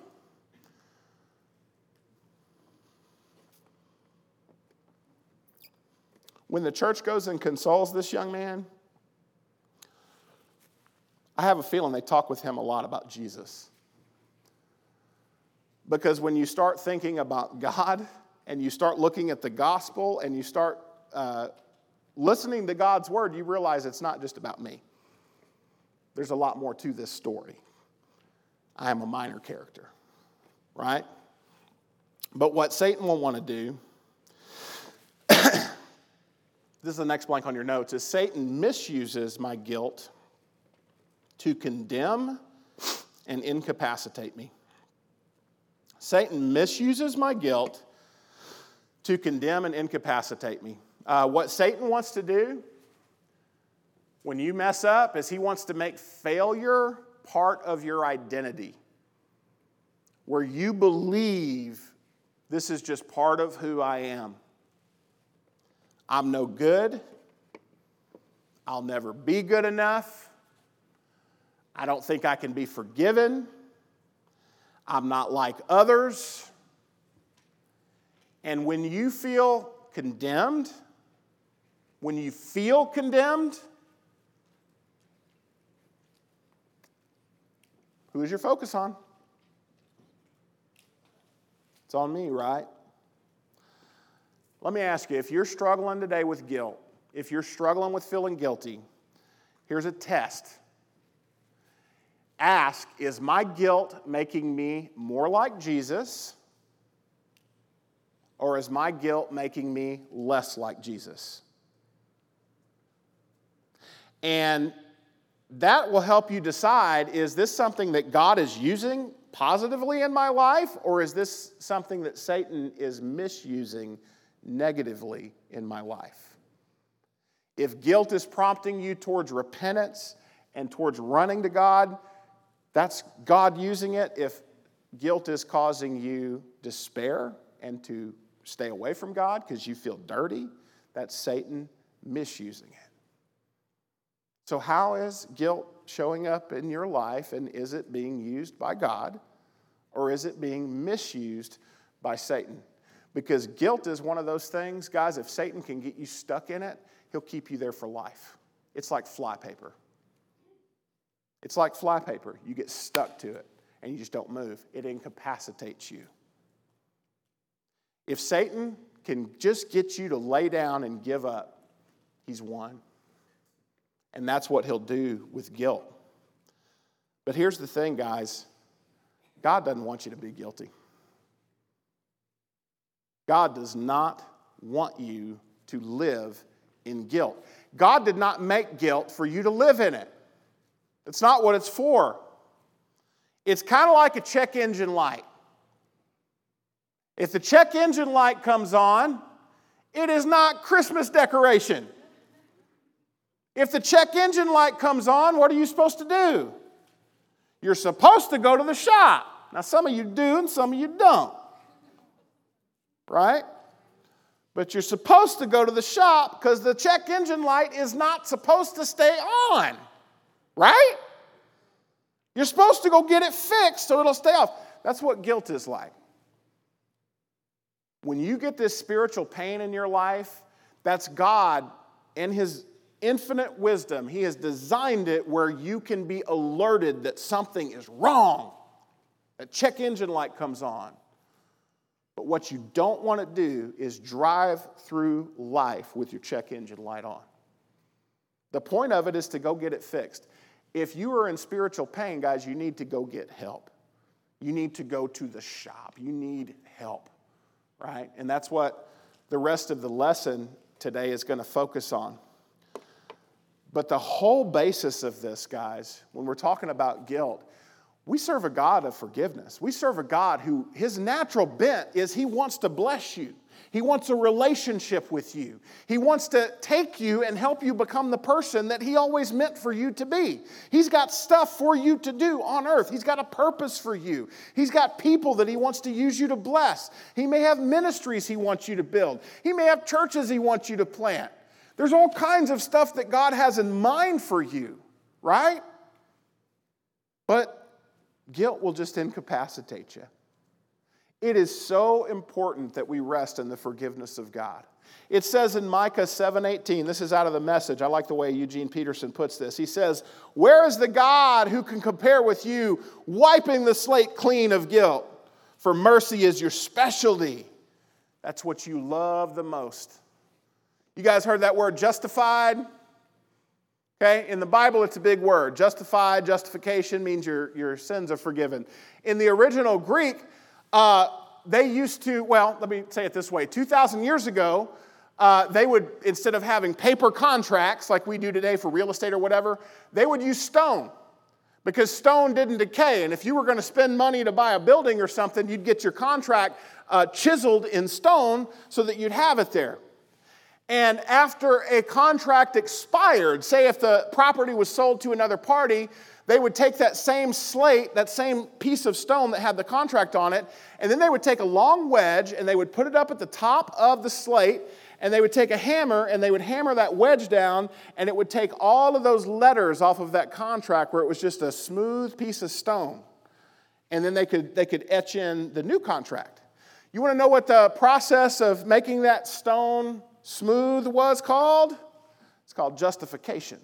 When 6.51 6.63
the 6.63 6.71
church 6.71 7.05
goes 7.05 7.29
and 7.29 7.39
consoles 7.39 7.93
this 7.93 8.11
young 8.11 8.29
man, 8.29 8.65
I 11.37 11.43
have 11.43 11.59
a 11.59 11.63
feeling 11.63 11.93
they 11.93 12.01
talk 12.01 12.29
with 12.29 12.41
him 12.41 12.57
a 12.57 12.61
lot 12.61 12.83
about 12.83 13.09
Jesus. 13.09 13.69
Because 15.87 16.19
when 16.19 16.35
you 16.35 16.45
start 16.45 16.77
thinking 16.77 17.19
about 17.19 17.61
God 17.61 18.05
and 18.47 18.61
you 18.61 18.69
start 18.69 18.99
looking 18.99 19.29
at 19.29 19.41
the 19.41 19.49
gospel 19.49 20.19
and 20.19 20.35
you 20.35 20.43
start 20.43 20.79
uh, 21.13 21.47
listening 22.17 22.67
to 22.67 22.73
God's 22.73 23.09
word, 23.09 23.33
you 23.33 23.45
realize 23.45 23.85
it's 23.85 24.01
not 24.01 24.19
just 24.19 24.35
about 24.35 24.59
me. 24.59 24.83
There's 26.15 26.31
a 26.31 26.35
lot 26.35 26.57
more 26.57 26.73
to 26.75 26.91
this 26.91 27.11
story. 27.11 27.55
I 28.75 28.91
am 28.91 29.01
a 29.01 29.05
minor 29.05 29.39
character, 29.39 29.87
right? 30.75 31.05
But 32.35 32.53
what 32.53 32.73
Satan 32.73 33.07
will 33.07 33.21
want 33.21 33.37
to 33.37 33.41
do 33.41 33.77
this 36.83 36.91
is 36.91 36.97
the 36.97 37.05
next 37.05 37.25
blank 37.25 37.45
on 37.45 37.53
your 37.53 37.63
notes, 37.63 37.93
is 37.93 38.03
Satan 38.03 38.59
misuses 38.59 39.39
my 39.39 39.55
guilt 39.55 40.09
to 41.39 41.53
condemn 41.53 42.39
and 43.27 43.43
incapacitate 43.43 44.35
me. 44.35 44.51
Satan 45.99 46.51
misuses 46.51 47.15
my 47.15 47.33
guilt 47.33 47.83
to 49.03 49.17
condemn 49.17 49.65
and 49.65 49.75
incapacitate 49.75 50.63
me. 50.63 50.77
Uh, 51.05 51.27
what 51.27 51.51
Satan 51.51 51.89
wants 51.89 52.11
to 52.11 52.23
do 52.23 52.63
when 54.23 54.39
you 54.39 54.53
mess 54.53 54.83
up 54.83 55.15
is 55.15 55.29
he 55.29 55.39
wants 55.39 55.65
to 55.65 55.73
make 55.73 55.97
failure 55.97 56.99
part 57.23 57.61
of 57.63 57.83
your 57.83 58.05
identity, 58.05 58.75
where 60.25 60.43
you 60.43 60.73
believe 60.73 61.79
this 62.49 62.69
is 62.69 62.81
just 62.81 63.07
part 63.07 63.39
of 63.39 63.55
who 63.55 63.81
I 63.81 63.99
am. 63.99 64.35
I'm 66.11 66.29
no 66.29 66.45
good. 66.45 66.99
I'll 68.67 68.81
never 68.81 69.13
be 69.13 69.41
good 69.41 69.63
enough. 69.63 70.29
I 71.73 71.85
don't 71.85 72.03
think 72.03 72.25
I 72.25 72.35
can 72.35 72.51
be 72.51 72.65
forgiven. 72.65 73.47
I'm 74.85 75.07
not 75.07 75.31
like 75.31 75.55
others. 75.69 76.51
And 78.43 78.65
when 78.65 78.83
you 78.83 79.09
feel 79.09 79.71
condemned, 79.93 80.69
when 82.01 82.17
you 82.17 82.29
feel 82.29 82.85
condemned, 82.85 83.57
who 88.11 88.21
is 88.21 88.29
your 88.29 88.39
focus 88.39 88.75
on? 88.75 88.97
It's 91.85 91.95
on 91.95 92.11
me, 92.11 92.27
right? 92.27 92.67
Let 94.61 94.73
me 94.73 94.81
ask 94.81 95.09
you 95.09 95.17
if 95.17 95.31
you're 95.31 95.45
struggling 95.45 95.99
today 95.99 96.23
with 96.23 96.47
guilt, 96.47 96.79
if 97.13 97.31
you're 97.31 97.43
struggling 97.43 97.93
with 97.93 98.03
feeling 98.03 98.35
guilty, 98.35 98.79
here's 99.65 99.85
a 99.85 99.91
test. 99.91 100.47
Ask, 102.39 102.87
is 102.97 103.19
my 103.19 103.43
guilt 103.43 104.07
making 104.07 104.55
me 104.55 104.89
more 104.95 105.29
like 105.29 105.59
Jesus? 105.59 106.35
Or 108.37 108.57
is 108.57 108.69
my 108.69 108.89
guilt 108.89 109.31
making 109.31 109.71
me 109.71 110.01
less 110.11 110.57
like 110.57 110.81
Jesus? 110.81 111.41
And 114.23 114.73
that 115.51 115.91
will 115.91 116.01
help 116.01 116.31
you 116.31 116.39
decide 116.39 117.09
is 117.09 117.35
this 117.35 117.55
something 117.55 117.91
that 117.91 118.11
God 118.11 118.39
is 118.39 118.57
using 118.57 119.11
positively 119.31 120.01
in 120.01 120.13
my 120.13 120.29
life, 120.29 120.77
or 120.83 121.01
is 121.01 121.13
this 121.13 121.53
something 121.59 122.01
that 122.03 122.17
Satan 122.17 122.71
is 122.77 123.01
misusing 123.01 123.97
negatively 124.43 125.33
in 125.49 125.65
my 125.65 125.81
life. 125.81 126.37
If 127.57 127.81
guilt 127.81 128.13
is 128.13 128.25
prompting 128.25 128.81
you 128.81 128.95
towards 128.95 129.31
repentance 129.31 130.15
and 130.55 130.71
towards 130.71 130.99
running 130.99 131.43
to 131.43 131.49
God, 131.49 131.97
that's 132.73 133.03
God 133.25 133.57
using 133.57 133.95
it. 133.95 134.13
If 134.17 134.41
guilt 134.99 135.29
is 135.29 135.43
causing 135.43 135.99
you 135.99 136.43
despair 136.61 137.33
and 137.61 137.83
to 137.83 138.13
stay 138.43 138.69
away 138.69 138.93
from 138.93 139.13
God 139.13 139.43
because 139.47 139.67
you 139.67 139.75
feel 139.75 139.97
dirty, 139.97 140.47
that's 140.93 141.15
Satan 141.15 141.69
misusing 142.03 142.69
it. 142.69 142.89
So, 144.45 144.59
how 144.59 144.95
is 144.95 145.27
guilt 145.35 145.67
showing 145.85 146.27
up 146.27 146.51
in 146.51 146.69
your 146.69 146.87
life 146.87 147.33
and 147.33 147.47
is 147.49 147.73
it 147.73 147.91
being 147.91 148.19
used 148.19 148.57
by 148.57 148.75
God 148.75 149.19
or 149.91 150.11
is 150.11 150.25
it 150.25 150.41
being 150.41 150.83
misused 150.83 151.59
by 152.01 152.15
Satan? 152.15 152.61
Because 153.13 153.47
guilt 153.47 153.87
is 153.87 154.01
one 154.01 154.17
of 154.17 154.25
those 154.25 154.47
things, 154.47 154.87
guys, 154.87 155.17
if 155.17 155.29
Satan 155.29 155.61
can 155.61 155.79
get 155.79 155.97
you 155.97 156.05
stuck 156.05 156.49
in 156.49 156.63
it, 156.63 156.79
he'll 157.11 157.21
keep 157.21 157.51
you 157.51 157.57
there 157.57 157.73
for 157.73 157.87
life. 157.87 158.37
It's 158.73 158.89
like 158.89 159.05
flypaper. 159.05 159.73
It's 161.43 161.57
like 161.57 161.75
flypaper. 161.75 162.37
You 162.45 162.55
get 162.55 162.69
stuck 162.69 163.17
to 163.19 163.29
it 163.33 163.45
and 163.81 163.91
you 163.91 163.97
just 163.97 164.11
don't 164.11 164.29
move, 164.29 164.63
it 164.73 164.85
incapacitates 164.85 165.89
you. 165.91 166.03
If 168.07 168.19
Satan 168.19 168.77
can 169.03 169.29
just 169.39 169.71
get 169.71 169.97
you 169.97 170.09
to 170.09 170.17
lay 170.17 170.49
down 170.49 170.83
and 170.83 171.03
give 171.03 171.25
up, 171.25 171.63
he's 172.27 172.41
won. 172.41 172.79
And 174.13 174.27
that's 174.27 174.49
what 174.49 174.65
he'll 174.65 174.79
do 174.79 175.27
with 175.31 175.53
guilt. 175.53 175.83
But 177.25 177.35
here's 177.35 177.57
the 177.57 177.67
thing, 177.67 177.95
guys 177.95 178.45
God 179.41 179.65
doesn't 179.65 179.83
want 179.83 180.05
you 180.05 180.11
to 180.11 180.17
be 180.17 180.31
guilty. 180.31 180.69
God 183.31 183.55
does 183.55 183.77
not 183.77 184.21
want 184.61 184.99
you 184.99 185.39
to 185.67 185.79
live 185.79 186.43
in 186.83 187.07
guilt. 187.07 187.41
God 187.77 188.03
did 188.03 188.17
not 188.17 188.41
make 188.41 188.77
guilt 188.77 189.09
for 189.09 189.25
you 189.25 189.41
to 189.43 189.49
live 189.49 189.79
in 189.79 189.93
it. 189.93 190.13
That's 191.05 191.21
not 191.21 191.41
what 191.41 191.55
it's 191.55 191.69
for. 191.69 192.19
It's 193.45 193.61
kind 193.61 193.87
of 193.87 193.93
like 193.93 194.17
a 194.17 194.19
check 194.19 194.57
engine 194.57 194.93
light. 194.93 195.23
If 197.15 197.31
the 197.31 197.39
check 197.39 197.73
engine 197.73 198.11
light 198.11 198.43
comes 198.43 198.73
on, 198.73 199.21
it 199.93 200.09
is 200.09 200.25
not 200.25 200.63
Christmas 200.63 201.09
decoration. 201.09 201.87
If 203.55 203.71
the 203.71 203.79
check 203.79 204.13
engine 204.13 204.51
light 204.51 204.77
comes 204.77 205.07
on, 205.07 205.37
what 205.37 205.49
are 205.51 205.55
you 205.55 205.67
supposed 205.67 205.99
to 205.99 206.05
do? 206.05 206.53
You're 207.61 207.75
supposed 207.75 208.29
to 208.31 208.39
go 208.39 208.57
to 208.57 208.63
the 208.65 208.73
shop. 208.73 209.25
Now, 209.53 209.61
some 209.61 209.87
of 209.87 209.93
you 209.93 210.03
do 210.03 210.37
and 210.37 210.49
some 210.49 210.73
of 210.73 210.77
you 210.77 210.89
don't. 210.97 211.37
Right? 213.07 213.43
But 214.53 214.73
you're 214.73 214.81
supposed 214.81 215.39
to 215.39 215.47
go 215.47 215.63
to 215.63 215.71
the 215.71 215.81
shop 215.81 216.41
because 216.41 216.61
the 216.61 216.73
check 216.73 217.09
engine 217.09 217.43
light 217.43 217.73
is 217.73 217.93
not 217.93 218.27
supposed 218.27 218.75
to 218.75 218.85
stay 218.85 219.17
on. 219.51 219.77
Right? 220.55 220.95
You're 222.35 222.45
supposed 222.45 222.83
to 222.83 222.89
go 222.89 223.03
get 223.03 223.23
it 223.23 223.33
fixed 223.33 223.87
so 223.87 223.99
it'll 223.99 224.13
stay 224.13 224.31
off. 224.31 224.51
That's 224.83 225.01
what 225.01 225.21
guilt 225.21 225.49
is 225.49 225.67
like. 225.67 225.93
When 228.03 228.19
you 228.19 228.37
get 228.37 228.57
this 228.57 228.77
spiritual 228.77 229.25
pain 229.25 229.61
in 229.61 229.73
your 229.73 229.87
life, 229.87 230.41
that's 230.83 231.07
God 231.07 231.69
in 232.15 232.31
His 232.31 232.65
infinite 233.01 233.57
wisdom. 233.59 234.07
He 234.07 234.23
has 234.23 234.35
designed 234.35 235.07
it 235.07 235.27
where 235.27 235.49
you 235.49 235.79
can 235.79 236.05
be 236.05 236.23
alerted 236.27 237.03
that 237.03 237.19
something 237.19 237.71
is 237.71 237.87
wrong. 237.89 238.51
A 239.39 239.45
check 239.45 239.79
engine 239.79 240.09
light 240.09 240.35
comes 240.35 240.61
on. 240.61 240.93
But 242.15 242.27
what 242.27 242.51
you 242.51 242.69
don't 242.73 243.01
want 243.01 243.19
to 243.19 243.25
do 243.25 243.73
is 243.77 243.99
drive 243.99 244.67
through 244.85 245.31
life 245.37 245.95
with 245.95 246.11
your 246.11 246.21
check 246.21 246.51
engine 246.51 246.83
light 246.83 247.05
on. 247.05 247.21
The 248.51 248.61
point 248.61 248.91
of 248.91 249.07
it 249.07 249.15
is 249.15 249.27
to 249.29 249.39
go 249.39 249.55
get 249.55 249.73
it 249.73 249.83
fixed. 249.83 250.27
If 250.73 250.95
you 250.95 251.11
are 251.13 251.29
in 251.29 251.37
spiritual 251.37 251.85
pain, 251.85 252.19
guys, 252.19 252.45
you 252.45 252.55
need 252.55 252.77
to 252.77 252.85
go 252.85 253.05
get 253.05 253.29
help. 253.29 253.69
You 254.41 254.51
need 254.51 254.73
to 254.75 254.83
go 254.83 255.07
to 255.07 255.27
the 255.27 255.41
shop. 255.41 255.95
You 255.97 256.11
need 256.11 256.55
help, 256.77 257.09
right? 257.79 258.09
And 258.17 258.29
that's 258.29 258.49
what 258.49 258.89
the 259.29 259.37
rest 259.37 259.71
of 259.71 259.81
the 259.81 259.89
lesson 259.89 260.49
today 260.79 261.11
is 261.11 261.23
going 261.23 261.37
to 261.37 261.43
focus 261.43 261.93
on. 261.93 262.17
But 263.73 263.87
the 263.87 263.99
whole 263.99 264.43
basis 264.43 265.03
of 265.03 265.21
this, 265.21 265.47
guys, 265.47 266.03
when 266.11 266.25
we're 266.25 266.35
talking 266.35 266.69
about 266.69 267.07
guilt, 267.07 267.43
we 268.05 268.17
serve 268.17 268.45
a 268.45 268.49
God 268.49 268.85
of 268.85 268.95
forgiveness. 268.95 269.61
We 269.61 269.71
serve 269.71 269.99
a 269.99 270.03
God 270.03 270.41
who, 270.41 270.67
his 270.73 270.97
natural 270.97 271.45
bent 271.45 271.89
is 271.93 272.13
he 272.13 272.25
wants 272.25 272.57
to 272.59 272.69
bless 272.69 273.15
you. 273.15 273.35
He 273.71 273.81
wants 273.81 274.09
a 274.09 274.15
relationship 274.15 275.11
with 275.11 275.33
you. 275.33 275.59
He 275.87 275.97
wants 275.97 276.27
to 276.29 276.53
take 276.59 276.99
you 276.99 277.23
and 277.23 277.37
help 277.37 277.63
you 277.63 277.73
become 277.73 278.11
the 278.11 278.17
person 278.17 278.67
that 278.67 278.81
He 278.81 278.97
always 278.97 279.31
meant 279.31 279.57
for 279.57 279.71
you 279.71 279.91
to 279.91 280.05
be. 280.05 280.41
He's 280.69 280.89
got 280.89 281.13
stuff 281.13 281.57
for 281.57 281.75
you 281.75 281.97
to 281.99 282.11
do 282.11 282.41
on 282.41 282.67
earth. 282.67 282.89
He's 282.89 283.03
got 283.03 283.17
a 283.17 283.23
purpose 283.23 283.79
for 283.79 283.95
you. 283.95 284.27
He's 284.55 284.69
got 284.69 284.97
people 284.97 285.35
that 285.35 285.47
He 285.47 285.55
wants 285.55 285.79
to 285.81 285.89
use 285.89 286.19
you 286.19 286.27
to 286.27 286.35
bless. 286.35 286.91
He 287.15 287.25
may 287.25 287.41
have 287.41 287.59
ministries 287.59 288.27
He 288.27 288.35
wants 288.35 288.67
you 288.67 288.75
to 288.75 288.83
build, 288.83 289.21
He 289.41 289.53
may 289.53 289.65
have 289.65 289.85
churches 289.85 290.27
He 290.27 290.39
wants 290.39 290.69
you 290.69 290.75
to 290.77 290.85
plant. 290.85 291.31
There's 291.77 291.93
all 291.93 292.09
kinds 292.09 292.49
of 292.49 292.61
stuff 292.61 292.95
that 292.95 293.09
God 293.09 293.33
has 293.33 293.57
in 293.57 293.71
mind 293.71 294.21
for 294.21 294.41
you, 294.41 294.79
right? 295.21 295.61
But 297.25 297.60
guilt 298.31 298.61
will 298.61 298.73
just 298.73 298.97
incapacitate 298.97 299.95
you. 299.95 300.03
It 301.21 301.37
is 301.37 301.53
so 301.65 302.05
important 302.05 302.73
that 302.73 302.87
we 302.87 302.99
rest 302.99 303.39
in 303.39 303.49
the 303.49 303.57
forgiveness 303.57 304.17
of 304.17 304.31
God. 304.31 304.63
It 305.09 305.23
says 305.23 305.55
in 305.55 305.67
Micah 305.67 306.07
7:18, 306.07 306.85
this 306.85 307.01
is 307.01 307.13
out 307.13 307.27
of 307.27 307.33
the 307.33 307.39
message. 307.39 307.81
I 307.81 307.87
like 307.87 308.07
the 308.07 308.15
way 308.15 308.31
Eugene 308.31 308.69
Peterson 308.69 309.11
puts 309.11 309.37
this. 309.37 309.55
He 309.55 309.65
says, 309.65 310.03
"Where 310.33 310.65
is 310.65 310.77
the 310.77 310.87
God 310.87 311.47
who 311.47 311.63
can 311.63 311.79
compare 311.79 312.21
with 312.21 312.45
you, 312.45 312.83
wiping 313.05 313.65
the 313.65 313.75
slate 313.75 314.15
clean 314.15 314.51
of 314.51 314.69
guilt? 314.69 315.05
For 315.57 315.73
mercy 315.73 316.23
is 316.23 316.41
your 316.41 316.49
specialty." 316.49 317.45
That's 318.23 318.43
what 318.43 318.65
you 318.65 318.81
love 318.81 319.35
the 319.35 319.43
most. 319.43 319.93
You 320.95 321.03
guys 321.03 321.23
heard 321.23 321.41
that 321.41 321.55
word 321.55 321.77
justified? 321.77 322.65
Okay, 324.01 324.27
in 324.29 324.39
the 324.39 324.47
Bible, 324.47 324.81
it's 324.81 324.97
a 324.97 324.99
big 324.99 325.19
word. 325.21 325.55
Justified, 325.55 326.25
justification 326.25 327.03
means 327.03 327.23
your, 327.23 327.55
your 327.55 327.77
sins 327.77 328.09
are 328.09 328.17
forgiven. 328.17 328.65
In 329.03 329.19
the 329.19 329.27
original 329.27 329.77
Greek, 329.77 330.23
uh, 330.73 331.07
they 331.45 331.67
used 331.67 332.01
to, 332.01 332.23
well, 332.23 332.57
let 332.59 332.67
me 332.67 332.83
say 332.89 333.05
it 333.05 333.13
this 333.13 333.31
way 333.31 333.45
2,000 333.45 334.03
years 334.03 334.25
ago, 334.25 334.71
uh, 335.19 335.45
they 335.49 335.67
would, 335.67 335.87
instead 336.03 336.33
of 336.33 336.41
having 336.41 336.73
paper 336.73 337.11
contracts 337.11 337.91
like 337.91 338.07
we 338.07 338.17
do 338.17 338.31
today 338.31 338.55
for 338.55 338.71
real 338.71 338.89
estate 338.89 339.13
or 339.13 339.19
whatever, 339.19 339.59
they 339.93 340.07
would 340.07 340.23
use 340.23 340.41
stone 340.41 340.89
because 341.63 341.95
stone 341.95 342.33
didn't 342.33 342.57
decay. 342.57 343.03
And 343.03 343.13
if 343.13 343.23
you 343.23 343.35
were 343.35 343.43
going 343.43 343.57
to 343.57 343.61
spend 343.61 343.95
money 343.95 344.23
to 344.23 344.31
buy 344.31 344.53
a 344.53 344.59
building 344.59 344.99
or 344.99 345.07
something, 345.07 345.47
you'd 345.47 345.63
get 345.63 345.83
your 345.83 345.93
contract 345.93 346.59
uh, 346.89 347.05
chiseled 347.05 347.67
in 347.67 347.87
stone 347.87 348.47
so 348.67 348.81
that 348.81 348.97
you'd 348.97 349.11
have 349.11 349.37
it 349.37 349.51
there. 349.51 349.77
And 350.71 351.01
after 351.01 351.63
a 351.69 351.81
contract 351.81 352.55
expired, 352.55 353.43
say 353.43 353.67
if 353.67 353.81
the 353.81 354.07
property 354.13 354.53
was 354.53 354.69
sold 354.69 355.01
to 355.01 355.11
another 355.11 355.35
party, 355.35 355.89
they 356.27 356.39
would 356.39 356.55
take 356.55 356.77
that 356.77 356.95
same 356.95 357.33
slate, 357.33 357.93
that 357.93 358.09
same 358.09 358.45
piece 358.45 358.85
of 358.85 358.95
stone 358.95 359.31
that 359.31 359.41
had 359.41 359.57
the 359.57 359.65
contract 359.65 360.15
on 360.15 360.31
it, 360.31 360.45
and 360.79 360.89
then 360.89 360.97
they 360.97 361.09
would 361.09 361.21
take 361.21 361.41
a 361.41 361.43
long 361.43 361.89
wedge 361.89 362.31
and 362.31 362.47
they 362.47 362.55
would 362.55 362.71
put 362.71 362.87
it 362.87 362.95
up 362.95 363.11
at 363.11 363.19
the 363.19 363.25
top 363.25 363.75
of 363.77 364.01
the 364.01 364.09
slate, 364.09 364.61
and 365.01 365.13
they 365.13 365.19
would 365.19 365.33
take 365.33 365.51
a 365.51 365.57
hammer 365.57 366.05
and 366.05 366.23
they 366.23 366.31
would 366.31 366.39
hammer 366.39 366.73
that 366.73 366.95
wedge 366.95 367.27
down, 367.27 367.67
and 367.97 368.07
it 368.07 368.15
would 368.15 368.29
take 368.29 368.53
all 368.57 368.95
of 368.95 369.03
those 369.03 369.25
letters 369.25 369.81
off 369.81 369.99
of 369.99 370.13
that 370.13 370.31
contract 370.31 370.93
where 370.93 371.03
it 371.03 371.07
was 371.07 371.19
just 371.19 371.41
a 371.41 371.51
smooth 371.51 372.17
piece 372.17 372.41
of 372.41 372.49
stone. 372.49 373.01
And 373.91 374.05
then 374.05 374.13
they 374.13 374.25
could, 374.25 374.55
they 374.55 374.65
could 374.65 374.85
etch 374.87 375.17
in 375.17 375.53
the 375.53 375.63
new 375.63 375.81
contract. 375.81 376.39
You 376.93 377.01
want 377.01 377.11
to 377.13 377.17
know 377.17 377.27
what 377.27 377.45
the 377.45 377.71
process 377.71 378.39
of 378.39 378.65
making 378.65 379.01
that 379.01 379.27
stone 379.27 380.01
smooth 380.23 380.87
was 380.87 381.21
called? 381.21 381.75
It's 382.43 382.53
called 382.53 382.77
justification. 382.77 383.59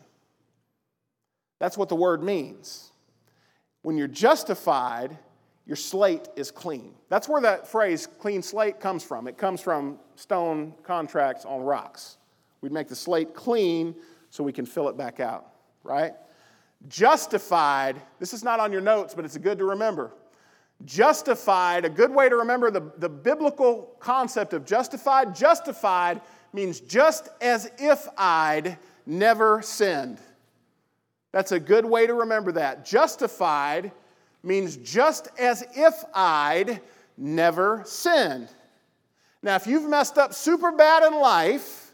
That's 1.60 1.78
what 1.78 1.89
the 1.89 1.96
word 1.96 2.24
means. 2.24 2.91
When 3.82 3.98
you're 3.98 4.08
justified, 4.08 5.17
your 5.65 5.76
slate 5.76 6.28
is 6.36 6.52
clean. 6.52 6.93
That's 7.10 7.28
where 7.28 7.41
that 7.41 7.67
phrase 7.67 8.08
clean 8.08 8.41
slate 8.41 8.80
comes 8.80 9.04
from. 9.04 9.28
It 9.28 9.38
comes 9.38 9.62
from 9.62 10.00
stone 10.15 10.74
contracts 10.84 11.46
on 11.46 11.62
rocks. 11.62 12.17
We'd 12.62 12.72
make 12.72 12.88
the 12.88 12.96
slate 12.96 13.34
clean 13.34 13.96
so 14.30 14.43
we 14.43 14.54
can 14.54 14.65
fill 14.65 14.88
it 14.89 14.98
back 14.98 15.20
out, 15.20 15.48
right? 15.84 16.13
Justified, 16.88 17.98
this 18.20 18.34
is 18.34 18.43
not 18.43 18.60
on 18.60 18.72
your 18.72 18.82
notes, 18.82 19.13
but 19.13 19.26
it's 19.26 19.38
good 19.38 19.58
to 19.58 19.65
remember. 19.65 20.13
Justified, 20.86 21.86
a 21.86 21.89
good 21.89 22.12
way 22.12 22.30
to 22.30 22.36
remember 22.36 22.70
the, 22.72 22.91
the 22.98 23.10
biblical 23.10 23.96
concept 24.00 24.54
of 24.54 24.63
justified, 24.65 25.36
justified 25.36 26.22
means 26.53 26.79
just 26.79 27.29
as 27.41 27.69
if 27.77 28.07
I'd 28.17 28.77
never 29.05 29.62
sinned. 29.62 30.19
That's 31.31 31.51
a 31.51 31.60
good 31.60 31.86
way 31.86 32.07
to 32.07 32.13
remember 32.13 32.53
that. 32.53 32.86
Justified 32.86 33.91
means 34.43 34.77
just 34.77 35.27
as 35.39 35.63
if 35.75 35.93
I'd 36.13 36.81
never 37.17 37.83
sinned. 37.86 38.49
Now, 39.43 39.55
if 39.55 39.67
you've 39.67 39.88
messed 39.88 40.17
up 40.17 40.33
super 40.33 40.71
bad 40.71 41.03
in 41.03 41.19
life, 41.19 41.91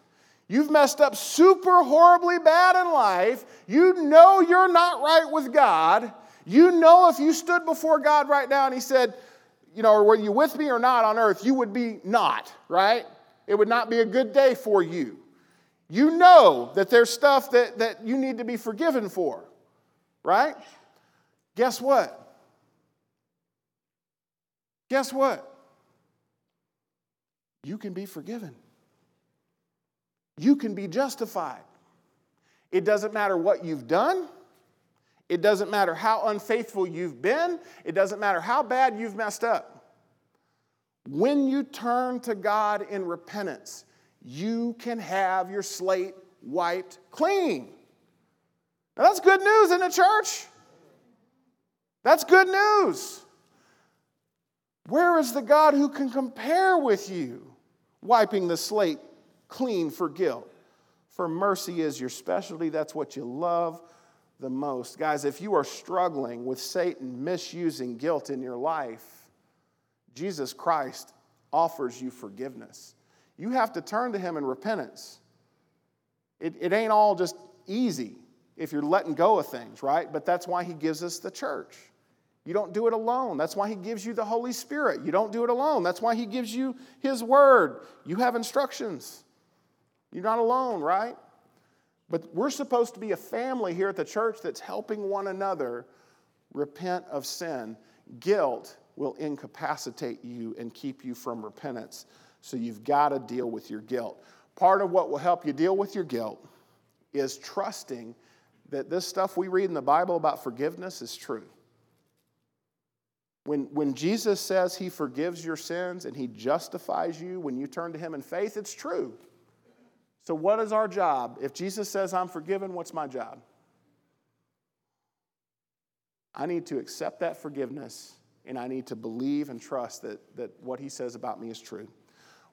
you've 0.47 0.71
messed 0.71 1.01
up 1.01 1.15
super 1.15 1.83
horribly 1.83 2.39
bad 2.39 2.75
in 2.75 2.91
life, 2.91 3.43
you 3.67 4.03
know 4.03 4.39
you're 4.39 4.71
not 4.71 5.01
right 5.01 5.31
with 5.31 5.53
God. 5.53 6.11
You 6.45 6.71
know 6.71 7.09
if 7.09 7.19
you 7.19 7.33
stood 7.33 7.65
before 7.65 7.99
God 7.99 8.29
right 8.29 8.49
now 8.49 8.65
and 8.65 8.73
He 8.73 8.81
said, 8.81 9.13
you 9.75 9.81
know, 9.81 10.03
were 10.03 10.15
you 10.15 10.31
with 10.31 10.57
me 10.57 10.69
or 10.69 10.79
not 10.79 11.05
on 11.05 11.17
earth, 11.17 11.45
you 11.45 11.53
would 11.55 11.73
be 11.73 11.99
not, 12.03 12.53
right? 12.67 13.05
It 13.47 13.55
would 13.55 13.67
not 13.67 13.89
be 13.89 13.99
a 13.99 14.05
good 14.05 14.33
day 14.33 14.55
for 14.55 14.81
you. 14.81 15.19
You 15.89 16.11
know 16.11 16.71
that 16.75 16.89
there's 16.89 17.09
stuff 17.09 17.51
that, 17.51 17.79
that 17.79 18.05
you 18.05 18.17
need 18.17 18.37
to 18.37 18.43
be 18.43 18.57
forgiven 18.57 19.09
for, 19.09 19.43
right? 20.23 20.55
Guess 21.55 21.81
what? 21.81 22.23
guess 24.93 25.11
what? 25.11 25.51
You 27.63 27.79
can 27.79 27.93
be 27.93 28.05
forgiven. 28.05 28.53
You 30.37 30.55
can 30.55 30.75
be 30.75 30.87
justified. 30.87 31.63
It 32.71 32.85
doesn't 32.85 33.11
matter 33.11 33.35
what 33.35 33.65
you've 33.65 33.87
done. 33.87 34.27
It 35.29 35.41
doesn't 35.41 35.71
matter 35.71 35.95
how 35.95 36.27
unfaithful 36.27 36.85
you've 36.85 37.23
been. 37.23 37.59
It 37.83 37.95
doesn't 37.95 38.19
matter 38.19 38.39
how 38.39 38.61
bad 38.61 38.99
you've 38.99 39.15
messed 39.15 39.43
up. 39.43 39.72
When 41.07 41.47
you 41.47 41.63
turn 41.63 42.19
to 42.21 42.35
God 42.35 42.85
in 42.89 43.05
repentance, 43.05 43.85
you 44.21 44.75
can 44.79 44.99
have 44.99 45.51
your 45.51 45.63
slate 45.63 46.15
wiped 46.41 46.99
clean. 47.11 47.73
Now, 48.95 49.03
that's 49.03 49.19
good 49.19 49.41
news 49.41 49.71
in 49.71 49.79
the 49.79 49.89
church. 49.89 50.45
That's 52.03 52.23
good 52.23 52.47
news. 52.47 53.21
Where 54.87 55.17
is 55.19 55.33
the 55.33 55.41
God 55.41 55.73
who 55.73 55.89
can 55.89 56.09
compare 56.09 56.77
with 56.77 57.09
you, 57.09 57.55
wiping 58.01 58.47
the 58.47 58.57
slate 58.57 58.99
clean 59.47 59.89
for 59.89 60.09
guilt? 60.09 60.53
For 61.09 61.27
mercy 61.27 61.81
is 61.81 61.99
your 61.99 62.09
specialty. 62.09 62.69
That's 62.69 62.95
what 62.95 63.15
you 63.15 63.23
love 63.23 63.81
the 64.39 64.49
most. 64.49 64.97
Guys, 64.97 65.25
if 65.25 65.41
you 65.41 65.53
are 65.53 65.63
struggling 65.63 66.45
with 66.45 66.59
Satan 66.59 67.23
misusing 67.23 67.97
guilt 67.97 68.29
in 68.29 68.41
your 68.41 68.57
life, 68.57 69.12
Jesus 70.13 70.53
Christ 70.53 71.13
offers 71.51 72.01
you 72.01 72.09
forgiveness. 72.09 72.95
You 73.37 73.51
have 73.51 73.73
to 73.73 73.81
turn 73.81 74.13
to 74.13 74.19
him 74.19 74.37
in 74.37 74.45
repentance. 74.45 75.19
It, 76.39 76.55
it 76.59 76.73
ain't 76.73 76.91
all 76.91 77.15
just 77.15 77.35
easy 77.67 78.15
if 78.57 78.71
you're 78.71 78.81
letting 78.81 79.15
go 79.15 79.39
of 79.39 79.47
things, 79.47 79.81
right? 79.81 80.11
But 80.11 80.25
that's 80.25 80.47
why 80.47 80.63
he 80.63 80.73
gives 80.73 81.03
us 81.03 81.19
the 81.19 81.31
church. 81.31 81.75
You 82.45 82.53
don't 82.53 82.73
do 82.73 82.87
it 82.87 82.93
alone. 82.93 83.37
That's 83.37 83.55
why 83.55 83.69
he 83.69 83.75
gives 83.75 84.05
you 84.05 84.13
the 84.13 84.25
Holy 84.25 84.51
Spirit. 84.51 85.05
You 85.05 85.11
don't 85.11 85.31
do 85.31 85.43
it 85.43 85.49
alone. 85.49 85.81
That's 85.81 86.01
why 86.01 86.13
he 86.15 86.25
gives 86.25 86.53
you 86.53 86.75
his 86.99 87.23
word. 87.23 87.81
You 88.05 88.17
have 88.17 88.35
instructions. 88.35 89.23
You're 90.11 90.23
not 90.23 90.39
alone, 90.39 90.81
right? 90.81 91.15
But 92.09 92.35
we're 92.35 92.49
supposed 92.49 92.93
to 92.95 92.99
be 92.99 93.11
a 93.11 93.17
family 93.17 93.73
here 93.73 93.89
at 93.89 93.95
the 93.95 94.05
church 94.05 94.37
that's 94.43 94.59
helping 94.59 95.09
one 95.09 95.27
another 95.27 95.85
repent 96.53 97.05
of 97.09 97.25
sin. 97.25 97.77
Guilt 98.19 98.77
will 98.95 99.15
incapacitate 99.15 100.23
you 100.23 100.55
and 100.59 100.73
keep 100.73 101.03
you 101.03 101.15
from 101.15 101.43
repentance. 101.43 102.05
So 102.41 102.57
you've 102.57 102.83
got 102.83 103.09
to 103.09 103.19
deal 103.19 103.49
with 103.49 103.69
your 103.69 103.81
guilt. 103.81 104.23
Part 104.55 104.81
of 104.81 104.91
what 104.91 105.09
will 105.09 105.17
help 105.17 105.45
you 105.45 105.53
deal 105.53 105.75
with 105.75 105.95
your 105.95 106.03
guilt 106.03 106.45
is 107.13 107.37
trusting 107.37 108.15
that 108.69 108.89
this 108.89 109.07
stuff 109.07 109.37
we 109.37 109.47
read 109.47 109.65
in 109.65 109.73
the 109.73 109.81
Bible 109.81 110.15
about 110.15 110.43
forgiveness 110.43 111.01
is 111.01 111.15
true. 111.15 111.45
When, 113.45 113.65
when 113.73 113.93
Jesus 113.93 114.39
says 114.39 114.75
he 114.75 114.89
forgives 114.89 115.43
your 115.43 115.57
sins 115.57 116.05
and 116.05 116.15
he 116.15 116.27
justifies 116.27 117.21
you 117.21 117.39
when 117.39 117.57
you 117.57 117.67
turn 117.67 117.91
to 117.93 117.99
him 117.99 118.13
in 118.13 118.21
faith, 118.21 118.57
it's 118.57 118.73
true. 118.73 119.13
So, 120.23 120.33
what 120.33 120.59
is 120.59 120.71
our 120.71 120.87
job? 120.87 121.37
If 121.41 121.53
Jesus 121.53 121.89
says 121.89 122.13
I'm 122.13 122.29
forgiven, 122.29 122.73
what's 122.73 122.93
my 122.93 123.07
job? 123.07 123.39
I 126.33 126.45
need 126.45 126.65
to 126.67 126.79
accept 126.79 127.19
that 127.19 127.35
forgiveness 127.37 128.15
and 128.45 128.57
I 128.57 128.67
need 128.67 128.87
to 128.87 128.95
believe 128.95 129.49
and 129.49 129.61
trust 129.61 130.01
that, 130.01 130.19
that 130.35 130.51
what 130.61 130.79
he 130.79 130.89
says 130.89 131.15
about 131.15 131.39
me 131.39 131.49
is 131.49 131.61
true. 131.61 131.87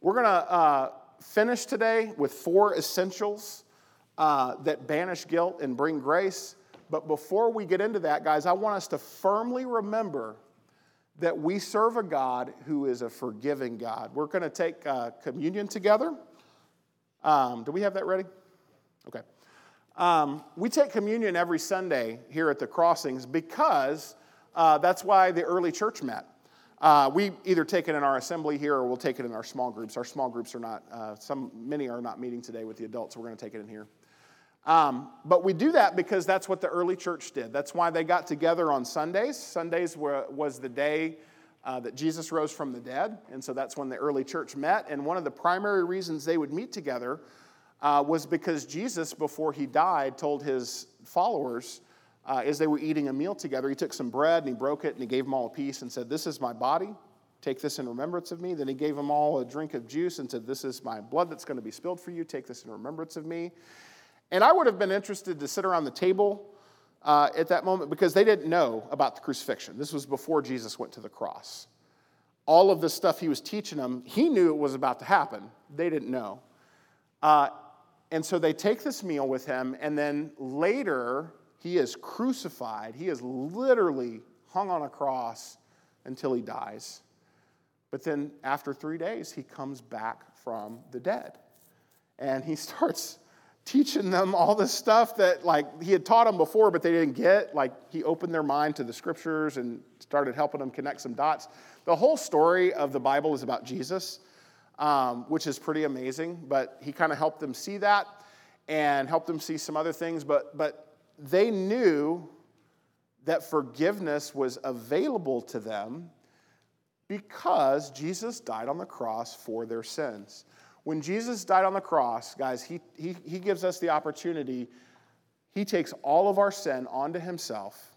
We're 0.00 0.14
going 0.14 0.24
to 0.24 0.30
uh, 0.52 0.90
finish 1.20 1.66
today 1.66 2.12
with 2.16 2.32
four 2.32 2.76
essentials 2.76 3.64
uh, 4.18 4.56
that 4.62 4.86
banish 4.86 5.26
guilt 5.26 5.60
and 5.60 5.76
bring 5.76 5.98
grace. 5.98 6.56
But 6.90 7.06
before 7.06 7.52
we 7.52 7.64
get 7.64 7.80
into 7.80 7.98
that, 8.00 8.24
guys, 8.24 8.46
I 8.46 8.52
want 8.52 8.76
us 8.76 8.88
to 8.88 8.98
firmly 8.98 9.64
remember 9.64 10.36
that 11.18 11.36
we 11.36 11.58
serve 11.58 11.96
a 11.96 12.02
God 12.02 12.52
who 12.66 12.86
is 12.86 13.02
a 13.02 13.10
forgiving 13.10 13.76
God. 13.76 14.10
We're 14.14 14.26
going 14.26 14.42
to 14.42 14.50
take 14.50 14.86
uh, 14.86 15.10
communion 15.22 15.68
together. 15.68 16.14
Um, 17.22 17.62
do 17.64 17.72
we 17.72 17.82
have 17.82 17.94
that 17.94 18.06
ready? 18.06 18.24
Okay. 19.06 19.20
Um, 19.96 20.42
we 20.56 20.70
take 20.70 20.90
communion 20.90 21.36
every 21.36 21.58
Sunday 21.58 22.20
here 22.30 22.48
at 22.48 22.58
the 22.58 22.66
crossings 22.66 23.26
because 23.26 24.16
uh, 24.54 24.78
that's 24.78 25.04
why 25.04 25.30
the 25.32 25.42
early 25.42 25.72
church 25.72 26.02
met. 26.02 26.26
Uh, 26.80 27.10
we 27.12 27.30
either 27.44 27.64
take 27.64 27.88
it 27.88 27.94
in 27.94 28.02
our 28.02 28.16
assembly 28.16 28.56
here 28.56 28.74
or 28.74 28.86
we'll 28.86 28.96
take 28.96 29.20
it 29.20 29.26
in 29.26 29.32
our 29.32 29.44
small 29.44 29.70
groups. 29.70 29.96
Our 29.96 30.04
small 30.04 30.30
groups 30.30 30.54
are 30.54 30.60
not, 30.60 30.82
uh, 30.90 31.14
some, 31.14 31.50
many 31.54 31.88
are 31.88 32.00
not 32.00 32.18
meeting 32.18 32.40
today 32.40 32.64
with 32.64 32.78
the 32.78 32.86
adults, 32.86 33.14
so 33.14 33.20
we're 33.20 33.26
going 33.26 33.36
to 33.36 33.44
take 33.44 33.54
it 33.54 33.60
in 33.60 33.68
here. 33.68 33.86
Um, 34.66 35.10
but 35.24 35.44
we 35.44 35.52
do 35.52 35.72
that 35.72 35.94
because 35.94 36.24
that's 36.24 36.48
what 36.48 36.60
the 36.60 36.68
early 36.68 36.96
church 36.96 37.32
did. 37.32 37.52
That's 37.52 37.74
why 37.74 37.90
they 37.90 38.04
got 38.04 38.26
together 38.26 38.72
on 38.72 38.84
Sundays. 38.84 39.36
Sundays 39.36 39.96
were, 39.96 40.26
was 40.30 40.58
the 40.58 40.68
day 40.68 41.18
uh, 41.64 41.80
that 41.80 41.94
Jesus 41.94 42.32
rose 42.32 42.50
from 42.50 42.72
the 42.72 42.80
dead, 42.80 43.18
and 43.30 43.42
so 43.42 43.52
that's 43.52 43.76
when 43.76 43.88
the 43.88 43.96
early 43.96 44.24
church 44.24 44.56
met. 44.56 44.86
And 44.88 45.04
one 45.04 45.16
of 45.16 45.24
the 45.24 45.30
primary 45.30 45.84
reasons 45.84 46.24
they 46.24 46.38
would 46.38 46.52
meet 46.52 46.72
together 46.72 47.20
uh, 47.82 48.02
was 48.06 48.26
because 48.26 48.64
Jesus, 48.64 49.12
before 49.12 49.52
he 49.52 49.66
died, 49.66 50.16
told 50.16 50.42
his 50.42 50.86
followers, 51.04 51.80
uh, 52.26 52.42
as 52.44 52.58
they 52.58 52.66
were 52.66 52.78
eating 52.78 53.08
a 53.08 53.12
meal 53.12 53.34
together, 53.34 53.68
he 53.68 53.74
took 53.74 53.92
some 53.92 54.10
bread 54.10 54.44
and 54.44 54.48
he 54.48 54.54
broke 54.54 54.84
it 54.84 54.92
and 54.92 55.00
he 55.00 55.06
gave 55.06 55.24
them 55.24 55.34
all 55.34 55.46
a 55.46 55.50
piece 55.50 55.82
and 55.82 55.90
said, 55.90 56.08
This 56.08 56.26
is 56.26 56.40
my 56.40 56.52
body. 56.52 56.94
Take 57.40 57.60
this 57.60 57.78
in 57.78 57.88
remembrance 57.88 58.32
of 58.32 58.40
me. 58.40 58.52
Then 58.52 58.68
he 58.68 58.74
gave 58.74 58.96
them 58.96 59.10
all 59.10 59.38
a 59.40 59.44
drink 59.44 59.72
of 59.74 59.88
juice 59.88 60.18
and 60.18 60.30
said, 60.30 60.46
This 60.46 60.64
is 60.64 60.84
my 60.84 61.00
blood 61.00 61.30
that's 61.30 61.44
going 61.44 61.56
to 61.56 61.62
be 61.62 61.70
spilled 61.70 62.00
for 62.00 62.10
you. 62.10 62.24
Take 62.24 62.46
this 62.46 62.64
in 62.64 62.70
remembrance 62.70 63.16
of 63.16 63.24
me. 63.24 63.52
And 64.30 64.44
I 64.44 64.52
would 64.52 64.66
have 64.66 64.78
been 64.78 64.92
interested 64.92 65.40
to 65.40 65.48
sit 65.48 65.64
around 65.64 65.84
the 65.84 65.90
table 65.90 66.46
uh, 67.02 67.30
at 67.36 67.48
that 67.48 67.64
moment 67.64 67.90
because 67.90 68.12
they 68.12 68.24
didn't 68.24 68.48
know 68.48 68.86
about 68.90 69.14
the 69.14 69.22
crucifixion. 69.22 69.78
This 69.78 69.92
was 69.92 70.06
before 70.06 70.42
Jesus 70.42 70.78
went 70.78 70.92
to 70.92 71.00
the 71.00 71.08
cross. 71.08 71.66
All 72.46 72.70
of 72.70 72.80
the 72.80 72.90
stuff 72.90 73.20
he 73.20 73.28
was 73.28 73.40
teaching 73.40 73.78
them, 73.78 74.02
he 74.04 74.28
knew 74.28 74.50
it 74.50 74.58
was 74.58 74.74
about 74.74 74.98
to 74.98 75.04
happen. 75.04 75.50
They 75.74 75.88
didn't 75.88 76.10
know. 76.10 76.40
Uh, 77.22 77.48
and 78.10 78.24
so 78.24 78.38
they 78.38 78.52
take 78.52 78.82
this 78.82 79.02
meal 79.04 79.28
with 79.28 79.46
him, 79.46 79.76
and 79.80 79.96
then 79.96 80.32
later, 80.36 81.32
he 81.62 81.76
is 81.76 81.94
crucified. 81.94 82.94
He 82.94 83.08
is 83.08 83.20
literally 83.22 84.20
hung 84.48 84.70
on 84.70 84.82
a 84.82 84.88
cross 84.88 85.58
until 86.04 86.32
he 86.32 86.40
dies. 86.40 87.02
But 87.90 88.02
then 88.02 88.30
after 88.44 88.72
three 88.72 88.98
days, 88.98 89.30
he 89.30 89.42
comes 89.42 89.80
back 89.80 90.34
from 90.42 90.80
the 90.90 91.00
dead. 91.00 91.38
And 92.18 92.44
he 92.44 92.56
starts 92.56 93.18
teaching 93.66 94.10
them 94.10 94.34
all 94.34 94.54
this 94.54 94.72
stuff 94.72 95.16
that 95.16 95.44
like 95.44 95.82
he 95.82 95.92
had 95.92 96.04
taught 96.04 96.24
them 96.24 96.38
before 96.38 96.70
but 96.70 96.80
they 96.80 96.90
didn't 96.90 97.12
get 97.12 97.54
like 97.54 97.72
he 97.90 98.02
opened 98.04 98.32
their 98.32 98.42
mind 98.42 98.74
to 98.74 98.82
the 98.82 98.92
scriptures 98.92 99.58
and 99.58 99.82
started 99.98 100.34
helping 100.34 100.58
them 100.58 100.70
connect 100.70 100.98
some 100.98 101.12
dots 101.12 101.46
the 101.84 101.94
whole 101.94 102.16
story 102.16 102.72
of 102.72 102.90
the 102.90 102.98
bible 102.98 103.34
is 103.34 103.42
about 103.42 103.62
jesus 103.62 104.20
um, 104.78 105.26
which 105.28 105.46
is 105.46 105.58
pretty 105.58 105.84
amazing 105.84 106.42
but 106.48 106.78
he 106.82 106.90
kind 106.90 107.12
of 107.12 107.18
helped 107.18 107.38
them 107.38 107.52
see 107.52 107.76
that 107.76 108.06
and 108.66 109.08
helped 109.08 109.26
them 109.26 109.38
see 109.38 109.58
some 109.58 109.76
other 109.76 109.92
things 109.92 110.24
but 110.24 110.56
but 110.56 110.89
they 111.20 111.50
knew 111.50 112.28
that 113.24 113.48
forgiveness 113.48 114.34
was 114.34 114.58
available 114.64 115.42
to 115.42 115.60
them 115.60 116.10
because 117.08 117.90
Jesus 117.90 118.40
died 118.40 118.68
on 118.68 118.78
the 118.78 118.86
cross 118.86 119.34
for 119.34 119.66
their 119.66 119.82
sins. 119.82 120.44
When 120.84 121.02
Jesus 121.02 121.44
died 121.44 121.64
on 121.64 121.74
the 121.74 121.80
cross, 121.80 122.34
guys, 122.34 122.62
he, 122.62 122.80
he, 122.96 123.14
he 123.26 123.38
gives 123.38 123.64
us 123.64 123.78
the 123.78 123.90
opportunity. 123.90 124.68
He 125.52 125.64
takes 125.64 125.92
all 126.02 126.30
of 126.30 126.38
our 126.38 126.50
sin 126.50 126.86
onto 126.88 127.18
himself, 127.18 127.96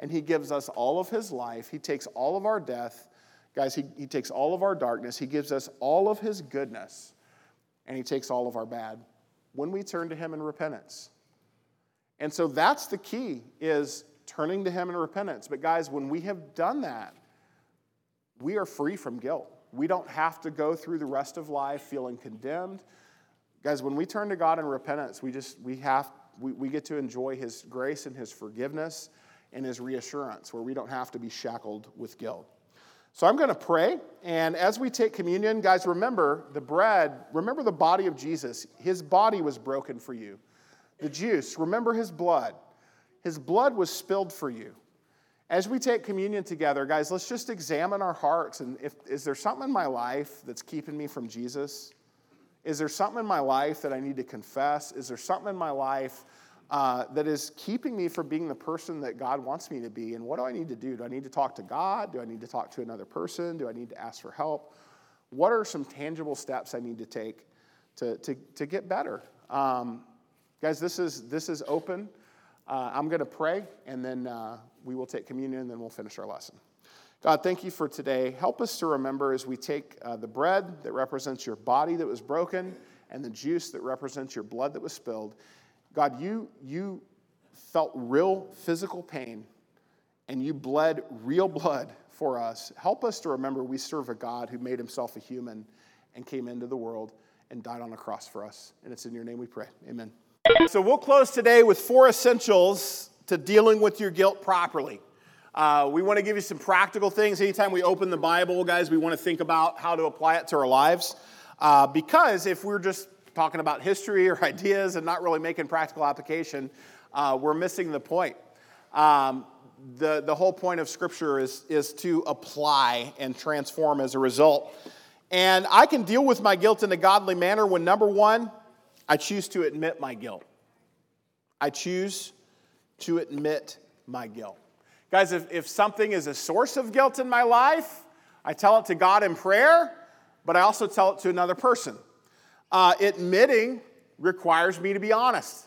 and 0.00 0.10
he 0.10 0.20
gives 0.20 0.50
us 0.50 0.68
all 0.70 0.98
of 0.98 1.08
his 1.08 1.30
life. 1.30 1.68
He 1.68 1.78
takes 1.78 2.06
all 2.08 2.36
of 2.36 2.46
our 2.46 2.58
death. 2.58 3.08
Guys, 3.54 3.74
he, 3.74 3.84
he 3.96 4.06
takes 4.06 4.30
all 4.30 4.54
of 4.54 4.62
our 4.62 4.74
darkness. 4.74 5.16
He 5.16 5.26
gives 5.26 5.52
us 5.52 5.68
all 5.78 6.08
of 6.08 6.18
his 6.18 6.42
goodness, 6.42 7.12
and 7.86 7.96
he 7.96 8.02
takes 8.02 8.30
all 8.30 8.48
of 8.48 8.56
our 8.56 8.66
bad 8.66 8.98
when 9.52 9.70
we 9.70 9.82
turn 9.82 10.08
to 10.08 10.16
him 10.16 10.34
in 10.34 10.42
repentance. 10.42 11.10
And 12.20 12.32
so 12.32 12.48
that's 12.48 12.86
the 12.86 12.98
key 12.98 13.42
is 13.60 14.04
turning 14.26 14.64
to 14.64 14.70
him 14.70 14.90
in 14.90 14.96
repentance. 14.96 15.48
But 15.48 15.60
guys, 15.60 15.90
when 15.90 16.08
we 16.08 16.20
have 16.22 16.54
done 16.54 16.80
that, 16.82 17.14
we 18.40 18.56
are 18.56 18.66
free 18.66 18.96
from 18.96 19.18
guilt. 19.18 19.50
We 19.72 19.86
don't 19.86 20.08
have 20.08 20.40
to 20.42 20.50
go 20.50 20.74
through 20.74 20.98
the 20.98 21.06
rest 21.06 21.36
of 21.36 21.48
life 21.48 21.82
feeling 21.82 22.16
condemned. 22.16 22.82
Guys, 23.62 23.82
when 23.82 23.96
we 23.96 24.06
turn 24.06 24.28
to 24.28 24.36
God 24.36 24.58
in 24.58 24.64
repentance, 24.64 25.22
we 25.22 25.32
just 25.32 25.60
we 25.60 25.76
have 25.76 26.10
we, 26.40 26.52
we 26.52 26.68
get 26.68 26.84
to 26.86 26.96
enjoy 26.96 27.36
his 27.36 27.64
grace 27.68 28.06
and 28.06 28.16
his 28.16 28.30
forgiveness 28.30 29.10
and 29.52 29.64
his 29.64 29.80
reassurance 29.80 30.52
where 30.52 30.62
we 30.62 30.74
don't 30.74 30.90
have 30.90 31.10
to 31.10 31.18
be 31.18 31.28
shackled 31.28 31.88
with 31.96 32.18
guilt. 32.18 32.46
So 33.12 33.26
I'm 33.26 33.36
going 33.36 33.48
to 33.48 33.54
pray. 33.54 33.98
And 34.22 34.54
as 34.54 34.78
we 34.78 34.90
take 34.90 35.12
communion, 35.12 35.60
guys, 35.60 35.86
remember 35.86 36.44
the 36.52 36.60
bread, 36.60 37.24
remember 37.32 37.62
the 37.62 37.72
body 37.72 38.06
of 38.06 38.16
Jesus. 38.16 38.66
His 38.78 39.02
body 39.02 39.42
was 39.42 39.58
broken 39.58 39.98
for 39.98 40.14
you 40.14 40.38
the 40.98 41.08
juice, 41.08 41.58
remember 41.58 41.92
his 41.92 42.10
blood. 42.10 42.54
His 43.22 43.38
blood 43.38 43.74
was 43.74 43.90
spilled 43.90 44.32
for 44.32 44.50
you. 44.50 44.74
As 45.50 45.68
we 45.68 45.78
take 45.78 46.02
communion 46.02 46.44
together, 46.44 46.84
guys, 46.84 47.10
let's 47.10 47.28
just 47.28 47.48
examine 47.48 48.02
our 48.02 48.12
hearts. 48.12 48.60
And 48.60 48.76
if, 48.82 48.94
is 49.06 49.24
there 49.24 49.34
something 49.34 49.64
in 49.64 49.72
my 49.72 49.86
life 49.86 50.42
that's 50.46 50.62
keeping 50.62 50.96
me 50.96 51.06
from 51.06 51.28
Jesus? 51.28 51.92
Is 52.64 52.78
there 52.78 52.88
something 52.88 53.20
in 53.20 53.26
my 53.26 53.40
life 53.40 53.80
that 53.82 53.92
I 53.92 54.00
need 54.00 54.16
to 54.16 54.24
confess? 54.24 54.92
Is 54.92 55.08
there 55.08 55.16
something 55.16 55.48
in 55.48 55.56
my 55.56 55.70
life 55.70 56.24
uh, 56.70 57.04
that 57.14 57.26
is 57.26 57.52
keeping 57.56 57.96
me 57.96 58.08
from 58.08 58.28
being 58.28 58.46
the 58.46 58.54
person 58.54 59.00
that 59.00 59.16
God 59.16 59.42
wants 59.42 59.70
me 59.70 59.80
to 59.80 59.88
be. 59.88 60.14
And 60.14 60.24
what 60.24 60.38
do 60.38 60.44
I 60.44 60.52
need 60.52 60.68
to 60.68 60.76
do? 60.76 60.96
Do 60.96 61.04
I 61.04 61.08
need 61.08 61.24
to 61.24 61.30
talk 61.30 61.54
to 61.56 61.62
God? 61.62 62.12
Do 62.12 62.20
I 62.20 62.26
need 62.26 62.40
to 62.42 62.46
talk 62.46 62.70
to 62.72 62.82
another 62.82 63.06
person? 63.06 63.56
Do 63.56 63.68
I 63.68 63.72
need 63.72 63.88
to 63.90 63.98
ask 63.98 64.20
for 64.20 64.30
help? 64.30 64.74
What 65.30 65.50
are 65.50 65.64
some 65.64 65.84
tangible 65.84 66.34
steps 66.34 66.74
I 66.74 66.80
need 66.80 66.98
to 66.98 67.06
take 67.06 67.46
to, 67.96 68.18
to, 68.18 68.34
to 68.34 68.66
get 68.66 68.88
better? 68.88 69.22
Um, 69.48 70.04
guys, 70.60 70.80
this 70.80 70.98
is, 70.98 71.28
this 71.28 71.48
is 71.48 71.62
open. 71.66 72.08
Uh, 72.66 72.90
I'm 72.92 73.08
going 73.08 73.20
to 73.20 73.26
pray, 73.26 73.64
and 73.86 74.04
then 74.04 74.26
uh, 74.26 74.58
we 74.84 74.94
will 74.94 75.06
take 75.06 75.26
communion, 75.26 75.62
and 75.62 75.70
then 75.70 75.80
we'll 75.80 75.88
finish 75.88 76.18
our 76.18 76.26
lesson. 76.26 76.56
God, 77.22 77.42
thank 77.42 77.64
you 77.64 77.70
for 77.70 77.88
today. 77.88 78.36
Help 78.38 78.60
us 78.60 78.78
to 78.78 78.86
remember 78.86 79.32
as 79.32 79.46
we 79.46 79.56
take 79.56 79.96
uh, 80.02 80.16
the 80.16 80.28
bread 80.28 80.82
that 80.84 80.92
represents 80.92 81.44
your 81.46 81.56
body 81.56 81.96
that 81.96 82.06
was 82.06 82.20
broken 82.20 82.76
and 83.10 83.24
the 83.24 83.30
juice 83.30 83.70
that 83.70 83.82
represents 83.82 84.36
your 84.36 84.44
blood 84.44 84.72
that 84.74 84.80
was 84.80 84.92
spilled. 84.92 85.34
God, 85.94 86.20
you, 86.20 86.48
you 86.62 87.02
felt 87.52 87.90
real 87.94 88.46
physical 88.52 89.02
pain 89.02 89.44
and 90.28 90.44
you 90.44 90.54
bled 90.54 91.02
real 91.10 91.48
blood 91.48 91.92
for 92.10 92.38
us. 92.38 92.72
Help 92.76 93.02
us 93.02 93.18
to 93.20 93.30
remember 93.30 93.64
we 93.64 93.78
serve 93.78 94.10
a 94.10 94.14
God 94.14 94.48
who 94.48 94.58
made 94.58 94.78
himself 94.78 95.16
a 95.16 95.20
human 95.20 95.64
and 96.14 96.24
came 96.24 96.46
into 96.46 96.66
the 96.66 96.76
world 96.76 97.12
and 97.50 97.62
died 97.62 97.80
on 97.80 97.92
a 97.92 97.96
cross 97.96 98.28
for 98.28 98.44
us. 98.44 98.74
And 98.84 98.92
it's 98.92 99.06
in 99.06 99.14
your 99.14 99.24
name 99.24 99.38
we 99.38 99.46
pray. 99.46 99.66
Amen. 99.88 100.12
So 100.68 100.80
we'll 100.80 100.98
close 100.98 101.30
today 101.30 101.62
with 101.62 101.78
four 101.78 102.08
essentials 102.08 103.10
to 103.26 103.36
dealing 103.36 103.80
with 103.80 104.00
your 104.00 104.10
guilt 104.10 104.40
properly. 104.40 105.00
Uh, 105.54 105.88
we 105.92 106.00
want 106.00 106.16
to 106.16 106.22
give 106.22 106.36
you 106.36 106.42
some 106.42 106.58
practical 106.58 107.10
things. 107.10 107.40
Anytime 107.40 107.70
we 107.70 107.82
open 107.82 108.08
the 108.08 108.16
Bible, 108.16 108.64
guys, 108.64 108.90
we 108.90 108.96
want 108.96 109.12
to 109.12 109.22
think 109.22 109.40
about 109.40 109.78
how 109.78 109.94
to 109.94 110.04
apply 110.04 110.36
it 110.36 110.48
to 110.48 110.56
our 110.56 110.66
lives. 110.66 111.16
Uh, 111.58 111.86
because 111.86 112.46
if 112.46 112.64
we're 112.64 112.78
just 112.78 113.08
talking 113.34 113.60
about 113.60 113.82
history 113.82 114.28
or 114.28 114.42
ideas 114.44 114.96
and 114.96 115.04
not 115.04 115.22
really 115.22 115.38
making 115.38 115.66
practical 115.68 116.04
application, 116.04 116.70
uh, 117.12 117.36
we're 117.38 117.54
missing 117.54 117.90
the 117.90 118.00
point. 118.00 118.36
Um, 118.94 119.44
the, 119.96 120.22
the 120.22 120.34
whole 120.34 120.52
point 120.52 120.80
of 120.80 120.88
Scripture 120.88 121.38
is, 121.38 121.64
is 121.68 121.92
to 121.94 122.20
apply 122.26 123.12
and 123.18 123.36
transform 123.36 124.00
as 124.00 124.14
a 124.14 124.18
result. 124.18 124.74
And 125.30 125.66
I 125.70 125.84
can 125.84 126.04
deal 126.04 126.24
with 126.24 126.40
my 126.40 126.56
guilt 126.56 126.82
in 126.82 126.90
a 126.92 126.96
godly 126.96 127.34
manner 127.34 127.66
when, 127.66 127.84
number 127.84 128.06
one, 128.06 128.50
I 129.08 129.16
choose 129.16 129.48
to 129.48 129.62
admit 129.62 130.00
my 130.00 130.14
guilt. 130.14 130.44
I 131.60 131.70
choose 131.70 132.32
to 132.98 133.18
admit 133.18 133.78
my 134.06 134.26
guilt. 134.26 134.58
Guys, 135.10 135.32
if, 135.32 135.50
if 135.50 135.66
something 135.66 136.12
is 136.12 136.26
a 136.26 136.34
source 136.34 136.76
of 136.76 136.92
guilt 136.92 137.18
in 137.18 137.28
my 137.28 137.42
life, 137.42 138.04
I 138.44 138.52
tell 138.52 138.78
it 138.78 138.86
to 138.86 138.94
God 138.94 139.22
in 139.22 139.34
prayer, 139.34 139.92
but 140.44 140.56
I 140.56 140.60
also 140.60 140.86
tell 140.86 141.12
it 141.12 141.20
to 141.20 141.30
another 141.30 141.54
person. 141.54 141.96
Uh, 142.70 142.94
admitting 143.00 143.80
requires 144.18 144.78
me 144.80 144.92
to 144.92 145.00
be 145.00 145.12
honest. 145.12 145.66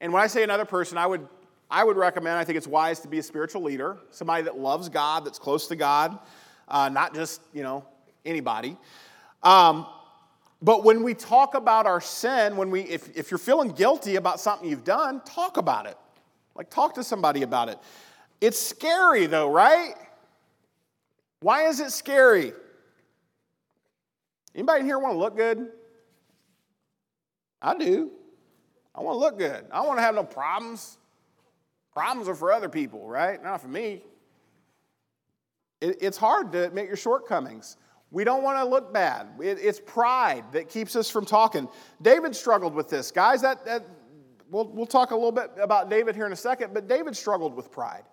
And 0.00 0.12
when 0.12 0.22
I 0.22 0.26
say 0.26 0.42
another 0.42 0.64
person, 0.64 0.96
I 0.96 1.06
would, 1.06 1.26
I 1.70 1.84
would 1.84 1.96
recommend, 1.96 2.38
I 2.38 2.44
think 2.44 2.56
it's 2.56 2.66
wise 2.66 3.00
to 3.00 3.08
be 3.08 3.18
a 3.18 3.22
spiritual 3.22 3.62
leader, 3.62 3.98
somebody 4.10 4.42
that 4.44 4.58
loves 4.58 4.88
God, 4.88 5.24
that's 5.24 5.38
close 5.38 5.66
to 5.68 5.76
God, 5.76 6.18
uh, 6.68 6.88
not 6.88 7.14
just, 7.14 7.42
you 7.52 7.62
know, 7.62 7.84
anybody. 8.24 8.76
Um, 9.42 9.86
but 10.64 10.82
when 10.82 11.02
we 11.02 11.12
talk 11.12 11.54
about 11.54 11.84
our 11.84 12.00
sin, 12.00 12.56
when 12.56 12.70
we, 12.70 12.80
if, 12.80 13.14
if 13.14 13.30
you're 13.30 13.36
feeling 13.36 13.68
guilty 13.68 14.16
about 14.16 14.40
something 14.40 14.66
you've 14.66 14.82
done, 14.82 15.20
talk 15.26 15.58
about 15.58 15.84
it. 15.84 15.98
Like, 16.54 16.70
talk 16.70 16.94
to 16.94 17.04
somebody 17.04 17.42
about 17.42 17.68
it. 17.68 17.78
It's 18.40 18.58
scary, 18.58 19.26
though, 19.26 19.50
right? 19.50 19.92
Why 21.40 21.68
is 21.68 21.80
it 21.80 21.90
scary? 21.90 22.54
Anybody 24.54 24.80
in 24.80 24.86
here 24.86 24.98
want 24.98 25.12
to 25.12 25.18
look 25.18 25.36
good? 25.36 25.68
I 27.60 27.76
do. 27.76 28.10
I 28.94 29.02
want 29.02 29.16
to 29.16 29.20
look 29.20 29.38
good. 29.38 29.66
I 29.70 29.82
want 29.82 29.98
to 29.98 30.02
have 30.02 30.14
no 30.14 30.24
problems. 30.24 30.96
Problems 31.92 32.26
are 32.26 32.34
for 32.34 32.50
other 32.50 32.70
people, 32.70 33.06
right? 33.06 33.42
Not 33.42 33.60
for 33.60 33.68
me. 33.68 34.00
It, 35.82 35.98
it's 36.00 36.16
hard 36.16 36.52
to 36.52 36.64
admit 36.64 36.86
your 36.86 36.96
shortcomings. 36.96 37.76
We 38.14 38.22
don't 38.22 38.44
want 38.44 38.58
to 38.58 38.64
look 38.64 38.92
bad. 38.92 39.26
It, 39.40 39.58
it's 39.60 39.80
pride 39.80 40.44
that 40.52 40.68
keeps 40.68 40.94
us 40.94 41.10
from 41.10 41.26
talking. 41.26 41.66
David 42.00 42.36
struggled 42.36 42.72
with 42.72 42.88
this. 42.88 43.10
Guys, 43.10 43.42
that, 43.42 43.64
that 43.64 43.84
we'll, 44.52 44.68
we'll 44.68 44.86
talk 44.86 45.10
a 45.10 45.16
little 45.16 45.32
bit 45.32 45.50
about 45.60 45.90
David 45.90 46.14
here 46.14 46.24
in 46.24 46.30
a 46.30 46.36
second, 46.36 46.72
but 46.72 46.86
David 46.86 47.16
struggled 47.16 47.56
with 47.56 47.72
pride. 47.72 48.04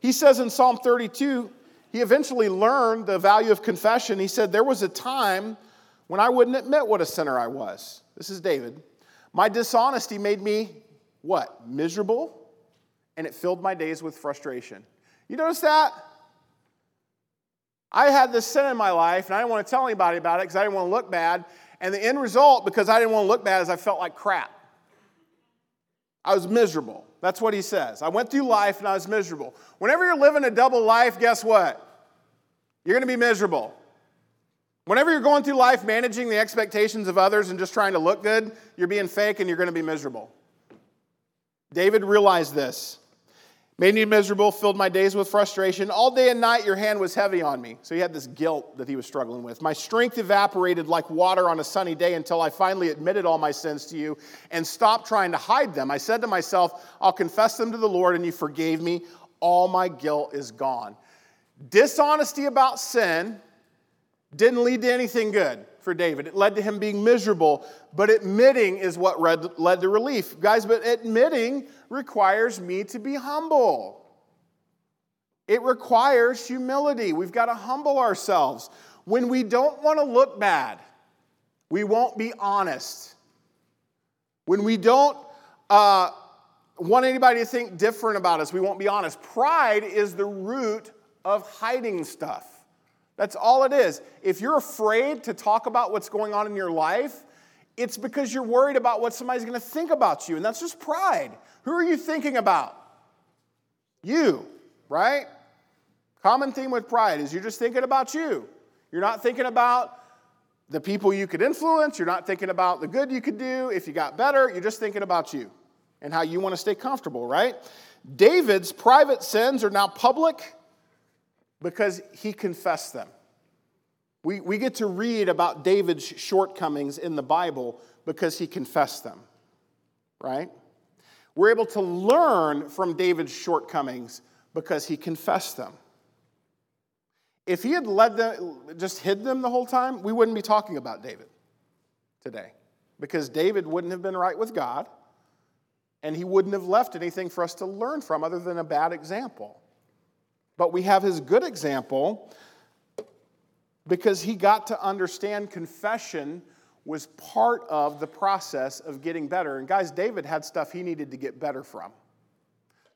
He 0.00 0.12
says 0.12 0.40
in 0.40 0.48
Psalm 0.48 0.78
32, 0.78 1.50
he 1.92 2.00
eventually 2.00 2.48
learned 2.48 3.04
the 3.04 3.18
value 3.18 3.52
of 3.52 3.60
confession. 3.60 4.18
He 4.18 4.28
said, 4.28 4.50
There 4.50 4.64
was 4.64 4.82
a 4.82 4.88
time 4.88 5.58
when 6.06 6.20
I 6.20 6.30
wouldn't 6.30 6.56
admit 6.56 6.86
what 6.86 7.02
a 7.02 7.06
sinner 7.06 7.38
I 7.38 7.46
was. 7.46 8.00
This 8.16 8.30
is 8.30 8.40
David. 8.40 8.82
My 9.34 9.50
dishonesty 9.50 10.16
made 10.16 10.40
me 10.40 10.70
what? 11.20 11.68
Miserable, 11.68 12.48
and 13.18 13.26
it 13.26 13.34
filled 13.34 13.62
my 13.62 13.74
days 13.74 14.02
with 14.02 14.16
frustration. 14.16 14.86
You 15.28 15.36
notice 15.36 15.60
that? 15.60 15.92
I 17.92 18.10
had 18.10 18.32
this 18.32 18.46
sin 18.46 18.66
in 18.66 18.76
my 18.76 18.90
life, 18.90 19.26
and 19.26 19.34
I 19.34 19.40
didn't 19.40 19.50
want 19.50 19.66
to 19.66 19.70
tell 19.70 19.86
anybody 19.86 20.18
about 20.18 20.40
it 20.40 20.44
because 20.44 20.56
I 20.56 20.62
didn't 20.62 20.74
want 20.74 20.86
to 20.86 20.90
look 20.90 21.10
bad. 21.10 21.44
And 21.80 21.92
the 21.92 22.04
end 22.04 22.20
result, 22.20 22.64
because 22.64 22.88
I 22.88 22.98
didn't 22.98 23.12
want 23.12 23.24
to 23.24 23.28
look 23.28 23.44
bad, 23.44 23.62
is 23.62 23.68
I 23.68 23.76
felt 23.76 23.98
like 23.98 24.14
crap. 24.14 24.50
I 26.24 26.34
was 26.34 26.46
miserable. 26.46 27.06
That's 27.20 27.40
what 27.40 27.54
he 27.54 27.62
says. 27.62 28.02
I 28.02 28.08
went 28.08 28.30
through 28.30 28.42
life 28.42 28.78
and 28.78 28.88
I 28.88 28.94
was 28.94 29.08
miserable. 29.08 29.54
Whenever 29.78 30.04
you're 30.04 30.18
living 30.18 30.44
a 30.44 30.50
double 30.50 30.82
life, 30.82 31.18
guess 31.18 31.42
what? 31.42 31.86
You're 32.84 32.94
going 32.94 33.02
to 33.02 33.06
be 33.06 33.16
miserable. 33.16 33.74
Whenever 34.84 35.10
you're 35.10 35.20
going 35.20 35.42
through 35.42 35.54
life 35.54 35.84
managing 35.84 36.28
the 36.28 36.38
expectations 36.38 37.08
of 37.08 37.18
others 37.18 37.50
and 37.50 37.58
just 37.58 37.72
trying 37.72 37.92
to 37.92 37.98
look 37.98 38.22
good, 38.22 38.52
you're 38.76 38.88
being 38.88 39.08
fake 39.08 39.40
and 39.40 39.48
you're 39.48 39.56
going 39.56 39.68
to 39.68 39.72
be 39.72 39.82
miserable. 39.82 40.30
David 41.72 42.04
realized 42.04 42.54
this 42.54 42.98
made 43.80 43.94
me 43.94 44.04
miserable, 44.04 44.52
filled 44.52 44.76
my 44.76 44.90
days 44.90 45.14
with 45.14 45.26
frustration. 45.26 45.90
All 45.90 46.10
day 46.14 46.28
and 46.28 46.38
night, 46.38 46.66
your 46.66 46.76
hand 46.76 47.00
was 47.00 47.14
heavy 47.14 47.40
on 47.40 47.62
me. 47.62 47.78
So 47.80 47.94
he 47.94 48.00
had 48.02 48.12
this 48.12 48.26
guilt 48.26 48.76
that 48.76 48.86
he 48.86 48.94
was 48.94 49.06
struggling 49.06 49.42
with. 49.42 49.62
My 49.62 49.72
strength 49.72 50.18
evaporated 50.18 50.86
like 50.86 51.08
water 51.08 51.48
on 51.48 51.60
a 51.60 51.64
sunny 51.64 51.94
day 51.94 52.12
until 52.12 52.42
I 52.42 52.50
finally 52.50 52.90
admitted 52.90 53.24
all 53.24 53.38
my 53.38 53.50
sins 53.50 53.86
to 53.86 53.96
you 53.96 54.18
and 54.50 54.66
stopped 54.66 55.08
trying 55.08 55.32
to 55.32 55.38
hide 55.38 55.72
them. 55.72 55.90
I 55.90 55.96
said 55.96 56.20
to 56.20 56.26
myself, 56.26 56.94
I'll 57.00 57.10
confess 57.10 57.56
them 57.56 57.72
to 57.72 57.78
the 57.78 57.88
Lord, 57.88 58.16
and 58.16 58.26
you 58.26 58.32
forgave 58.32 58.82
me. 58.82 59.06
All 59.40 59.66
my 59.66 59.88
guilt 59.88 60.34
is 60.34 60.50
gone. 60.50 60.94
Dishonesty 61.70 62.44
about 62.44 62.78
sin 62.78 63.40
didn't 64.36 64.62
lead 64.62 64.82
to 64.82 64.92
anything 64.92 65.30
good 65.32 65.64
for 65.80 65.94
David. 65.94 66.26
It 66.26 66.36
led 66.36 66.54
to 66.56 66.60
him 66.60 66.78
being 66.78 67.02
miserable, 67.02 67.66
but 67.94 68.10
admitting 68.10 68.76
is 68.76 68.98
what 68.98 69.18
led 69.58 69.80
to 69.80 69.88
relief. 69.88 70.38
Guys, 70.38 70.66
but 70.66 70.86
admitting 70.86 71.68
requires 71.90 72.60
me 72.60 72.84
to 72.84 72.98
be 72.98 73.14
humble. 73.14 74.06
It 75.48 75.60
requires 75.62 76.46
humility. 76.46 77.12
We've 77.12 77.32
got 77.32 77.46
to 77.46 77.54
humble 77.54 77.98
ourselves. 77.98 78.70
When 79.04 79.28
we 79.28 79.42
don't 79.42 79.82
want 79.82 79.98
to 79.98 80.04
look 80.04 80.38
bad, 80.38 80.78
we 81.68 81.84
won't 81.84 82.16
be 82.16 82.32
honest. 82.38 83.16
When 84.46 84.62
we 84.62 84.76
don't 84.76 85.18
uh, 85.68 86.10
want 86.78 87.04
anybody 87.04 87.40
to 87.40 87.46
think 87.46 87.76
different 87.76 88.16
about 88.16 88.40
us, 88.40 88.52
we 88.52 88.60
won't 88.60 88.78
be 88.78 88.88
honest. 88.88 89.20
Pride 89.20 89.82
is 89.82 90.14
the 90.14 90.24
root 90.24 90.92
of 91.24 91.50
hiding 91.50 92.04
stuff. 92.04 92.46
That's 93.16 93.36
all 93.36 93.64
it 93.64 93.72
is. 93.72 94.00
If 94.22 94.40
you're 94.40 94.56
afraid 94.56 95.24
to 95.24 95.34
talk 95.34 95.66
about 95.66 95.92
what's 95.92 96.08
going 96.08 96.32
on 96.32 96.46
in 96.46 96.54
your 96.54 96.70
life, 96.70 97.24
it's 97.76 97.96
because 97.96 98.32
you're 98.32 98.42
worried 98.42 98.76
about 98.76 99.00
what 99.00 99.12
somebody's 99.12 99.44
going 99.44 99.60
to 99.60 99.66
think 99.66 99.90
about 99.90 100.28
you, 100.28 100.36
and 100.36 100.44
that's 100.44 100.60
just 100.60 100.78
pride. 100.78 101.32
Who 101.62 101.72
are 101.72 101.84
you 101.84 101.96
thinking 101.96 102.36
about? 102.36 102.76
You, 104.02 104.46
right? 104.88 105.26
Common 106.22 106.52
theme 106.52 106.70
with 106.70 106.88
pride 106.88 107.20
is 107.20 107.32
you're 107.32 107.42
just 107.42 107.58
thinking 107.58 107.82
about 107.82 108.14
you. 108.14 108.48
You're 108.92 109.00
not 109.00 109.22
thinking 109.22 109.46
about 109.46 109.98
the 110.68 110.80
people 110.80 111.12
you 111.12 111.26
could 111.26 111.42
influence. 111.42 111.98
You're 111.98 112.06
not 112.06 112.26
thinking 112.26 112.50
about 112.50 112.80
the 112.80 112.88
good 112.88 113.10
you 113.10 113.20
could 113.20 113.38
do 113.38 113.70
if 113.70 113.86
you 113.86 113.92
got 113.92 114.16
better. 114.16 114.48
You're 114.50 114.62
just 114.62 114.80
thinking 114.80 115.02
about 115.02 115.32
you 115.32 115.50
and 116.02 116.12
how 116.12 116.22
you 116.22 116.40
want 116.40 116.52
to 116.52 116.56
stay 116.56 116.74
comfortable, 116.74 117.26
right? 117.26 117.56
David's 118.16 118.72
private 118.72 119.22
sins 119.22 119.64
are 119.64 119.70
now 119.70 119.88
public 119.88 120.54
because 121.60 122.00
he 122.12 122.32
confessed 122.32 122.92
them. 122.92 123.08
We, 124.22 124.40
we 124.40 124.58
get 124.58 124.76
to 124.76 124.86
read 124.86 125.28
about 125.28 125.64
David's 125.64 126.04
shortcomings 126.04 126.98
in 126.98 127.16
the 127.16 127.22
Bible 127.22 127.80
because 128.04 128.38
he 128.38 128.46
confessed 128.46 129.04
them, 129.04 129.20
right? 130.20 130.50
We're 131.40 131.52
able 131.52 131.64
to 131.68 131.80
learn 131.80 132.68
from 132.68 132.98
David's 132.98 133.34
shortcomings 133.34 134.20
because 134.52 134.86
he 134.86 134.98
confessed 134.98 135.56
them. 135.56 135.72
If 137.46 137.62
he 137.62 137.70
had 137.70 137.86
led 137.86 138.18
them, 138.18 138.58
just 138.76 138.98
hid 138.98 139.24
them 139.24 139.40
the 139.40 139.48
whole 139.48 139.64
time, 139.64 140.02
we 140.02 140.12
wouldn't 140.12 140.34
be 140.34 140.42
talking 140.42 140.76
about 140.76 141.02
David 141.02 141.28
today 142.20 142.52
because 143.00 143.30
David 143.30 143.66
wouldn't 143.66 143.90
have 143.90 144.02
been 144.02 144.18
right 144.18 144.38
with 144.38 144.54
God 144.54 144.86
and 146.02 146.14
he 146.14 146.24
wouldn't 146.24 146.52
have 146.52 146.64
left 146.64 146.94
anything 146.94 147.30
for 147.30 147.42
us 147.42 147.54
to 147.54 147.64
learn 147.64 148.02
from 148.02 148.22
other 148.22 148.38
than 148.38 148.58
a 148.58 148.64
bad 148.64 148.92
example. 148.92 149.62
But 150.58 150.74
we 150.74 150.82
have 150.82 151.02
his 151.02 151.22
good 151.22 151.42
example 151.42 152.34
because 153.88 154.20
he 154.20 154.36
got 154.36 154.66
to 154.66 154.82
understand 154.84 155.50
confession 155.50 156.42
was 156.90 157.06
part 157.06 157.62
of 157.70 158.00
the 158.00 158.06
process 158.06 158.80
of 158.80 159.00
getting 159.00 159.28
better. 159.28 159.58
And 159.58 159.68
guys, 159.68 159.92
David 159.92 160.26
had 160.26 160.44
stuff 160.44 160.72
he 160.72 160.82
needed 160.82 161.12
to 161.12 161.16
get 161.16 161.38
better 161.38 161.62
from. 161.62 161.92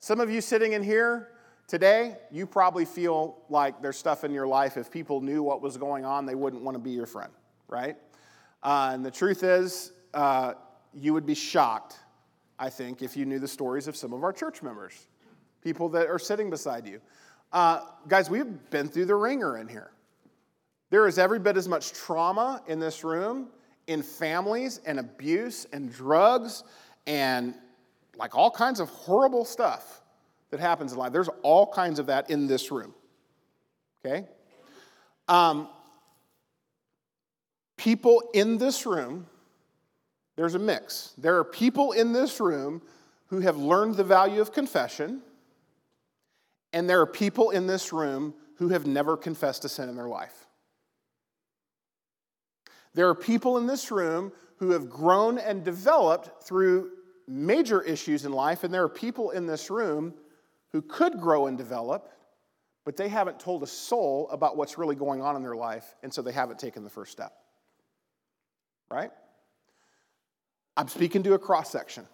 Some 0.01 0.19
of 0.19 0.29
you 0.29 0.41
sitting 0.41 0.73
in 0.73 0.83
here 0.83 1.29
today, 1.69 2.17
you 2.33 2.45
probably 2.45 2.85
feel 2.87 3.45
like 3.49 3.81
there's 3.81 3.97
stuff 3.97 4.25
in 4.25 4.33
your 4.33 4.49
life, 4.49 4.77
if 4.77 4.91
people 4.91 5.21
knew 5.21 5.45
what 5.45 5.63
was 5.63 5.77
going 5.77 6.05
on, 6.05 6.27
they 6.27 6.35
wouldn't 6.35 6.65
want 6.65 6.75
to 6.75 6.81
be 6.81 6.91
your 6.91 7.07
friend, 7.07 7.31
right? 7.69 7.95
Uh, 8.65 8.91
and 8.93 9.07
the 9.07 9.13
truth 9.13 9.45
is, 9.45 9.93
uh, 10.13 10.55
you 10.93 11.13
would 11.13 11.25
be 11.25 11.35
shocked, 11.35 12.01
I 12.59 12.71
think, 12.71 13.01
if 13.01 13.17
you 13.17 13.25
knew 13.25 13.39
the 13.39 13.47
stories 13.47 13.87
of 13.87 13.95
some 13.95 14.13
of 14.13 14.25
our 14.25 14.33
church 14.33 14.61
members, 14.61 15.07
people 15.63 15.89
that 15.91 16.09
are 16.09 16.19
sitting 16.19 16.51
beside 16.51 16.85
you. 16.85 17.01
Uh, 17.53 17.83
guys, 18.09 18.29
we've 18.29 18.59
been 18.71 18.89
through 18.89 19.07
the 19.07 19.15
wringer 19.15 19.57
in 19.59 19.69
here. 19.69 19.93
There 20.91 21.07
is 21.07 21.17
every 21.17 21.39
bit 21.39 21.57
as 21.57 21.69
much 21.69 21.93
trauma 21.93 22.61
in 22.67 22.81
this 22.81 23.05
room, 23.05 23.51
in 23.87 24.03
families, 24.03 24.81
and 24.87 24.99
abuse, 24.99 25.67
and 25.73 25.93
drugs, 25.93 26.65
and 27.07 27.55
like 28.17 28.35
all 28.35 28.51
kinds 28.51 28.81
of 28.81 28.89
horrible 28.89 29.45
stuff 29.45 30.03
that 30.51 30.61
happens 30.61 30.93
in 30.93 30.99
life. 30.99 31.13
There's 31.13 31.31
all 31.43 31.67
kinds 31.67 31.99
of 31.99 32.07
that 32.07 32.31
in 32.31 32.47
this 32.47 32.71
room. 32.71 32.95
Okay? 34.05 34.27
Um, 35.29 35.69
people 37.77 38.23
in 38.35 38.59
this 38.59 38.87
room, 38.87 39.27
there's 40.37 40.55
a 40.55 40.59
mix. 40.59 41.13
There 41.19 41.39
are 41.39 41.45
people 41.45 41.93
in 41.93 42.13
this 42.13 42.41
room 42.41 42.83
who 43.27 43.41
have 43.41 43.57
learned 43.57 43.97
the 43.97 44.05
value 44.05 44.41
of 44.41 44.53
confession, 44.53 45.23
and 46.73 46.89
there 46.89 47.01
are 47.01 47.07
people 47.07 47.51
in 47.51 47.67
this 47.67 47.93
room 47.93 48.35
who 48.57 48.69
have 48.69 48.87
never 48.87 49.17
confessed 49.17 49.65
a 49.65 49.69
sin 49.69 49.89
in 49.89 49.97
their 49.97 50.09
life. 50.09 50.44
There 52.95 53.09
are 53.09 53.15
people 53.15 53.59
in 53.59 53.67
this 53.67 53.91
room 53.91 54.33
who 54.57 54.71
have 54.71 54.89
grown 54.89 55.39
and 55.39 55.65
developed 55.65 56.45
through 56.45 56.91
major 57.27 57.83
issues 57.83 58.25
in 58.25 58.33
life, 58.33 58.65
and 58.65 58.73
there 58.73 58.85
are 58.85 58.89
people 58.89 59.31
in 59.31 59.47
this 59.47 59.71
room 59.71 60.15
who 60.71 60.83
could 60.83 61.21
grow 61.21 61.47
and 61.47 61.59
develop, 61.59 62.11
but 62.85 62.97
they 62.97 63.09
haven't 63.09 63.41
told 63.41 63.63
a 63.63 63.67
soul 63.67 64.29
about 64.31 64.57
what's 64.57 64.79
really 64.79 64.95
going 64.95 65.23
on 65.23 65.37
in 65.37 65.43
their 65.43 65.57
life, 65.57 65.95
and 66.03 66.13
so 66.13 66.23
they 66.23 66.33
haven't 66.33 66.59
taken 66.59 66.85
the 66.85 66.91
first 66.91 67.13
step. 67.13 67.33
Right? 68.91 69.11
I'm 70.77 70.89
speaking 70.89 71.23
to 71.25 71.35
a 71.35 71.39
cross 71.39 71.71
section. 71.71 72.07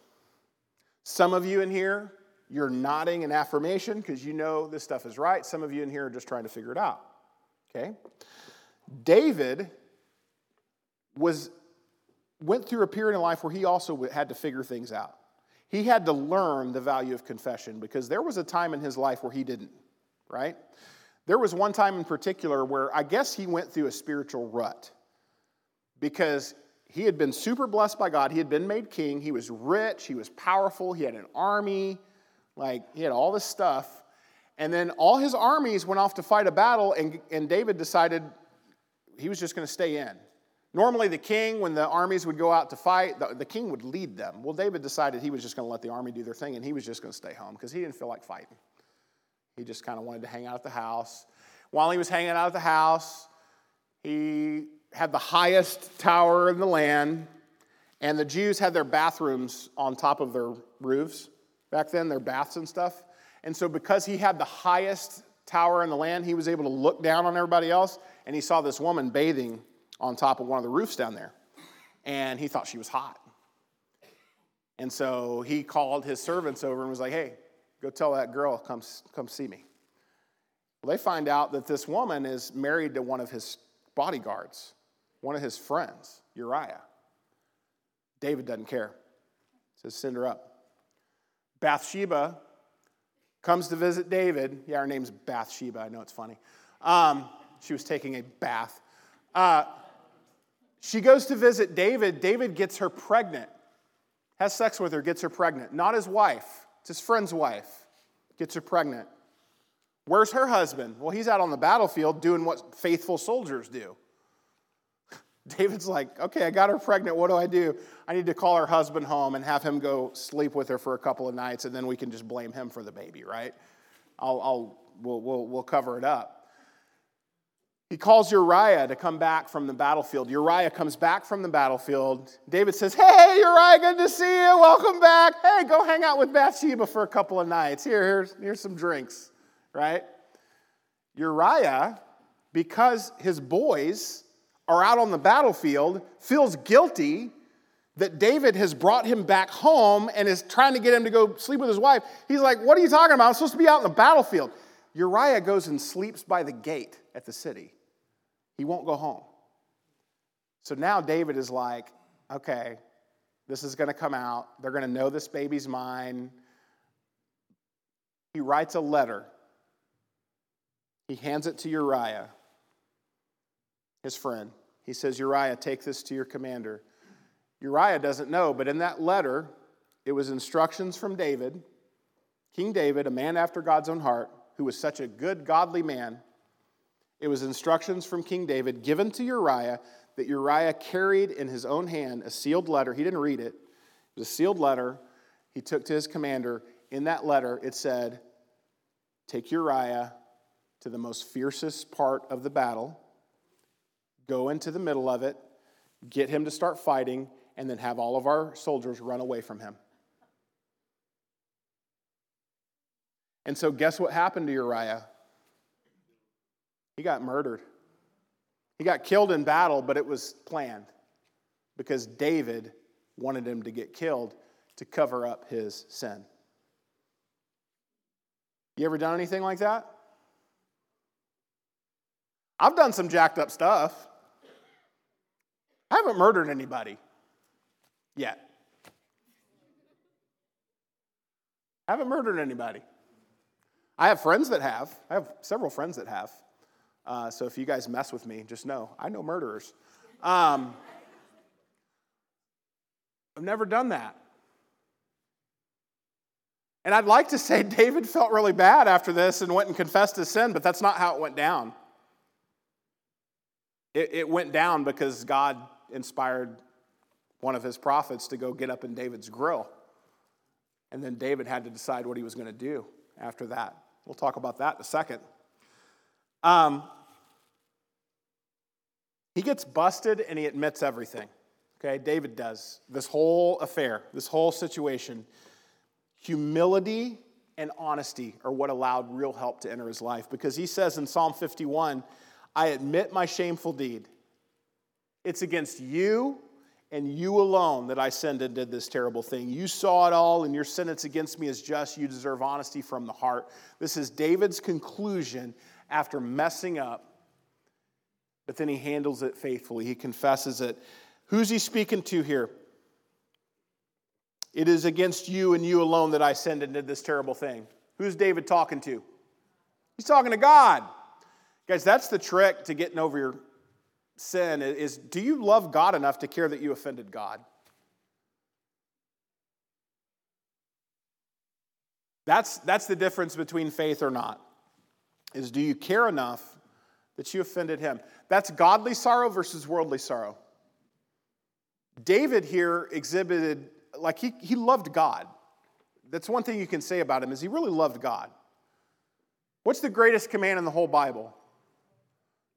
Some 1.03 1.35
of 1.35 1.45
you 1.45 1.61
in 1.61 1.71
here, 1.71 2.13
you're 2.49 2.71
nodding 2.71 3.23
in 3.23 3.33
affirmation 3.33 4.01
because 4.01 4.25
you 4.25 4.33
know 4.33 4.67
this 4.67 4.83
stuff 4.83 5.07
is 5.07 5.19
right. 5.19 5.45
Some 5.45 5.63
of 5.63 5.73
you 5.73 5.83
in 5.83 5.91
here 5.91 6.07
are 6.07 6.11
just 6.11 6.29
trying 6.29 6.43
to 6.43 6.49
figure 6.49 6.73
it 6.73 6.79
out. 6.79 7.01
Okay? 7.75 7.93
David 9.05 9.71
was 11.21 11.51
went 12.41 12.67
through 12.67 12.83
a 12.83 12.87
period 12.87 13.15
in 13.15 13.23
life 13.23 13.45
where 13.45 13.53
he 13.53 13.65
also 13.65 14.09
had 14.11 14.31
to 14.31 14.35
figure 14.35 14.65
things 14.65 14.93
out. 14.93 15.17
He 15.69 15.85
had 15.85 16.07
to 16.07 16.13
learn 16.13 16.73
the 16.73 16.81
value 16.81 17.15
of 17.15 17.25
confession 17.25 17.79
because 17.79 18.09
there 18.09 18.23
was 18.23 18.39
a 18.39 18.45
time 18.45 18.75
in 18.75 18.81
his 18.81 18.97
life 18.97 19.23
where 19.23 19.31
he 19.31 19.45
didn't, 19.45 19.71
right? 20.29 20.57
There 21.27 21.39
was 21.39 21.55
one 21.55 21.73
time 21.73 21.97
in 21.97 22.05
particular 22.05 22.65
where 22.65 22.95
I 22.97 23.03
guess 23.03 23.35
he 23.35 23.47
went 23.47 23.71
through 23.73 23.87
a 23.87 23.93
spiritual 23.93 24.49
rut 24.49 24.91
because 26.01 26.55
he 26.89 27.03
had 27.03 27.19
been 27.19 27.33
super 27.33 27.67
blessed 27.67 27.99
by 27.99 28.11
God. 28.11 28.33
He 28.33 28.39
had 28.39 28.49
been 28.49 28.67
made 28.67 28.91
king. 28.91 29.21
He 29.21 29.31
was 29.31 29.49
rich. 29.51 30.07
He 30.07 30.15
was 30.15 30.31
powerful. 30.31 30.93
He 30.93 31.05
had 31.05 31.15
an 31.15 31.27
army. 31.35 31.99
Like, 32.57 32.83
he 32.95 33.03
had 33.03 33.13
all 33.13 33.31
this 33.31 33.45
stuff. 33.45 34.03
And 34.59 34.73
then 34.73 34.91
all 34.93 35.19
his 35.19 35.35
armies 35.35 35.87
went 35.87 36.01
off 36.01 36.15
to 36.15 36.23
fight 36.23 36.47
a 36.47 36.51
battle, 36.51 36.93
and, 36.93 37.21
and 37.31 37.49
David 37.49 37.79
decided 37.79 38.23
he 39.19 39.29
was 39.29 39.39
just 39.39 39.55
going 39.55 39.67
to 39.67 39.73
stay 39.73 39.99
in. 39.99 40.17
Normally, 40.73 41.09
the 41.09 41.19
king, 41.19 41.61
when 41.61 41.75
the 41.75 41.89
armies 41.89 42.27
would 42.27 42.39
go 42.39 42.53
out 42.53 42.71
to 42.71 42.77
fight, 42.77 43.19
the, 43.19 43.35
the 43.35 43.45
king 43.45 43.71
would 43.71 43.83
lead 43.83 44.17
them. 44.17 44.43
Well, 44.43 44.55
David 44.55 44.83
decided 44.83 45.21
he 45.21 45.31
was 45.31 45.43
just 45.43 45.57
going 45.57 45.67
to 45.67 45.71
let 45.71 45.83
the 45.83 45.89
army 45.89 46.13
do 46.13 46.23
their 46.23 46.35
thing, 46.35 46.55
and 46.55 46.65
he 46.65 46.73
was 46.73 46.87
just 46.87 47.03
going 47.03 47.11
to 47.11 47.17
stay 47.17 47.35
home 47.35 47.55
because 47.55 47.73
he 47.73 47.81
didn't 47.81 47.97
feel 47.97 48.07
like 48.07 48.23
fighting. 48.23 48.57
He 49.57 49.65
just 49.65 49.85
kind 49.85 49.99
of 49.99 50.05
wanted 50.05 50.23
to 50.23 50.29
hang 50.29 50.47
out 50.47 50.55
at 50.55 50.63
the 50.63 50.71
house. 50.71 51.27
While 51.73 51.91
he 51.91 51.99
was 51.99 52.09
hanging 52.09 52.31
out 52.31 52.47
at 52.47 52.53
the 52.53 52.61
house, 52.61 53.29
he 54.05 54.67
had 54.93 55.11
the 55.11 55.19
highest 55.19 55.99
tower 55.99 56.51
in 56.51 56.61
the 56.61 56.67
land, 56.67 57.27
and 58.01 58.17
the 58.17 58.25
Jews 58.25 58.61
had 58.61 58.73
their 58.73 58.85
bathrooms 58.85 59.71
on 59.77 59.97
top 59.97 60.21
of 60.21 60.33
their 60.33 60.55
roofs 60.81 61.29
back 61.73 61.91
then, 61.91 62.09
their 62.09 62.21
baths 62.21 62.57
and 62.57 62.69
stuff. 62.69 63.03
And 63.43 63.57
so, 63.57 63.69
because 63.69 64.07
he 64.07 64.17
had 64.17 64.39
the 64.39 64.45
highest 64.45 65.25
tower 65.47 65.83
in 65.83 65.91
the 65.91 65.97
land, 65.97 66.25
he 66.25 66.35
was 66.35 66.47
able 66.47 66.65
to 66.65 66.71
look 66.71 67.03
down 67.03 67.27
on 67.27 67.37
everybody 67.37 67.73
else, 67.73 67.99
and 68.25 68.37
he 68.37 68.41
saw 68.41 68.61
this 68.61 68.79
woman 68.79 69.11
bathing 69.11 69.61
on 70.01 70.17
top 70.17 70.41
of 70.41 70.47
one 70.47 70.57
of 70.57 70.63
the 70.63 70.71
roofs 70.71 70.97
down 70.97 71.15
there. 71.15 71.33
And 72.05 72.41
he 72.41 72.49
thought 72.49 72.67
she 72.67 72.79
was 72.79 72.89
hot. 72.89 73.19
And 74.79 74.91
so 74.91 75.43
he 75.43 75.63
called 75.63 76.05
his 76.05 76.23
servants 76.23 76.65
over 76.65 76.81
and 76.81 76.89
was 76.89 77.01
like, 77.01 77.13
hey, 77.13 77.35
go 77.83 77.91
tell 77.91 78.15
that 78.15 78.33
girl, 78.33 78.57
come, 78.57 78.81
come 79.15 79.29
see 79.29 79.47
me. 79.47 79.65
Well, 80.83 80.97
they 80.97 81.03
find 81.03 81.29
out 81.29 81.53
that 81.53 81.67
this 81.67 81.87
woman 81.87 82.25
is 82.25 82.55
married 82.55 82.95
to 82.95 83.03
one 83.03 83.21
of 83.21 83.31
his 83.31 83.59
bodyguards, 83.95 84.73
one 85.21 85.37
of 85.37 85.43
his 85.43 85.59
friends, 85.59 86.23
Uriah. 86.35 86.81
David 88.21 88.47
doesn't 88.47 88.69
care. 88.69 88.93
Says, 89.77 89.95
send 89.95 90.17
her 90.17 90.27
up. 90.27 90.47
Bathsheba 91.61 92.39
comes 93.43 93.69
to 93.69 93.77
visit 93.77 94.09
David. 94.09 94.63
Yeah, 94.67 94.79
her 94.79 94.87
name's 94.87 95.11
Bathsheba. 95.11 95.81
I 95.81 95.89
know 95.89 96.01
it's 96.01 96.13
funny. 96.13 96.39
Um, 96.81 97.29
she 97.61 97.75
was 97.75 97.85
taking 97.85 98.17
a 98.17 98.23
bath. 98.23 98.81
Uh, 99.35 99.65
she 100.81 101.01
goes 101.01 101.27
to 101.27 101.37
visit 101.37 101.75
David. 101.75 102.21
David 102.21 102.55
gets 102.55 102.79
her 102.79 102.89
pregnant, 102.89 103.51
has 104.39 104.55
sex 104.55 104.81
with 104.81 104.93
her, 104.93 105.03
gets 105.03 105.23
her 105.23 105.29
pregnant. 105.29 105.73
Not 105.73 105.95
his 105.95 106.09
wife, 106.09 106.67
it's 106.81 106.89
his 106.89 107.01
friend's 107.01 107.33
wife. 107.35 107.69
Gets 108.39 108.55
her 108.55 108.63
pregnant. 108.63 109.07
Where's 110.07 110.33
her 110.33 110.47
husband? 110.47 110.97
Well, 110.99 111.11
he's 111.11 111.29
out 111.29 111.41
on 111.41 111.51
the 111.51 111.59
battlefield 111.59 112.23
doing 112.23 112.47
what 112.47 112.75
faithful 112.75 113.19
soldiers 113.19 113.69
do. 113.69 113.97
David's 115.59 115.87
like, 115.87 116.19
okay, 116.19 116.47
I 116.47 116.51
got 116.51 116.71
her 116.71 116.79
pregnant. 116.79 117.19
What 117.19 117.29
do 117.29 117.37
I 117.37 117.47
do? 117.47 117.77
I 118.09 118.15
need 118.15 118.25
to 118.27 118.35
call 118.35 118.57
her 118.57 118.67
husband 118.67 119.05
home 119.05 119.35
and 119.35 119.45
have 119.45 119.63
him 119.63 119.79
go 119.79 120.11
sleep 120.15 120.55
with 120.55 120.69
her 120.69 120.79
for 120.79 120.95
a 120.95 120.99
couple 120.99 121.29
of 121.29 121.35
nights, 121.35 121.67
and 121.67 121.75
then 121.75 121.87
we 121.87 121.97
can 121.97 122.11
just 122.11 122.27
blame 122.27 122.51
him 122.51 122.71
for 122.71 122.83
the 122.83 122.91
baby, 122.91 123.25
right? 123.25 123.53
I'll, 124.19 124.41
I'll 124.41 124.79
we'll, 125.03 125.21
we'll, 125.21 125.47
we'll 125.47 125.63
cover 125.63 125.99
it 125.99 126.05
up. 126.05 126.40
He 127.91 127.97
calls 127.97 128.31
Uriah 128.31 128.87
to 128.87 128.95
come 128.95 129.19
back 129.19 129.49
from 129.49 129.67
the 129.67 129.73
battlefield. 129.73 130.31
Uriah 130.31 130.71
comes 130.71 130.95
back 130.95 131.25
from 131.25 131.43
the 131.43 131.49
battlefield. 131.49 132.31
David 132.49 132.77
says, 132.77 132.95
Hey, 132.95 133.39
Uriah, 133.39 133.81
good 133.81 133.99
to 133.99 134.09
see 134.09 134.33
you. 134.33 134.59
Welcome 134.61 135.01
back. 135.01 135.35
Hey, 135.43 135.65
go 135.65 135.83
hang 135.83 136.05
out 136.05 136.17
with 136.17 136.33
Bathsheba 136.33 136.87
for 136.87 137.03
a 137.03 137.09
couple 137.09 137.41
of 137.41 137.49
nights. 137.49 137.83
Here, 137.83 138.05
here's, 138.05 138.37
here's 138.41 138.61
some 138.61 138.77
drinks, 138.77 139.33
right? 139.75 140.05
Uriah, 141.17 142.01
because 142.53 143.11
his 143.19 143.41
boys 143.41 144.23
are 144.69 144.85
out 144.85 144.99
on 144.99 145.11
the 145.11 145.19
battlefield, 145.19 146.03
feels 146.21 146.55
guilty 146.55 147.31
that 147.97 148.21
David 148.21 148.55
has 148.55 148.73
brought 148.73 149.05
him 149.05 149.25
back 149.25 149.51
home 149.51 150.09
and 150.15 150.29
is 150.29 150.43
trying 150.43 150.75
to 150.75 150.81
get 150.81 150.95
him 150.95 151.03
to 151.03 151.11
go 151.11 151.35
sleep 151.35 151.59
with 151.59 151.69
his 151.69 151.79
wife. 151.81 152.05
He's 152.29 152.41
like, 152.41 152.61
What 152.61 152.79
are 152.79 152.81
you 152.81 152.89
talking 152.89 153.15
about? 153.15 153.27
I'm 153.27 153.35
supposed 153.35 153.55
to 153.55 153.59
be 153.59 153.67
out 153.67 153.79
in 153.79 153.83
the 153.83 153.89
battlefield. 153.89 154.53
Uriah 154.95 155.41
goes 155.41 155.67
and 155.67 155.81
sleeps 155.81 156.23
by 156.23 156.45
the 156.45 156.53
gate 156.53 156.97
at 157.17 157.27
the 157.27 157.33
city. 157.33 157.73
He 158.61 158.67
won't 158.67 158.85
go 158.85 158.95
home. 158.95 159.23
So 160.65 160.75
now 160.75 161.01
David 161.01 161.39
is 161.39 161.49
like, 161.49 161.87
okay, 162.31 162.77
this 163.49 163.63
is 163.63 163.75
going 163.75 163.89
to 163.89 163.95
come 163.95 164.13
out. 164.13 164.49
They're 164.61 164.71
going 164.71 164.83
to 164.83 164.87
know 164.87 165.09
this 165.09 165.29
baby's 165.29 165.67
mine. 165.67 166.31
He 168.35 168.41
writes 168.41 168.75
a 168.75 168.81
letter. 168.81 169.25
He 171.09 171.15
hands 171.15 171.47
it 171.47 171.57
to 171.57 171.71
Uriah, 171.71 172.29
his 174.03 174.15
friend. 174.15 174.51
He 174.85 174.93
says, 174.93 175.19
Uriah, 175.19 175.57
take 175.57 175.83
this 175.83 176.03
to 176.03 176.15
your 176.15 176.27
commander. 176.27 176.83
Uriah 177.63 177.99
doesn't 177.99 178.29
know, 178.29 178.53
but 178.53 178.69
in 178.69 178.77
that 178.77 179.01
letter, 179.01 179.49
it 180.05 180.13
was 180.13 180.29
instructions 180.29 180.99
from 180.99 181.17
David, 181.17 181.63
King 182.55 182.75
David, 182.75 183.07
a 183.07 183.11
man 183.11 183.39
after 183.39 183.63
God's 183.63 183.89
own 183.89 184.01
heart, 184.01 184.29
who 184.59 184.65
was 184.65 184.79
such 184.79 185.01
a 185.01 185.07
good, 185.07 185.47
godly 185.47 185.83
man 185.83 186.19
it 187.21 187.29
was 187.29 187.43
instructions 187.43 188.07
from 188.07 188.23
King 188.23 188.47
David 188.47 188.83
given 188.83 189.11
to 189.13 189.25
Uriah 189.25 189.81
that 190.17 190.27
Uriah 190.27 190.73
carried 190.73 191.31
in 191.31 191.49
his 191.49 191.65
own 191.65 191.87
hand 191.87 192.23
a 192.25 192.31
sealed 192.31 192.69
letter. 192.69 192.95
He 192.95 193.05
didn't 193.05 193.21
read 193.21 193.41
it, 193.41 193.55
it 193.55 194.19
was 194.19 194.29
a 194.29 194.31
sealed 194.31 194.59
letter 194.59 194.99
he 195.55 195.61
took 195.61 195.85
to 195.87 195.93
his 195.93 196.07
commander. 196.07 196.63
In 196.91 197.05
that 197.05 197.25
letter, 197.25 197.61
it 197.63 197.75
said, 197.75 198.21
Take 199.29 199.51
Uriah 199.53 200.15
to 200.81 200.89
the 200.89 200.99
most 200.99 201.29
fiercest 201.33 201.91
part 201.93 202.23
of 202.31 202.43
the 202.43 202.51
battle, 202.51 202.99
go 204.29 204.49
into 204.49 204.71
the 204.71 204.79
middle 204.79 205.09
of 205.09 205.23
it, 205.23 205.37
get 206.09 206.29
him 206.29 206.45
to 206.47 206.51
start 206.51 206.79
fighting, 206.79 207.29
and 207.57 207.69
then 207.69 207.79
have 207.79 207.99
all 207.99 208.17
of 208.17 208.27
our 208.27 208.55
soldiers 208.55 209.01
run 209.01 209.21
away 209.21 209.41
from 209.41 209.61
him. 209.61 209.77
And 213.45 213.57
so, 213.57 213.71
guess 213.71 214.01
what 214.01 214.13
happened 214.13 214.47
to 214.47 214.53
Uriah? 214.53 215.07
He 217.01 217.03
got 217.03 217.23
murdered. 217.23 217.63
He 218.77 218.85
got 218.85 219.05
killed 219.05 219.33
in 219.33 219.43
battle, 219.43 219.81
but 219.81 219.97
it 219.97 220.05
was 220.05 220.35
planned. 220.45 220.85
because 221.79 222.07
David 222.07 222.73
wanted 223.17 223.49
him 223.49 223.63
to 223.63 223.71
get 223.71 223.95
killed 223.95 224.35
to 224.77 224.85
cover 224.85 225.27
up 225.27 225.49
his 225.49 225.87
sin. 225.89 226.27
You 228.77 228.85
ever 228.85 228.99
done 228.99 229.15
anything 229.15 229.41
like 229.43 229.61
that? 229.61 229.87
I've 232.59 232.77
done 232.77 232.93
some 232.93 233.09
jacked 233.09 233.39
up 233.39 233.51
stuff. 233.51 234.07
I 235.91 235.97
haven't 235.97 236.19
murdered 236.19 236.51
anybody 236.51 236.99
yet. 238.15 238.47
I 241.89 241.93
haven't 241.93 242.11
murdered 242.11 242.39
anybody. 242.39 242.83
I 243.97 244.09
have 244.09 244.21
friends 244.21 244.51
that 244.51 244.61
have. 244.61 244.95
I 245.09 245.15
have 245.15 245.33
several 245.41 245.71
friends 245.71 245.97
that 245.97 246.07
have. 246.07 246.31
Uh, 247.07 247.31
so 247.31 247.47
if 247.47 247.57
you 247.59 247.65
guys 247.65 247.89
mess 247.89 248.13
with 248.13 248.27
me, 248.27 248.45
just 248.47 248.67
know 248.67 248.91
I 248.99 249.09
know 249.09 249.23
murderers. 249.23 249.73
Um, 250.23 250.75
I've 253.37 253.43
never 253.43 253.65
done 253.65 253.89
that. 253.91 254.17
And 256.85 256.95
I'd 256.95 257.07
like 257.07 257.29
to 257.29 257.39
say 257.39 257.63
David 257.63 258.09
felt 258.09 258.33
really 258.33 258.53
bad 258.53 258.89
after 258.89 259.13
this 259.13 259.43
and 259.43 259.55
went 259.55 259.69
and 259.69 259.77
confessed 259.77 260.17
his 260.17 260.29
sin, 260.29 260.53
but 260.53 260.63
that's 260.63 260.83
not 260.83 260.97
how 260.97 261.15
it 261.15 261.21
went 261.21 261.37
down. 261.37 261.73
It, 263.95 264.11
it 264.13 264.29
went 264.29 264.53
down 264.53 264.85
because 264.85 265.25
God 265.25 265.57
inspired 265.93 266.57
one 267.41 267.55
of 267.55 267.63
his 267.63 267.77
prophets 267.77 268.29
to 268.29 268.37
go 268.37 268.53
get 268.53 268.71
up 268.71 268.85
in 268.85 268.95
David's 268.95 269.29
grill. 269.29 269.69
And 270.93 271.03
then 271.03 271.15
David 271.15 271.47
had 271.47 271.65
to 271.65 271.71
decide 271.71 272.07
what 272.07 272.17
he 272.17 272.23
was 272.23 272.35
going 272.35 272.47
to 272.47 272.53
do 272.53 272.85
after 273.19 273.47
that. 273.47 273.77
We'll 274.05 274.15
talk 274.15 274.37
about 274.37 274.59
that 274.59 274.77
in 274.77 274.81
a 274.81 274.85
second. 274.85 275.21
Um, 276.43 276.83
he 279.35 279.43
gets 279.43 279.65
busted 279.65 280.21
and 280.21 280.39
he 280.39 280.47
admits 280.47 280.83
everything. 280.83 281.29
Okay, 281.83 281.99
David 281.99 282.37
does. 282.37 282.81
This 282.89 283.07
whole 283.07 283.59
affair, 283.61 284.03
this 284.13 284.27
whole 284.27 284.53
situation. 284.53 285.25
Humility 286.19 287.19
and 287.57 287.71
honesty 287.79 288.37
are 288.45 288.53
what 288.53 288.71
allowed 288.71 289.11
real 289.11 289.33
help 289.33 289.61
to 289.61 289.73
enter 289.73 289.87
his 289.87 290.03
life 290.03 290.29
because 290.29 290.57
he 290.57 290.67
says 290.67 290.99
in 290.99 291.07
Psalm 291.07 291.33
51 291.33 292.03
I 292.55 292.69
admit 292.69 293.13
my 293.13 293.27
shameful 293.27 293.73
deed. 293.73 294.09
It's 295.25 295.43
against 295.43 295.81
you 295.81 296.39
and 296.93 297.09
you 297.17 297.41
alone 297.41 297.87
that 297.87 297.99
I 297.99 298.09
sinned 298.09 298.43
and 298.43 298.55
did 298.55 298.71
this 298.71 298.89
terrible 298.89 299.23
thing. 299.23 299.49
You 299.49 299.69
saw 299.69 300.09
it 300.09 300.13
all, 300.13 300.45
and 300.45 300.55
your 300.55 300.65
sentence 300.65 301.05
against 301.05 301.39
me 301.39 301.47
is 301.47 301.63
just. 301.63 301.97
You 301.97 302.09
deserve 302.09 302.43
honesty 302.43 302.83
from 302.83 303.07
the 303.07 303.13
heart. 303.13 303.49
This 303.79 303.97
is 303.97 304.11
David's 304.11 304.59
conclusion 304.59 305.55
after 305.91 306.21
messing 306.21 306.79
up, 306.79 307.05
but 308.47 308.57
then 308.57 308.69
he 308.69 308.77
handles 308.77 309.23
it 309.23 309.37
faithfully. 309.37 309.85
He 309.85 309.95
confesses 309.95 310.61
it. 310.61 310.79
Who's 311.27 311.49
he 311.49 311.59
speaking 311.59 312.03
to 312.05 312.23
here? 312.23 312.51
It 314.53 314.69
is 314.69 314.85
against 314.85 315.29
you 315.29 315.55
and 315.55 315.65
you 315.65 315.83
alone 315.83 316.11
that 316.11 316.23
I 316.23 316.33
sinned 316.33 316.63
and 316.63 316.75
did 316.75 316.87
this 316.87 317.03
terrible 317.03 317.35
thing. 317.35 317.67
Who's 317.99 318.17
David 318.17 318.47
talking 318.47 318.81
to? 318.83 319.03
He's 319.97 320.07
talking 320.07 320.33
to 320.33 320.37
God. 320.37 320.83
Guys, 321.69 321.85
that's 321.85 322.09
the 322.09 322.19
trick 322.19 322.65
to 322.65 322.75
getting 322.75 322.99
over 322.99 323.19
your 323.19 323.35
sin 324.17 324.61
is 324.61 324.97
do 324.97 325.21
you 325.21 325.43
love 325.43 325.73
God 325.73 325.95
enough 325.95 326.19
to 326.21 326.27
care 326.27 326.49
that 326.49 326.61
you 326.61 326.73
offended 326.73 327.11
God? 327.11 327.41
That's, 332.27 332.59
that's 332.59 332.87
the 332.87 332.97
difference 332.97 333.35
between 333.35 333.71
faith 333.71 334.03
or 334.03 334.11
not. 334.11 334.41
Is 335.35 335.51
do 335.51 335.61
you 335.61 335.75
care 335.75 336.09
enough 336.09 336.43
that 337.17 337.33
you 337.33 337.41
offended 337.41 337.81
him? 337.81 338.01
That's 338.29 338.51
godly 338.51 338.95
sorrow 338.95 339.29
versus 339.29 339.67
worldly 339.67 339.99
sorrow. 339.99 340.37
David 342.05 342.45
here 342.45 342.89
exhibited 342.93 343.71
like 343.99 344.19
he, 344.19 344.33
he 344.41 344.55
loved 344.55 344.93
God. 344.93 345.27
That's 346.11 346.29
one 346.29 346.43
thing 346.43 346.59
you 346.59 346.67
can 346.67 346.81
say 346.81 347.01
about 347.01 347.23
him 347.23 347.33
is 347.33 347.41
he 347.41 347.49
really 347.49 347.71
loved 347.71 348.01
God. 348.01 348.31
What's 349.63 349.81
the 349.81 349.91
greatest 349.91 350.31
command 350.31 350.59
in 350.59 350.65
the 350.65 350.71
whole 350.71 350.89
Bible? 350.89 351.37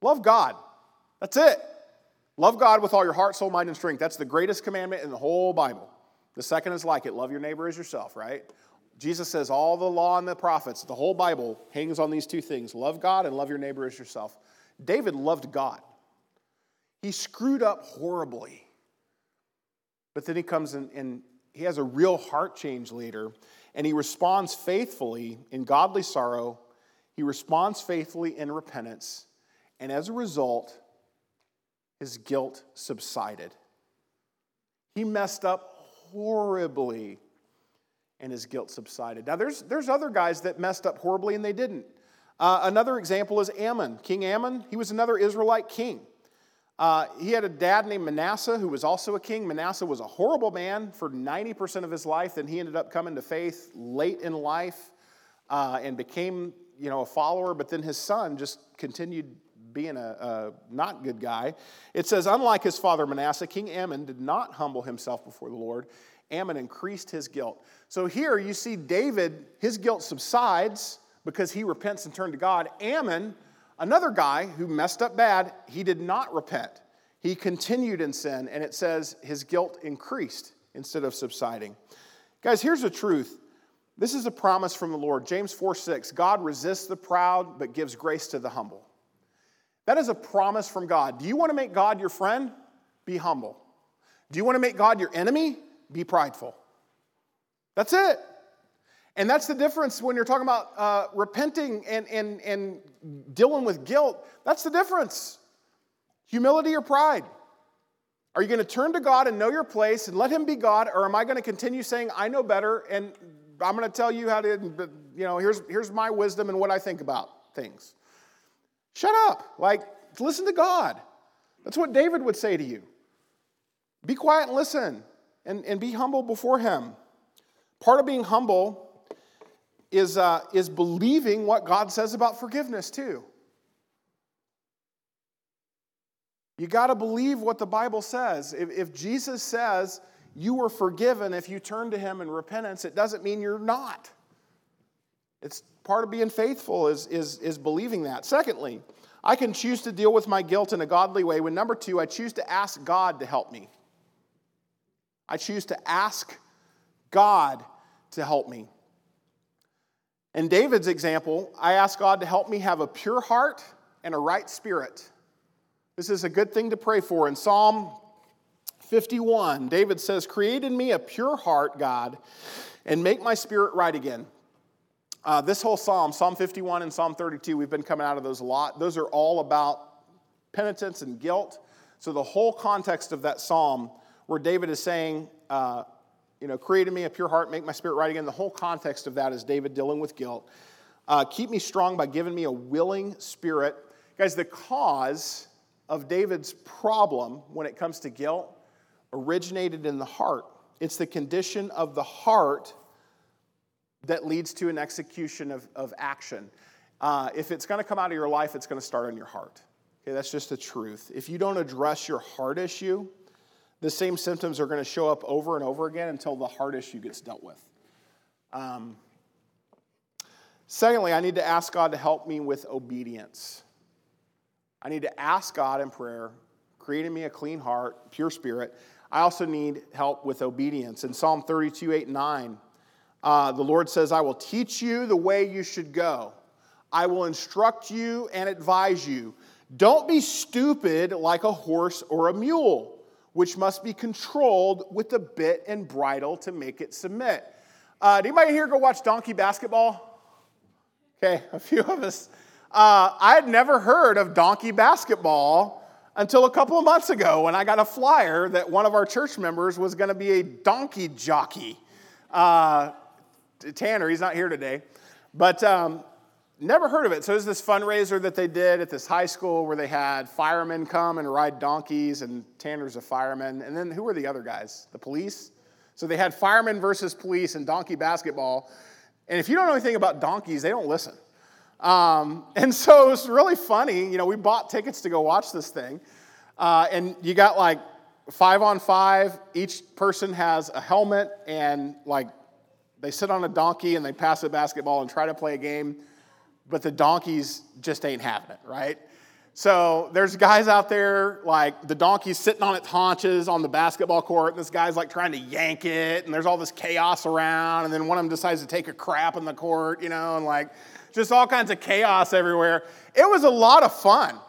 Love 0.00 0.22
God. 0.22 0.56
That's 1.20 1.36
it. 1.36 1.58
Love 2.36 2.58
God 2.58 2.82
with 2.82 2.94
all 2.94 3.04
your 3.04 3.12
heart, 3.12 3.36
soul, 3.36 3.50
mind, 3.50 3.68
and 3.68 3.76
strength. 3.76 4.00
That's 4.00 4.16
the 4.16 4.24
greatest 4.24 4.64
commandment 4.64 5.02
in 5.02 5.10
the 5.10 5.16
whole 5.16 5.52
Bible. 5.52 5.88
The 6.34 6.42
second 6.42 6.72
is 6.72 6.84
like 6.84 7.06
it 7.06 7.14
love 7.14 7.30
your 7.30 7.40
neighbor 7.40 7.68
as 7.68 7.78
yourself, 7.78 8.16
right? 8.16 8.42
Jesus 8.98 9.28
says 9.28 9.50
all 9.50 9.76
the 9.76 9.84
law 9.84 10.18
and 10.18 10.26
the 10.26 10.36
prophets, 10.36 10.84
the 10.84 10.94
whole 10.94 11.14
Bible 11.14 11.60
hangs 11.70 11.98
on 11.98 12.10
these 12.10 12.26
two 12.26 12.40
things 12.40 12.74
love 12.74 13.00
God 13.00 13.26
and 13.26 13.36
love 13.36 13.48
your 13.48 13.58
neighbor 13.58 13.86
as 13.86 13.98
yourself. 13.98 14.36
David 14.84 15.14
loved 15.14 15.52
God. 15.52 15.80
He 17.02 17.12
screwed 17.12 17.62
up 17.62 17.84
horribly. 17.84 18.64
But 20.14 20.24
then 20.24 20.36
he 20.36 20.42
comes 20.42 20.74
in 20.74 20.90
and 20.94 21.22
he 21.52 21.64
has 21.64 21.78
a 21.78 21.82
real 21.82 22.16
heart 22.16 22.56
change 22.56 22.90
later, 22.90 23.30
and 23.76 23.86
he 23.86 23.92
responds 23.92 24.54
faithfully 24.54 25.38
in 25.52 25.64
godly 25.64 26.02
sorrow. 26.02 26.58
He 27.14 27.22
responds 27.22 27.80
faithfully 27.80 28.36
in 28.36 28.50
repentance. 28.50 29.26
And 29.78 29.92
as 29.92 30.08
a 30.08 30.12
result, 30.12 30.76
his 32.00 32.18
guilt 32.18 32.64
subsided. 32.74 33.54
He 34.94 35.04
messed 35.04 35.44
up 35.44 35.76
horribly, 36.10 37.18
and 38.20 38.32
his 38.32 38.46
guilt 38.46 38.70
subsided. 38.70 39.26
Now, 39.26 39.36
there's, 39.36 39.62
there's 39.62 39.88
other 39.88 40.10
guys 40.10 40.40
that 40.42 40.58
messed 40.58 40.86
up 40.86 40.98
horribly 40.98 41.34
and 41.34 41.44
they 41.44 41.52
didn't. 41.52 41.86
Uh, 42.40 42.60
another 42.64 42.98
example 42.98 43.40
is 43.40 43.50
Amon. 43.60 43.98
King 44.02 44.24
Amon, 44.24 44.64
he 44.70 44.76
was 44.76 44.90
another 44.90 45.16
Israelite 45.16 45.68
king. 45.68 46.00
Uh, 46.78 47.06
he 47.20 47.30
had 47.30 47.44
a 47.44 47.48
dad 47.48 47.86
named 47.86 48.04
Manasseh 48.04 48.58
who 48.58 48.68
was 48.68 48.82
also 48.82 49.14
a 49.14 49.20
king. 49.20 49.46
Manasseh 49.46 49.86
was 49.86 50.00
a 50.00 50.06
horrible 50.06 50.50
man 50.50 50.90
for 50.90 51.08
90% 51.08 51.84
of 51.84 51.90
his 51.90 52.04
life. 52.04 52.34
Then 52.34 52.48
he 52.48 52.58
ended 52.58 52.74
up 52.74 52.90
coming 52.90 53.14
to 53.14 53.22
faith 53.22 53.70
late 53.74 54.20
in 54.20 54.32
life 54.32 54.90
uh, 55.48 55.78
and 55.80 55.96
became, 55.96 56.52
you 56.80 56.90
know, 56.90 57.02
a 57.02 57.06
follower. 57.06 57.54
But 57.54 57.68
then 57.68 57.82
his 57.82 57.96
son 57.96 58.36
just 58.36 58.58
continued 58.76 59.36
being 59.72 59.96
a, 59.96 60.00
a, 60.00 60.52
not 60.70 61.04
good 61.04 61.20
guy. 61.20 61.54
It 61.92 62.06
says, 62.06 62.26
unlike 62.26 62.62
his 62.62 62.78
father 62.78 63.06
Manasseh, 63.06 63.46
King 63.46 63.70
Ammon 63.70 64.04
did 64.04 64.20
not 64.20 64.54
humble 64.54 64.82
himself 64.82 65.24
before 65.24 65.50
the 65.50 65.56
Lord. 65.56 65.86
Amon 66.32 66.56
increased 66.56 67.10
his 67.10 67.28
guilt. 67.28 67.64
So 67.88 68.06
here 68.06 68.38
you 68.38 68.54
see 68.54 68.76
David, 68.76 69.46
his 69.58 69.78
guilt 69.78 70.02
subsides 70.02 70.98
because 71.24 71.52
he 71.52 71.64
repents 71.64 72.06
and 72.06 72.14
turned 72.14 72.32
to 72.32 72.38
God. 72.38 72.68
Amon, 72.82 73.34
another 73.78 74.10
guy 74.10 74.46
who 74.46 74.66
messed 74.66 75.02
up 75.02 75.16
bad, 75.16 75.52
he 75.68 75.82
did 75.82 76.00
not 76.00 76.32
repent. 76.34 76.82
He 77.20 77.34
continued 77.34 78.00
in 78.00 78.12
sin, 78.12 78.48
and 78.48 78.62
it 78.62 78.74
says 78.74 79.16
his 79.22 79.44
guilt 79.44 79.78
increased 79.82 80.54
instead 80.74 81.04
of 81.04 81.14
subsiding. 81.14 81.76
Guys, 82.42 82.60
here's 82.60 82.82
the 82.82 82.90
truth. 82.90 83.38
This 83.96 84.12
is 84.12 84.26
a 84.26 84.30
promise 84.30 84.74
from 84.74 84.90
the 84.90 84.98
Lord. 84.98 85.26
James 85.26 85.52
4 85.52 85.74
6 85.74 86.12
God 86.12 86.44
resists 86.44 86.86
the 86.86 86.96
proud, 86.96 87.58
but 87.58 87.72
gives 87.72 87.94
grace 87.94 88.26
to 88.28 88.38
the 88.38 88.50
humble. 88.50 88.86
That 89.86 89.98
is 89.98 90.08
a 90.08 90.14
promise 90.14 90.68
from 90.68 90.86
God. 90.86 91.18
Do 91.18 91.26
you 91.26 91.36
want 91.36 91.50
to 91.50 91.54
make 91.54 91.72
God 91.72 92.00
your 92.00 92.08
friend? 92.08 92.50
Be 93.04 93.16
humble. 93.16 93.56
Do 94.30 94.38
you 94.38 94.44
want 94.44 94.56
to 94.56 94.60
make 94.60 94.76
God 94.76 94.98
your 94.98 95.10
enemy? 95.14 95.58
Be 95.92 96.04
prideful. 96.04 96.54
That's 97.74 97.92
it. 97.92 98.18
And 99.16 99.30
that's 99.30 99.46
the 99.46 99.54
difference 99.54 100.02
when 100.02 100.16
you're 100.16 100.24
talking 100.24 100.42
about 100.42 100.72
uh, 100.76 101.06
repenting 101.14 101.86
and, 101.86 102.08
and, 102.08 102.40
and 102.40 102.80
dealing 103.32 103.64
with 103.64 103.84
guilt. 103.84 104.26
That's 104.44 104.62
the 104.62 104.70
difference. 104.70 105.38
Humility 106.26 106.74
or 106.74 106.80
pride. 106.80 107.24
Are 108.34 108.42
you 108.42 108.48
going 108.48 108.58
to 108.58 108.64
turn 108.64 108.92
to 108.94 109.00
God 109.00 109.28
and 109.28 109.38
know 109.38 109.50
your 109.50 109.62
place 109.62 110.08
and 110.08 110.16
let 110.16 110.32
Him 110.32 110.44
be 110.44 110.56
God, 110.56 110.88
or 110.92 111.04
am 111.04 111.14
I 111.14 111.22
going 111.24 111.36
to 111.36 111.42
continue 111.42 111.84
saying, 111.84 112.10
I 112.16 112.28
know 112.28 112.42
better 112.42 112.78
and 112.90 113.12
I'm 113.60 113.76
going 113.76 113.88
to 113.88 113.96
tell 113.96 114.10
you 114.10 114.28
how 114.28 114.40
to, 114.40 114.58
you 115.14 115.24
know, 115.24 115.38
here's, 115.38 115.62
here's 115.68 115.92
my 115.92 116.10
wisdom 116.10 116.48
and 116.48 116.58
what 116.58 116.72
I 116.72 116.80
think 116.80 117.00
about 117.00 117.54
things? 117.54 117.94
Shut 118.96 119.14
up. 119.28 119.54
Like, 119.58 119.82
listen 120.18 120.44
to 120.46 120.52
God. 120.52 121.00
That's 121.64 121.76
what 121.76 121.92
David 121.92 122.22
would 122.22 122.36
say 122.36 122.56
to 122.56 122.64
you. 122.64 122.82
Be 124.04 124.16
quiet 124.16 124.48
and 124.48 124.56
listen 124.56 125.04
and, 125.46 125.64
and 125.64 125.80
be 125.80 125.92
humble 125.92 126.22
before 126.22 126.58
Him. 126.58 126.92
Part 127.80 128.00
of 128.00 128.06
being 128.06 128.24
humble 128.24 128.90
is, 129.90 130.16
uh, 130.16 130.40
is 130.52 130.68
believing 130.68 131.46
what 131.46 131.64
God 131.64 131.92
says 131.92 132.14
about 132.14 132.40
forgiveness, 132.40 132.90
too. 132.90 133.24
You 136.56 136.66
got 136.66 136.86
to 136.86 136.94
believe 136.94 137.40
what 137.40 137.58
the 137.58 137.66
Bible 137.66 138.00
says. 138.00 138.54
If, 138.54 138.70
if 138.70 138.94
Jesus 138.94 139.42
says 139.42 140.00
you 140.36 140.54
were 140.54 140.68
forgiven 140.68 141.34
if 141.34 141.48
you 141.48 141.58
turn 141.58 141.90
to 141.90 141.98
Him 141.98 142.20
in 142.20 142.30
repentance, 142.30 142.84
it 142.84 142.94
doesn't 142.94 143.24
mean 143.24 143.40
you're 143.40 143.58
not. 143.58 144.10
It's 145.42 145.62
part 145.82 146.04
of 146.04 146.10
being 146.10 146.30
faithful 146.30 146.88
is, 146.88 147.06
is, 147.08 147.38
is 147.38 147.58
believing 147.58 148.04
that. 148.04 148.24
Secondly, 148.24 148.80
I 149.22 149.36
can 149.36 149.52
choose 149.52 149.82
to 149.82 149.92
deal 149.92 150.12
with 150.12 150.28
my 150.28 150.42
guilt 150.42 150.72
in 150.72 150.80
a 150.80 150.86
godly 150.86 151.24
way 151.24 151.40
when 151.40 151.54
number 151.54 151.74
two, 151.74 152.00
I 152.00 152.06
choose 152.06 152.32
to 152.34 152.50
ask 152.50 152.82
God 152.84 153.20
to 153.20 153.26
help 153.26 153.52
me. 153.52 153.68
I 155.28 155.36
choose 155.36 155.64
to 155.66 155.88
ask 155.90 156.38
God 157.10 157.64
to 158.12 158.24
help 158.24 158.48
me. 158.48 158.68
In 160.34 160.48
David's 160.48 160.88
example, 160.88 161.52
I 161.58 161.74
ask 161.74 161.98
God 161.98 162.20
to 162.20 162.26
help 162.26 162.48
me 162.48 162.58
have 162.58 162.80
a 162.80 162.86
pure 162.86 163.20
heart 163.20 163.64
and 164.02 164.14
a 164.14 164.18
right 164.18 164.48
spirit. 164.50 165.08
This 165.96 166.10
is 166.10 166.24
a 166.24 166.28
good 166.28 166.52
thing 166.52 166.70
to 166.70 166.76
pray 166.76 167.00
for. 167.00 167.28
In 167.28 167.36
Psalm 167.36 167.90
51, 168.80 169.68
David 169.68 170.00
says, 170.00 170.26
Create 170.26 170.64
in 170.64 170.76
me 170.76 170.90
a 170.90 170.98
pure 170.98 171.36
heart, 171.36 171.78
God, 171.78 172.18
and 172.84 173.02
make 173.02 173.22
my 173.22 173.34
spirit 173.34 173.74
right 173.74 173.94
again. 173.94 174.26
Uh, 175.24 175.40
this 175.40 175.62
whole 175.62 175.76
psalm, 175.76 176.12
Psalm 176.12 176.36
51 176.36 176.82
and 176.82 176.92
Psalm 176.92 177.14
32, 177.14 177.56
we've 177.56 177.70
been 177.70 177.82
coming 177.82 178.06
out 178.06 178.18
of 178.18 178.24
those 178.24 178.40
a 178.40 178.44
lot. 178.44 178.78
Those 178.78 178.98
are 178.98 179.06
all 179.06 179.40
about 179.40 179.94
penitence 180.52 181.00
and 181.00 181.18
guilt. 181.18 181.64
So 181.98 182.12
the 182.12 182.22
whole 182.22 182.52
context 182.52 183.12
of 183.12 183.22
that 183.22 183.40
psalm, 183.40 183.90
where 184.26 184.38
David 184.38 184.70
is 184.70 184.82
saying, 184.82 185.28
uh, 185.50 185.84
you 186.40 186.48
know, 186.48 186.58
create 186.58 186.88
in 186.88 186.94
me 186.94 187.04
a 187.04 187.10
pure 187.10 187.28
heart, 187.28 187.50
make 187.50 187.64
my 187.64 187.72
spirit 187.72 187.94
right 187.94 188.10
again, 188.10 188.24
the 188.24 188.32
whole 188.32 188.50
context 188.50 189.06
of 189.06 189.14
that 189.14 189.32
is 189.32 189.44
David 189.44 189.74
dealing 189.74 190.00
with 190.00 190.16
guilt. 190.16 190.48
Uh, 191.06 191.24
keep 191.24 191.50
me 191.50 191.58
strong 191.58 191.96
by 191.96 192.06
giving 192.06 192.34
me 192.34 192.44
a 192.44 192.50
willing 192.50 193.14
spirit. 193.18 193.76
Guys, 194.18 194.34
the 194.34 194.44
cause 194.44 195.48
of 195.88 196.08
David's 196.08 196.52
problem 196.52 197.42
when 197.52 197.66
it 197.66 197.76
comes 197.76 198.00
to 198.00 198.10
guilt 198.10 198.56
originated 199.12 199.86
in 199.86 199.98
the 199.98 200.04
heart. 200.04 200.44
It's 200.80 200.96
the 200.96 201.06
condition 201.06 201.70
of 201.70 201.94
the 201.94 202.02
heart 202.02 202.74
that 204.06 204.26
leads 204.26 204.52
to 204.54 204.68
an 204.68 204.78
execution 204.78 205.50
of, 205.50 205.66
of 205.76 205.94
action. 205.98 206.50
Uh, 207.00 207.30
if 207.34 207.50
it's 207.50 207.66
going 207.66 207.78
to 207.78 207.84
come 207.84 207.98
out 207.98 208.06
of 208.06 208.12
your 208.12 208.28
life, 208.28 208.54
it's 208.54 208.66
going 208.66 208.80
to 208.80 208.86
start 208.86 209.08
in 209.08 209.16
your 209.16 209.26
heart. 209.26 209.62
Okay, 210.02 210.12
that's 210.12 210.30
just 210.30 210.50
the 210.50 210.56
truth. 210.56 211.10
If 211.14 211.28
you 211.28 211.38
don't 211.38 211.56
address 211.56 212.08
your 212.08 212.18
heart 212.18 212.58
issue, 212.58 213.06
the 213.84 213.90
same 213.90 214.16
symptoms 214.16 214.60
are 214.60 214.66
going 214.66 214.82
to 214.82 214.90
show 214.90 215.10
up 215.10 215.22
over 215.24 215.56
and 215.56 215.64
over 215.64 215.84
again 215.84 216.08
until 216.08 216.36
the 216.36 216.46
heart 216.46 216.74
issue 216.74 216.98
gets 216.98 217.20
dealt 217.20 217.42
with. 217.42 217.62
Um, 218.50 218.96
secondly, 220.66 221.12
I 221.12 221.20
need 221.20 221.34
to 221.34 221.46
ask 221.46 221.70
God 221.70 221.92
to 221.92 221.98
help 221.98 222.26
me 222.26 222.40
with 222.40 222.64
obedience. 222.64 223.62
I 224.80 224.88
need 224.88 225.02
to 225.02 225.20
ask 225.20 225.54
God 225.54 225.82
in 225.82 225.90
prayer, 225.90 226.30
creating 226.78 227.12
me 227.12 227.24
a 227.24 227.30
clean 227.30 227.60
heart, 227.60 228.10
pure 228.10 228.30
spirit. 228.30 228.74
I 229.12 229.20
also 229.20 229.44
need 229.44 229.82
help 229.92 230.24
with 230.24 230.40
obedience. 230.40 231.04
In 231.04 231.12
Psalm 231.12 231.42
32, 231.42 231.92
8, 231.92 232.08
9, 232.08 232.58
uh, 233.22 233.52
the 233.52 233.62
Lord 233.62 233.90
says, 233.90 234.12
I 234.12 234.22
will 234.22 234.32
teach 234.32 234.80
you 234.80 235.04
the 235.04 235.14
way 235.14 235.46
you 235.46 235.62
should 235.62 235.92
go. 235.92 236.32
I 236.90 237.04
will 237.04 237.26
instruct 237.26 237.90
you 237.90 238.30
and 238.32 238.48
advise 238.48 239.06
you. 239.06 239.34
Don't 239.76 240.08
be 240.08 240.22
stupid 240.22 241.12
like 241.12 241.44
a 241.44 241.52
horse 241.52 242.02
or 242.08 242.28
a 242.28 242.32
mule, 242.32 242.93
which 243.34 243.56
must 243.56 243.84
be 243.84 243.92
controlled 243.92 244.86
with 244.90 245.12
a 245.12 245.18
bit 245.18 245.64
and 245.68 245.86
bridle 245.86 246.36
to 246.38 246.52
make 246.52 246.80
it 246.80 246.94
submit. 246.94 247.44
Uh, 248.00 248.20
did 248.20 248.28
anybody 248.28 248.52
here 248.52 248.66
go 248.66 248.78
watch 248.78 249.02
donkey 249.02 249.32
basketball? 249.32 250.20
Okay, 251.22 251.42
a 251.52 251.60
few 251.60 251.80
of 251.80 252.02
us. 252.02 252.28
Uh, 252.70 253.14
I 253.20 253.34
had 253.34 253.46
never 253.46 253.78
heard 253.78 254.18
of 254.18 254.34
donkey 254.34 254.70
basketball 254.70 255.88
until 256.16 256.44
a 256.44 256.50
couple 256.50 256.78
of 256.78 256.84
months 256.84 257.10
ago 257.10 257.42
when 257.42 257.54
I 257.54 257.64
got 257.64 257.78
a 257.78 257.84
flyer 257.84 258.48
that 258.48 258.70
one 258.70 258.86
of 258.86 258.94
our 258.94 259.04
church 259.04 259.36
members 259.36 259.78
was 259.78 259.94
going 259.94 260.08
to 260.08 260.14
be 260.14 260.30
a 260.32 260.42
donkey 260.42 261.08
jockey. 261.08 261.78
Uh, 262.30 262.92
Tanner, 263.74 264.08
he's 264.08 264.20
not 264.20 264.34
here 264.34 264.48
today, 264.48 264.82
but 265.32 265.62
um, 265.64 266.04
never 266.60 266.88
heard 266.88 267.06
of 267.06 267.12
it. 267.12 267.24
So 267.24 267.32
it 267.32 267.36
was 267.36 267.44
this 267.44 267.62
fundraiser 267.62 268.20
that 268.22 268.34
they 268.34 268.46
did 268.46 268.80
at 268.80 268.90
this 268.90 269.06
high 269.06 269.26
school 269.26 269.66
where 269.66 269.76
they 269.76 269.86
had 269.86 270.28
firemen 270.28 270.86
come 270.86 271.18
and 271.18 271.30
ride 271.30 271.58
donkeys, 271.58 272.22
and 272.22 272.44
Tanner's 272.58 272.96
a 272.96 273.00
fireman. 273.00 273.62
And 273.62 273.76
then 273.76 273.90
who 273.90 274.02
were 274.02 274.14
the 274.14 274.26
other 274.26 274.42
guys? 274.42 274.88
The 274.92 274.98
police? 274.98 275.50
So 275.94 276.06
they 276.06 276.16
had 276.16 276.34
firemen 276.34 276.80
versus 276.80 277.14
police 277.14 277.54
and 277.54 277.66
donkey 277.66 277.94
basketball. 277.94 278.70
And 279.28 279.38
if 279.38 279.48
you 279.48 279.54
don't 279.54 279.66
know 279.66 279.72
anything 279.72 279.96
about 279.96 280.20
donkeys, 280.20 280.62
they 280.62 280.70
don't 280.70 280.86
listen. 280.86 281.14
Um, 281.80 282.46
and 282.56 282.74
so 282.74 283.08
it 283.08 283.10
was 283.10 283.28
really 283.28 283.56
funny. 283.56 284.10
You 284.10 284.18
know, 284.18 284.26
we 284.26 284.36
bought 284.36 284.70
tickets 284.70 285.00
to 285.02 285.08
go 285.08 285.20
watch 285.20 285.52
this 285.52 285.70
thing. 285.70 286.00
Uh, 286.58 286.86
and 286.90 287.16
you 287.22 287.34
got 287.34 287.56
like 287.56 287.80
five 288.30 288.62
on 288.62 288.78
five. 288.78 289.38
Each 289.54 289.82
person 289.96 290.32
has 290.32 290.70
a 290.70 290.80
helmet 290.80 291.30
and 291.46 291.96
like 292.06 292.28
they 293.00 293.10
sit 293.10 293.30
on 293.30 293.44
a 293.44 293.48
donkey 293.48 293.96
and 293.96 294.04
they 294.04 294.12
pass 294.12 294.42
a 294.44 294.48
basketball 294.48 295.02
and 295.02 295.10
try 295.10 295.26
to 295.26 295.34
play 295.34 295.54
a 295.54 295.58
game, 295.58 295.96
but 296.68 296.82
the 296.82 296.90
donkeys 296.90 297.62
just 297.80 298.04
ain't 298.04 298.22
having 298.22 298.50
it, 298.50 298.60
right? 298.64 298.98
So 299.56 300.10
there's 300.12 300.36
guys 300.36 300.66
out 300.66 300.88
there, 300.88 301.40
like 301.44 301.86
the 301.86 301.94
donkey's 301.94 302.38
sitting 302.38 302.62
on 302.62 302.74
its 302.74 302.88
haunches 302.88 303.46
on 303.46 303.62
the 303.62 303.68
basketball 303.68 304.20
court, 304.20 304.54
and 304.54 304.60
this 304.60 304.70
guy's 304.70 304.96
like 304.96 305.08
trying 305.08 305.30
to 305.32 305.38
yank 305.38 305.84
it, 305.84 306.24
and 306.24 306.34
there's 306.34 306.46
all 306.46 306.56
this 306.56 306.72
chaos 306.72 307.24
around, 307.24 307.84
and 307.84 307.94
then 307.94 308.08
one 308.08 308.18
of 308.18 308.24
them 308.24 308.30
decides 308.30 308.60
to 308.62 308.66
take 308.66 308.88
a 308.88 308.92
crap 308.92 309.36
in 309.36 309.44
the 309.44 309.54
court, 309.54 310.02
you 310.02 310.08
know, 310.08 310.36
and 310.36 310.44
like 310.44 310.70
just 311.12 311.30
all 311.30 311.46
kinds 311.46 311.70
of 311.70 311.78
chaos 311.78 312.32
everywhere. 312.32 312.82
It 313.14 313.28
was 313.28 313.44
a 313.44 313.50
lot 313.50 313.84
of 313.84 313.94
fun. 313.94 314.40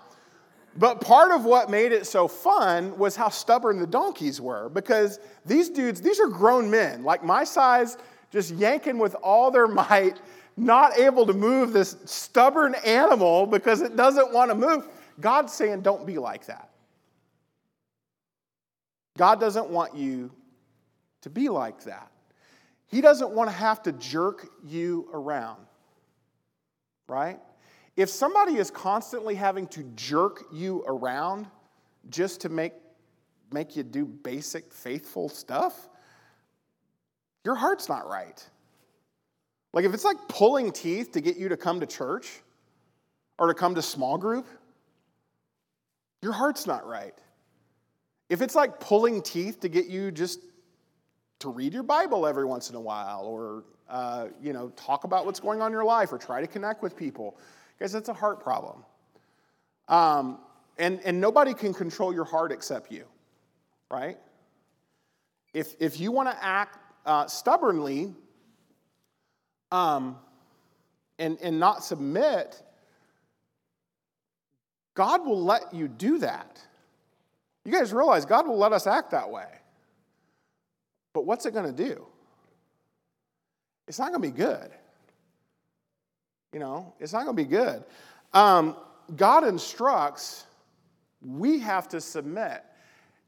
But 0.78 1.00
part 1.00 1.32
of 1.32 1.46
what 1.46 1.70
made 1.70 1.92
it 1.92 2.06
so 2.06 2.28
fun 2.28 2.98
was 2.98 3.16
how 3.16 3.30
stubborn 3.30 3.80
the 3.80 3.88
donkeys 3.88 4.42
were 4.42 4.70
because 4.70 5.20
these 5.46 5.70
dudes, 5.70 6.02
these 6.02 6.20
are 6.20 6.28
grown 6.28 6.70
men, 6.70 7.04
like 7.04 7.24
my 7.24 7.44
size, 7.44 7.98
just 8.32 8.52
yanking 8.52 8.98
with 8.98 9.16
all 9.24 9.52
their 9.52 9.68
might, 9.68 10.20
not 10.58 10.98
able 10.98 11.26
to 11.26 11.34
move 11.34 11.74
this 11.74 11.98
stubborn 12.06 12.76
animal 12.86 13.46
because 13.46 13.82
it 13.82 13.96
doesn't 13.96 14.32
want 14.32 14.52
to 14.52 14.56
move. 14.56 14.88
God's 15.20 15.54
saying, 15.54 15.82
don't 15.82 16.06
be 16.06 16.18
like 16.18 16.46
that. 16.46 16.70
God 19.18 19.40
doesn't 19.40 19.70
want 19.70 19.96
you 19.96 20.32
to 21.22 21.30
be 21.30 21.50
like 21.50 21.84
that. 21.86 22.12
He 22.88 23.02
doesn't 23.02 23.32
want 23.32 23.50
to 23.50 23.56
have 23.56 23.82
to 23.84 23.92
jerk 23.94 24.48
you 24.64 25.10
around, 25.14 25.66
right? 27.08 27.40
If 27.96 28.10
somebody 28.10 28.56
is 28.58 28.70
constantly 28.70 29.36
having 29.36 29.68
to 29.68 29.84
jerk 29.96 30.46
you 30.52 30.84
around 30.86 31.48
just 32.10 32.42
to 32.42 32.50
make, 32.50 32.74
make 33.52 33.76
you 33.76 33.84
do 33.84 34.06
basic 34.06 34.72
faithful 34.74 35.30
stuff, 35.30 35.90
your 37.44 37.56
heart's 37.56 37.88
not 37.88 38.08
right. 38.08 38.46
Like 39.76 39.84
if 39.84 39.94
it's 39.94 40.06
like 40.06 40.18
pulling 40.30 40.72
teeth 40.72 41.12
to 41.12 41.22
get 41.22 41.36
you 41.36 41.50
to 41.50 41.58
come 41.58 41.82
to 41.82 41.86
church 41.86 42.40
or 43.38 43.48
to 43.48 43.54
come 43.54 43.76
to 43.76 43.82
small 43.82 44.18
group, 44.18 44.48
your 46.22 46.32
heart's 46.32 46.66
not 46.66 46.88
right. 46.88 47.14
If 48.30 48.42
it's 48.42 48.56
like 48.56 48.80
pulling 48.80 49.22
teeth 49.22 49.60
to 49.60 49.70
get 49.70 49.88
you 49.88 50.12
just 50.12 50.40
to 51.40 51.50
read 51.50 51.74
your 51.74 51.84
Bible 51.84 52.26
every 52.26 52.46
once 52.46 52.70
in 52.70 52.76
a 52.78 52.82
while 52.82 53.26
or 53.26 53.66
uh, 53.90 54.28
you 54.42 54.54
know 54.54 54.70
talk 54.70 55.04
about 55.04 55.26
what's 55.26 55.42
going 55.42 55.62
on 55.62 55.68
in 55.68 55.74
your 55.74 55.84
life 55.84 56.12
or 56.14 56.18
try 56.18 56.40
to 56.40 56.48
connect 56.48 56.82
with 56.82 56.96
people, 56.96 57.38
guys, 57.78 57.92
that's 57.92 58.10
a 58.10 58.14
heart 58.14 58.42
problem. 58.42 58.84
Um, 59.90 60.40
and, 60.78 61.00
and 61.04 61.20
nobody 61.20 61.54
can 61.54 61.74
control 61.74 62.14
your 62.14 62.26
heart 62.26 62.52
except 62.52 62.92
you, 62.92 63.06
right? 63.92 64.18
If, 65.54 65.76
if 65.80 66.00
you 66.00 66.12
want 66.12 66.30
to 66.30 66.44
act 66.44 66.80
uh, 67.06 67.28
stubbornly 67.28 68.14
um, 69.76 70.16
and, 71.20 71.38
and 71.42 71.60
not 71.60 71.84
submit, 71.84 72.62
God 74.94 75.26
will 75.26 75.44
let 75.44 75.74
you 75.74 75.90
do 75.90 76.20
that. 76.20 76.62
You 77.66 77.74
guys 77.74 77.92
realize 77.92 78.26
God 78.26 78.48
will 78.48 78.58
let 78.58 78.72
us 78.72 78.88
act 78.88 79.12
that 79.12 79.30
way. 79.30 79.48
But 81.14 81.26
what's 81.26 81.46
it 81.46 81.54
going 81.54 81.66
to 81.74 81.84
do? 81.84 82.06
It's 83.88 84.00
not 84.00 84.14
going 84.14 84.22
to 84.22 84.32
be 84.32 84.38
good. 84.38 84.72
You 86.54 86.60
know, 86.60 86.94
it's 87.02 87.12
not 87.12 87.26
going 87.26 87.36
to 87.36 87.44
be 87.44 87.50
good. 87.50 87.84
Um, 88.34 88.78
God 89.18 89.46
instructs, 89.46 90.46
we 91.22 91.60
have 91.60 91.90
to 91.90 92.00
submit. 92.00 92.64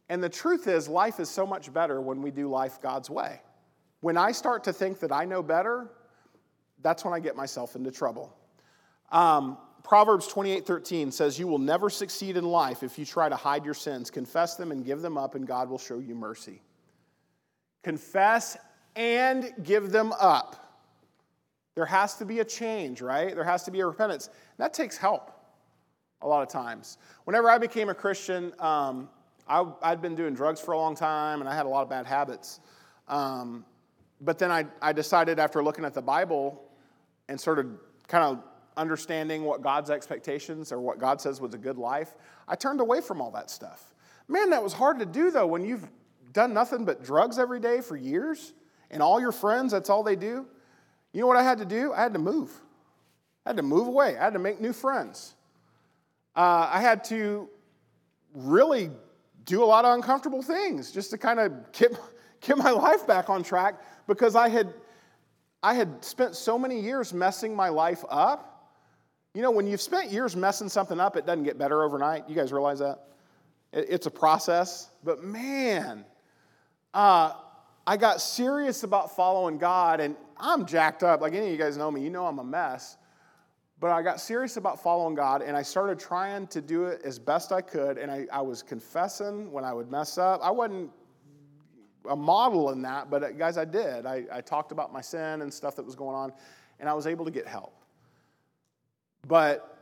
And 0.08 0.24
the 0.24 0.30
truth 0.30 0.68
is, 0.68 0.88
life 0.88 1.20
is 1.20 1.30
so 1.30 1.46
much 1.46 1.74
better 1.74 2.00
when 2.00 2.22
we 2.22 2.32
do 2.32 2.50
life 2.50 2.82
God's 2.82 3.10
way. 3.10 3.42
When 4.00 4.16
I 4.16 4.32
start 4.32 4.64
to 4.66 4.72
think 4.72 5.00
that 5.00 5.12
I 5.12 5.26
know 5.26 5.44
better, 5.44 5.90
that's 6.82 7.04
when 7.04 7.14
I 7.14 7.20
get 7.20 7.36
myself 7.36 7.76
into 7.76 7.92
trouble. 7.92 8.36
Um, 9.12 9.58
Proverbs 9.84 10.28
28 10.28 10.66
13 10.66 11.12
says, 11.12 11.40
You 11.40 11.48
will 11.48 11.60
never 11.60 11.90
succeed 11.90 12.36
in 12.36 12.44
life 12.44 12.84
if 12.84 13.00
you 13.00 13.06
try 13.06 13.30
to 13.30 13.36
hide 13.36 13.64
your 13.64 13.74
sins. 13.74 14.12
Confess 14.12 14.56
them 14.56 14.72
and 14.72 14.86
give 14.86 15.02
them 15.02 15.18
up, 15.18 15.36
and 15.36 15.48
God 15.48 15.70
will 15.70 15.78
show 15.78 16.00
you 16.00 16.14
mercy. 16.14 16.62
Confess 17.84 18.58
and 18.96 19.54
give 19.64 19.92
them 19.92 20.12
up. 20.20 20.68
There 21.76 21.86
has 21.86 22.16
to 22.16 22.26
be 22.26 22.40
a 22.40 22.46
change, 22.46 23.02
right? 23.02 23.34
There 23.34 23.44
has 23.44 23.64
to 23.64 23.72
be 23.72 23.80
a 23.82 23.86
repentance. 23.86 24.28
And 24.28 24.36
That 24.58 24.74
takes 24.74 24.98
help 24.98 25.32
a 26.22 26.28
lot 26.28 26.42
of 26.42 26.50
times. 26.50 26.98
Whenever 27.26 27.50
I 27.50 27.58
became 27.58 27.90
a 27.90 27.94
Christian, 27.94 28.52
um, 28.60 29.08
I, 29.48 29.64
had 29.84 30.02
been 30.02 30.16
doing 30.16 30.34
drugs 30.34 30.60
for 30.60 30.72
a 30.74 30.78
long 30.78 30.96
time 30.96 31.40
and 31.40 31.50
I 31.50 31.56
had 31.56 31.66
a 31.66 31.70
lot 31.70 31.84
of 31.84 31.90
bad 31.90 32.06
habits. 32.06 32.60
Um, 33.08 33.64
but 34.20 34.40
then 34.40 34.52
I, 34.52 34.66
I 34.82 34.92
decided 34.92 35.40
after 35.40 35.64
looking 35.64 35.86
at 35.86 35.94
the 35.94 36.02
Bible 36.02 36.67
and 37.30 37.40
sort 37.40 37.60
of 37.60 37.68
kind 38.08 38.24
of 38.24 38.44
understanding 38.78 39.44
what 39.44 39.62
God's 39.62 39.90
expectations 39.90 40.72
or 40.72 40.80
what 40.80 41.00
God 41.00 41.20
says 41.20 41.42
was 41.42 41.54
a 41.54 41.58
good 41.58 41.78
life, 41.78 42.14
I 42.48 42.56
turned 42.56 42.80
away 42.80 43.02
from 43.02 43.22
all 43.22 43.32
that 43.32 43.50
stuff. 43.50 43.94
Man, 44.28 44.50
that 44.52 44.64
was 44.64 44.74
hard 44.74 45.00
to 45.00 45.06
do 45.06 45.32
though 45.32 45.48
when 45.48 45.66
you've 45.66 45.88
done 46.34 46.54
nothing 46.54 46.86
but 46.86 47.04
drugs 47.04 47.40
every 47.40 47.60
day 47.60 47.82
for 47.82 47.96
years 47.96 48.54
and 48.92 49.02
all 49.02 49.20
your 49.20 49.32
friends, 49.32 49.72
that's 49.72 49.90
all 49.90 50.04
they 50.04 50.16
do. 50.16 50.46
You 51.12 51.22
know 51.22 51.28
what 51.28 51.38
I 51.38 51.44
had 51.44 51.58
to 51.60 51.66
do? 51.66 51.94
I 51.94 52.02
had 52.02 52.14
to 52.14 52.20
move. 52.20 52.52
I 53.46 53.50
had 53.50 53.58
to 53.58 53.64
move 53.64 53.88
away. 53.88 54.18
I 54.18 54.24
had 54.24 54.34
to 54.34 54.40
make 54.40 54.62
new 54.62 54.74
friends. 54.74 55.34
Uh, 56.36 56.70
I 56.72 56.82
had 56.82 57.04
to 57.06 57.50
really 58.34 58.92
do 59.46 59.64
a 59.64 59.66
lot 59.66 59.86
of 59.86 59.96
uncomfortable 59.96 60.42
things 60.42 60.92
just 60.92 61.10
to 61.12 61.18
kind 61.18 61.40
of 61.40 61.72
get, 61.72 61.98
get 62.42 62.58
my 62.58 62.72
life 62.72 63.08
back 63.08 63.30
on 63.30 63.42
track 63.42 63.82
because 64.06 64.36
I 64.36 64.50
had, 64.50 64.74
I 65.64 65.74
had 65.74 66.04
spent 66.04 66.36
so 66.36 66.58
many 66.58 66.80
years 66.80 67.14
messing 67.14 67.56
my 67.56 67.70
life 67.70 68.04
up. 68.10 68.74
You 69.34 69.42
know, 69.42 69.52
when 69.52 69.68
you've 69.68 69.82
spent 69.82 70.12
years 70.12 70.36
messing 70.36 70.70
something 70.70 71.00
up, 71.00 71.16
it 71.16 71.26
doesn't 71.26 71.44
get 71.44 71.58
better 71.58 71.84
overnight. 71.84 72.28
You 72.28 72.36
guys 72.36 72.52
realize 72.52 72.80
that? 72.80 73.08
It's 73.74 74.06
a 74.06 74.12
process. 74.12 74.90
But 75.04 75.24
man, 75.24 76.06
uh, 76.94 77.34
I 77.86 77.98
got 77.98 78.22
serious 78.22 78.84
about 78.84 79.16
following 79.16 79.58
God, 79.58 80.00
and 80.00 80.16
I'm 80.38 80.66
jacked 80.66 81.04
up. 81.04 81.22
Like 81.22 81.34
any 81.34 81.48
of 81.48 81.52
you 81.52 81.58
guys 81.58 81.78
know 81.78 81.92
me, 81.92 82.02
you 82.02 82.10
know 82.10 82.26
I'm 82.26 82.40
a 82.40 82.44
mess. 82.44 82.98
But 83.80 83.92
I 83.92 84.02
got 84.02 84.20
serious 84.20 84.58
about 84.58 84.82
following 84.82 85.14
God, 85.14 85.44
and 85.44 85.56
I 85.56 85.62
started 85.62 86.00
trying 86.00 86.48
to 86.48 86.62
do 86.62 86.86
it 86.86 87.02
as 87.04 87.20
best 87.20 87.52
I 87.52 87.62
could. 87.62 88.00
And 88.00 88.10
I, 88.10 88.26
I 88.32 88.42
was 88.42 88.64
confessing 88.64 89.52
when 89.52 89.64
I 89.64 89.74
would 89.74 89.92
mess 89.92 90.18
up. 90.18 90.42
I 90.42 90.50
wasn't 90.50 90.90
a 92.10 92.16
model 92.16 92.72
in 92.72 92.82
that, 92.84 93.10
but 93.10 93.24
uh, 93.24 93.32
guys, 93.32 93.58
I 93.58 93.66
did. 93.66 94.06
I, 94.06 94.26
I 94.32 94.42
talked 94.42 94.72
about 94.72 94.92
my 94.94 95.02
sin 95.02 95.42
and 95.42 95.54
stuff 95.54 95.76
that 95.76 95.86
was 95.86 95.96
going 95.96 96.16
on, 96.16 96.34
and 96.80 96.90
I 96.90 96.94
was 96.94 97.08
able 97.08 97.26
to 97.26 97.32
get 97.32 97.48
help. 97.48 97.74
But 99.28 99.78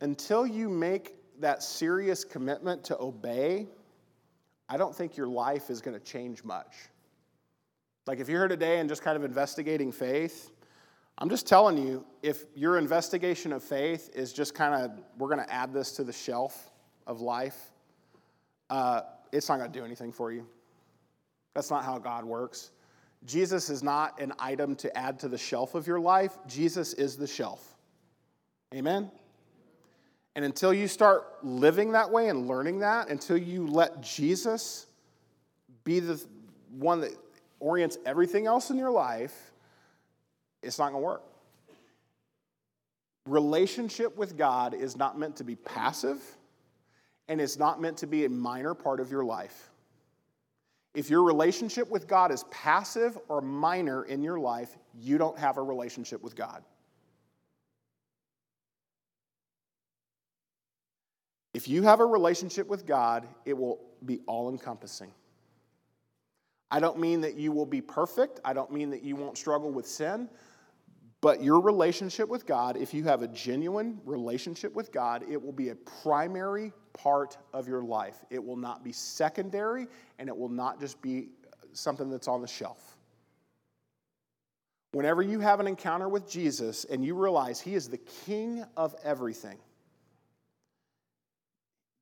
until 0.00 0.46
you 0.46 0.68
make 0.68 1.14
that 1.40 1.62
serious 1.62 2.24
commitment 2.24 2.84
to 2.84 2.98
obey, 2.98 3.66
I 4.68 4.76
don't 4.76 4.94
think 4.94 5.16
your 5.16 5.26
life 5.26 5.70
is 5.70 5.80
going 5.80 5.98
to 5.98 6.04
change 6.04 6.44
much. 6.44 6.74
Like 8.06 8.18
if 8.18 8.28
you're 8.28 8.40
here 8.40 8.48
today 8.48 8.80
and 8.80 8.88
just 8.88 9.02
kind 9.02 9.16
of 9.16 9.24
investigating 9.24 9.92
faith, 9.92 10.50
I'm 11.18 11.28
just 11.28 11.46
telling 11.46 11.76
you, 11.76 12.04
if 12.22 12.44
your 12.54 12.78
investigation 12.78 13.52
of 13.52 13.62
faith 13.62 14.10
is 14.14 14.32
just 14.32 14.54
kind 14.54 14.74
of, 14.74 14.92
we're 15.18 15.28
going 15.28 15.44
to 15.44 15.52
add 15.52 15.72
this 15.72 15.92
to 15.92 16.04
the 16.04 16.12
shelf 16.12 16.69
of 17.10 17.20
life, 17.20 17.58
uh, 18.70 19.02
it's 19.32 19.48
not 19.48 19.58
going 19.58 19.70
to 19.70 19.78
do 19.78 19.84
anything 19.84 20.12
for 20.12 20.30
you. 20.30 20.46
That's 21.54 21.70
not 21.70 21.84
how 21.84 21.98
God 21.98 22.24
works. 22.24 22.70
Jesus 23.26 23.68
is 23.68 23.82
not 23.82 24.20
an 24.20 24.32
item 24.38 24.76
to 24.76 24.96
add 24.96 25.18
to 25.20 25.28
the 25.28 25.36
shelf 25.36 25.74
of 25.74 25.86
your 25.86 26.00
life, 26.00 26.38
Jesus 26.46 26.94
is 26.94 27.16
the 27.16 27.26
shelf. 27.26 27.76
Amen? 28.74 29.10
And 30.36 30.44
until 30.44 30.72
you 30.72 30.86
start 30.86 31.44
living 31.44 31.92
that 31.92 32.10
way 32.10 32.28
and 32.28 32.46
learning 32.46 32.78
that, 32.78 33.08
until 33.08 33.36
you 33.36 33.66
let 33.66 34.00
Jesus 34.00 34.86
be 35.82 35.98
the 35.98 36.24
one 36.78 37.00
that 37.00 37.10
orients 37.58 37.98
everything 38.06 38.46
else 38.46 38.70
in 38.70 38.78
your 38.78 38.92
life, 38.92 39.52
it's 40.62 40.78
not 40.78 40.92
going 40.92 41.02
to 41.02 41.06
work. 41.06 41.24
Relationship 43.26 44.16
with 44.16 44.38
God 44.38 44.72
is 44.72 44.96
not 44.96 45.18
meant 45.18 45.36
to 45.36 45.44
be 45.44 45.56
passive, 45.56 46.22
and 47.30 47.40
it's 47.40 47.56
not 47.56 47.80
meant 47.80 47.96
to 47.98 48.08
be 48.08 48.24
a 48.24 48.28
minor 48.28 48.74
part 48.74 48.98
of 48.98 49.12
your 49.12 49.24
life. 49.24 49.70
If 50.94 51.08
your 51.08 51.22
relationship 51.22 51.88
with 51.88 52.08
God 52.08 52.32
is 52.32 52.44
passive 52.50 53.16
or 53.28 53.40
minor 53.40 54.02
in 54.02 54.20
your 54.20 54.40
life, 54.40 54.76
you 54.98 55.16
don't 55.16 55.38
have 55.38 55.56
a 55.56 55.62
relationship 55.62 56.24
with 56.24 56.34
God. 56.34 56.64
If 61.54 61.68
you 61.68 61.84
have 61.84 62.00
a 62.00 62.04
relationship 62.04 62.66
with 62.66 62.84
God, 62.84 63.28
it 63.44 63.56
will 63.56 63.80
be 64.04 64.18
all 64.26 64.50
encompassing. 64.50 65.12
I 66.68 66.80
don't 66.80 66.98
mean 66.98 67.20
that 67.20 67.36
you 67.36 67.52
will 67.52 67.66
be 67.66 67.80
perfect. 67.80 68.40
I 68.44 68.54
don't 68.54 68.72
mean 68.72 68.90
that 68.90 69.04
you 69.04 69.14
won't 69.14 69.38
struggle 69.38 69.70
with 69.70 69.86
sin. 69.86 70.28
But 71.22 71.42
your 71.42 71.60
relationship 71.60 72.28
with 72.28 72.46
God, 72.46 72.76
if 72.76 72.94
you 72.94 73.04
have 73.04 73.22
a 73.22 73.28
genuine 73.28 74.00
relationship 74.04 74.74
with 74.74 74.90
God, 74.90 75.24
it 75.28 75.40
will 75.40 75.52
be 75.52 75.68
a 75.68 75.74
primary 75.74 76.72
part 76.94 77.36
of 77.52 77.68
your 77.68 77.82
life. 77.82 78.24
It 78.30 78.42
will 78.42 78.56
not 78.56 78.82
be 78.82 78.92
secondary, 78.92 79.86
and 80.18 80.28
it 80.28 80.36
will 80.36 80.48
not 80.48 80.80
just 80.80 81.00
be 81.02 81.28
something 81.72 82.08
that's 82.08 82.26
on 82.26 82.40
the 82.40 82.48
shelf. 82.48 82.96
Whenever 84.92 85.22
you 85.22 85.40
have 85.40 85.60
an 85.60 85.66
encounter 85.66 86.08
with 86.08 86.28
Jesus 86.28 86.84
and 86.84 87.04
you 87.04 87.14
realize 87.14 87.60
He 87.60 87.74
is 87.74 87.88
the 87.88 87.98
King 88.26 88.64
of 88.76 88.94
everything, 89.04 89.58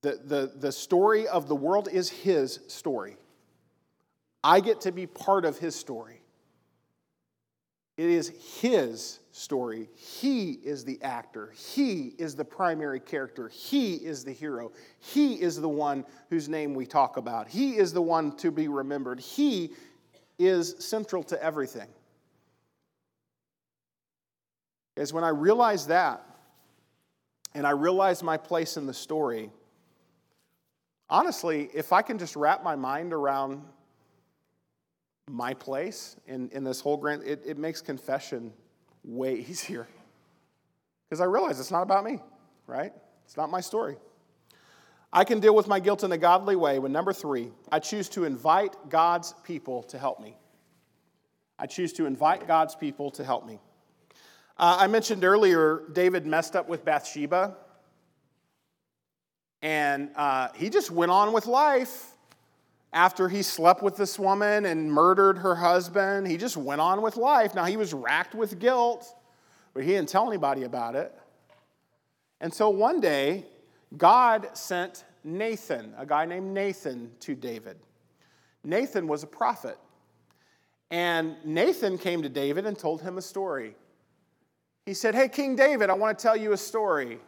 the, 0.02 0.20
the, 0.24 0.52
the 0.58 0.72
story 0.72 1.26
of 1.26 1.48
the 1.48 1.56
world 1.56 1.88
is 1.90 2.08
His 2.08 2.60
story. 2.68 3.16
I 4.42 4.60
get 4.60 4.82
to 4.82 4.92
be 4.92 5.06
part 5.06 5.44
of 5.44 5.58
his 5.58 5.74
story. 5.74 6.17
It 7.98 8.10
is 8.10 8.32
his 8.60 9.18
story. 9.32 9.90
He 9.96 10.52
is 10.52 10.84
the 10.84 11.02
actor. 11.02 11.52
He 11.74 12.14
is 12.16 12.36
the 12.36 12.44
primary 12.44 13.00
character. 13.00 13.48
He 13.48 13.94
is 13.94 14.22
the 14.22 14.32
hero. 14.32 14.70
He 15.00 15.34
is 15.34 15.60
the 15.60 15.68
one 15.68 16.04
whose 16.30 16.48
name 16.48 16.74
we 16.74 16.86
talk 16.86 17.16
about. 17.16 17.48
He 17.48 17.76
is 17.76 17.92
the 17.92 18.00
one 18.00 18.36
to 18.36 18.52
be 18.52 18.68
remembered. 18.68 19.18
He 19.18 19.72
is 20.38 20.76
central 20.78 21.24
to 21.24 21.42
everything. 21.42 21.88
Is 24.96 25.12
when 25.12 25.24
I 25.24 25.30
realized 25.30 25.88
that, 25.88 26.24
and 27.52 27.66
I 27.66 27.70
realized 27.70 28.22
my 28.22 28.36
place 28.36 28.76
in 28.76 28.86
the 28.86 28.94
story, 28.94 29.50
honestly, 31.10 31.68
if 31.74 31.92
I 31.92 32.02
can 32.02 32.16
just 32.16 32.36
wrap 32.36 32.62
my 32.62 32.76
mind 32.76 33.12
around 33.12 33.62
my 35.28 35.54
place 35.54 36.16
in, 36.26 36.48
in 36.50 36.64
this 36.64 36.80
whole 36.80 36.96
grant, 36.96 37.22
it, 37.24 37.42
it 37.44 37.58
makes 37.58 37.80
confession 37.80 38.52
way 39.04 39.34
easier. 39.48 39.86
Because 41.08 41.20
I 41.20 41.24
realize 41.24 41.58
it's 41.60 41.70
not 41.70 41.82
about 41.82 42.04
me, 42.04 42.20
right? 42.66 42.92
It's 43.24 43.36
not 43.36 43.50
my 43.50 43.60
story. 43.60 43.96
I 45.12 45.24
can 45.24 45.40
deal 45.40 45.54
with 45.54 45.68
my 45.68 45.80
guilt 45.80 46.04
in 46.04 46.12
a 46.12 46.18
godly 46.18 46.54
way 46.54 46.78
when, 46.78 46.92
number 46.92 47.14
three, 47.14 47.50
I 47.72 47.78
choose 47.78 48.10
to 48.10 48.24
invite 48.24 48.76
God's 48.90 49.34
people 49.42 49.82
to 49.84 49.98
help 49.98 50.20
me. 50.20 50.36
I 51.58 51.66
choose 51.66 51.94
to 51.94 52.06
invite 52.06 52.46
God's 52.46 52.74
people 52.74 53.10
to 53.12 53.24
help 53.24 53.46
me. 53.46 53.58
Uh, 54.58 54.76
I 54.80 54.86
mentioned 54.86 55.24
earlier 55.24 55.82
David 55.92 56.26
messed 56.26 56.56
up 56.56 56.68
with 56.68 56.84
Bathsheba, 56.84 57.56
and 59.62 60.10
uh, 60.14 60.48
he 60.54 60.68
just 60.68 60.90
went 60.90 61.10
on 61.10 61.32
with 61.32 61.46
life 61.46 62.12
after 62.92 63.28
he 63.28 63.42
slept 63.42 63.82
with 63.82 63.96
this 63.96 64.18
woman 64.18 64.64
and 64.64 64.90
murdered 64.90 65.38
her 65.38 65.54
husband. 65.54 66.26
He 66.26 66.36
just 66.36 66.56
went 66.56 66.80
on 66.80 67.02
with 67.02 67.16
life. 67.16 67.54
Now, 67.54 67.64
he 67.64 67.76
was 67.76 67.92
racked 67.92 68.34
with 68.34 68.58
guilt, 68.58 69.14
but 69.74 69.84
he 69.84 69.90
didn't 69.90 70.08
tell 70.08 70.26
anybody 70.26 70.64
about 70.64 70.94
it. 70.94 71.14
And 72.40 72.52
so 72.52 72.70
one 72.70 73.00
day, 73.00 73.44
God 73.96 74.48
sent 74.54 75.04
Nathan, 75.24 75.94
a 75.98 76.06
guy 76.06 76.24
named 76.24 76.52
Nathan, 76.52 77.10
to 77.20 77.34
David. 77.34 77.76
Nathan 78.64 79.06
was 79.06 79.22
a 79.22 79.26
prophet. 79.26 79.78
And 80.90 81.36
Nathan 81.44 81.98
came 81.98 82.22
to 82.22 82.28
David 82.28 82.64
and 82.64 82.78
told 82.78 83.02
him 83.02 83.18
a 83.18 83.22
story. 83.22 83.74
He 84.86 84.94
said, 84.94 85.14
Hey, 85.14 85.28
King 85.28 85.54
David, 85.54 85.90
I 85.90 85.94
want 85.94 86.18
to 86.18 86.22
tell 86.22 86.36
you 86.36 86.52
a 86.52 86.56
story. 86.56 87.18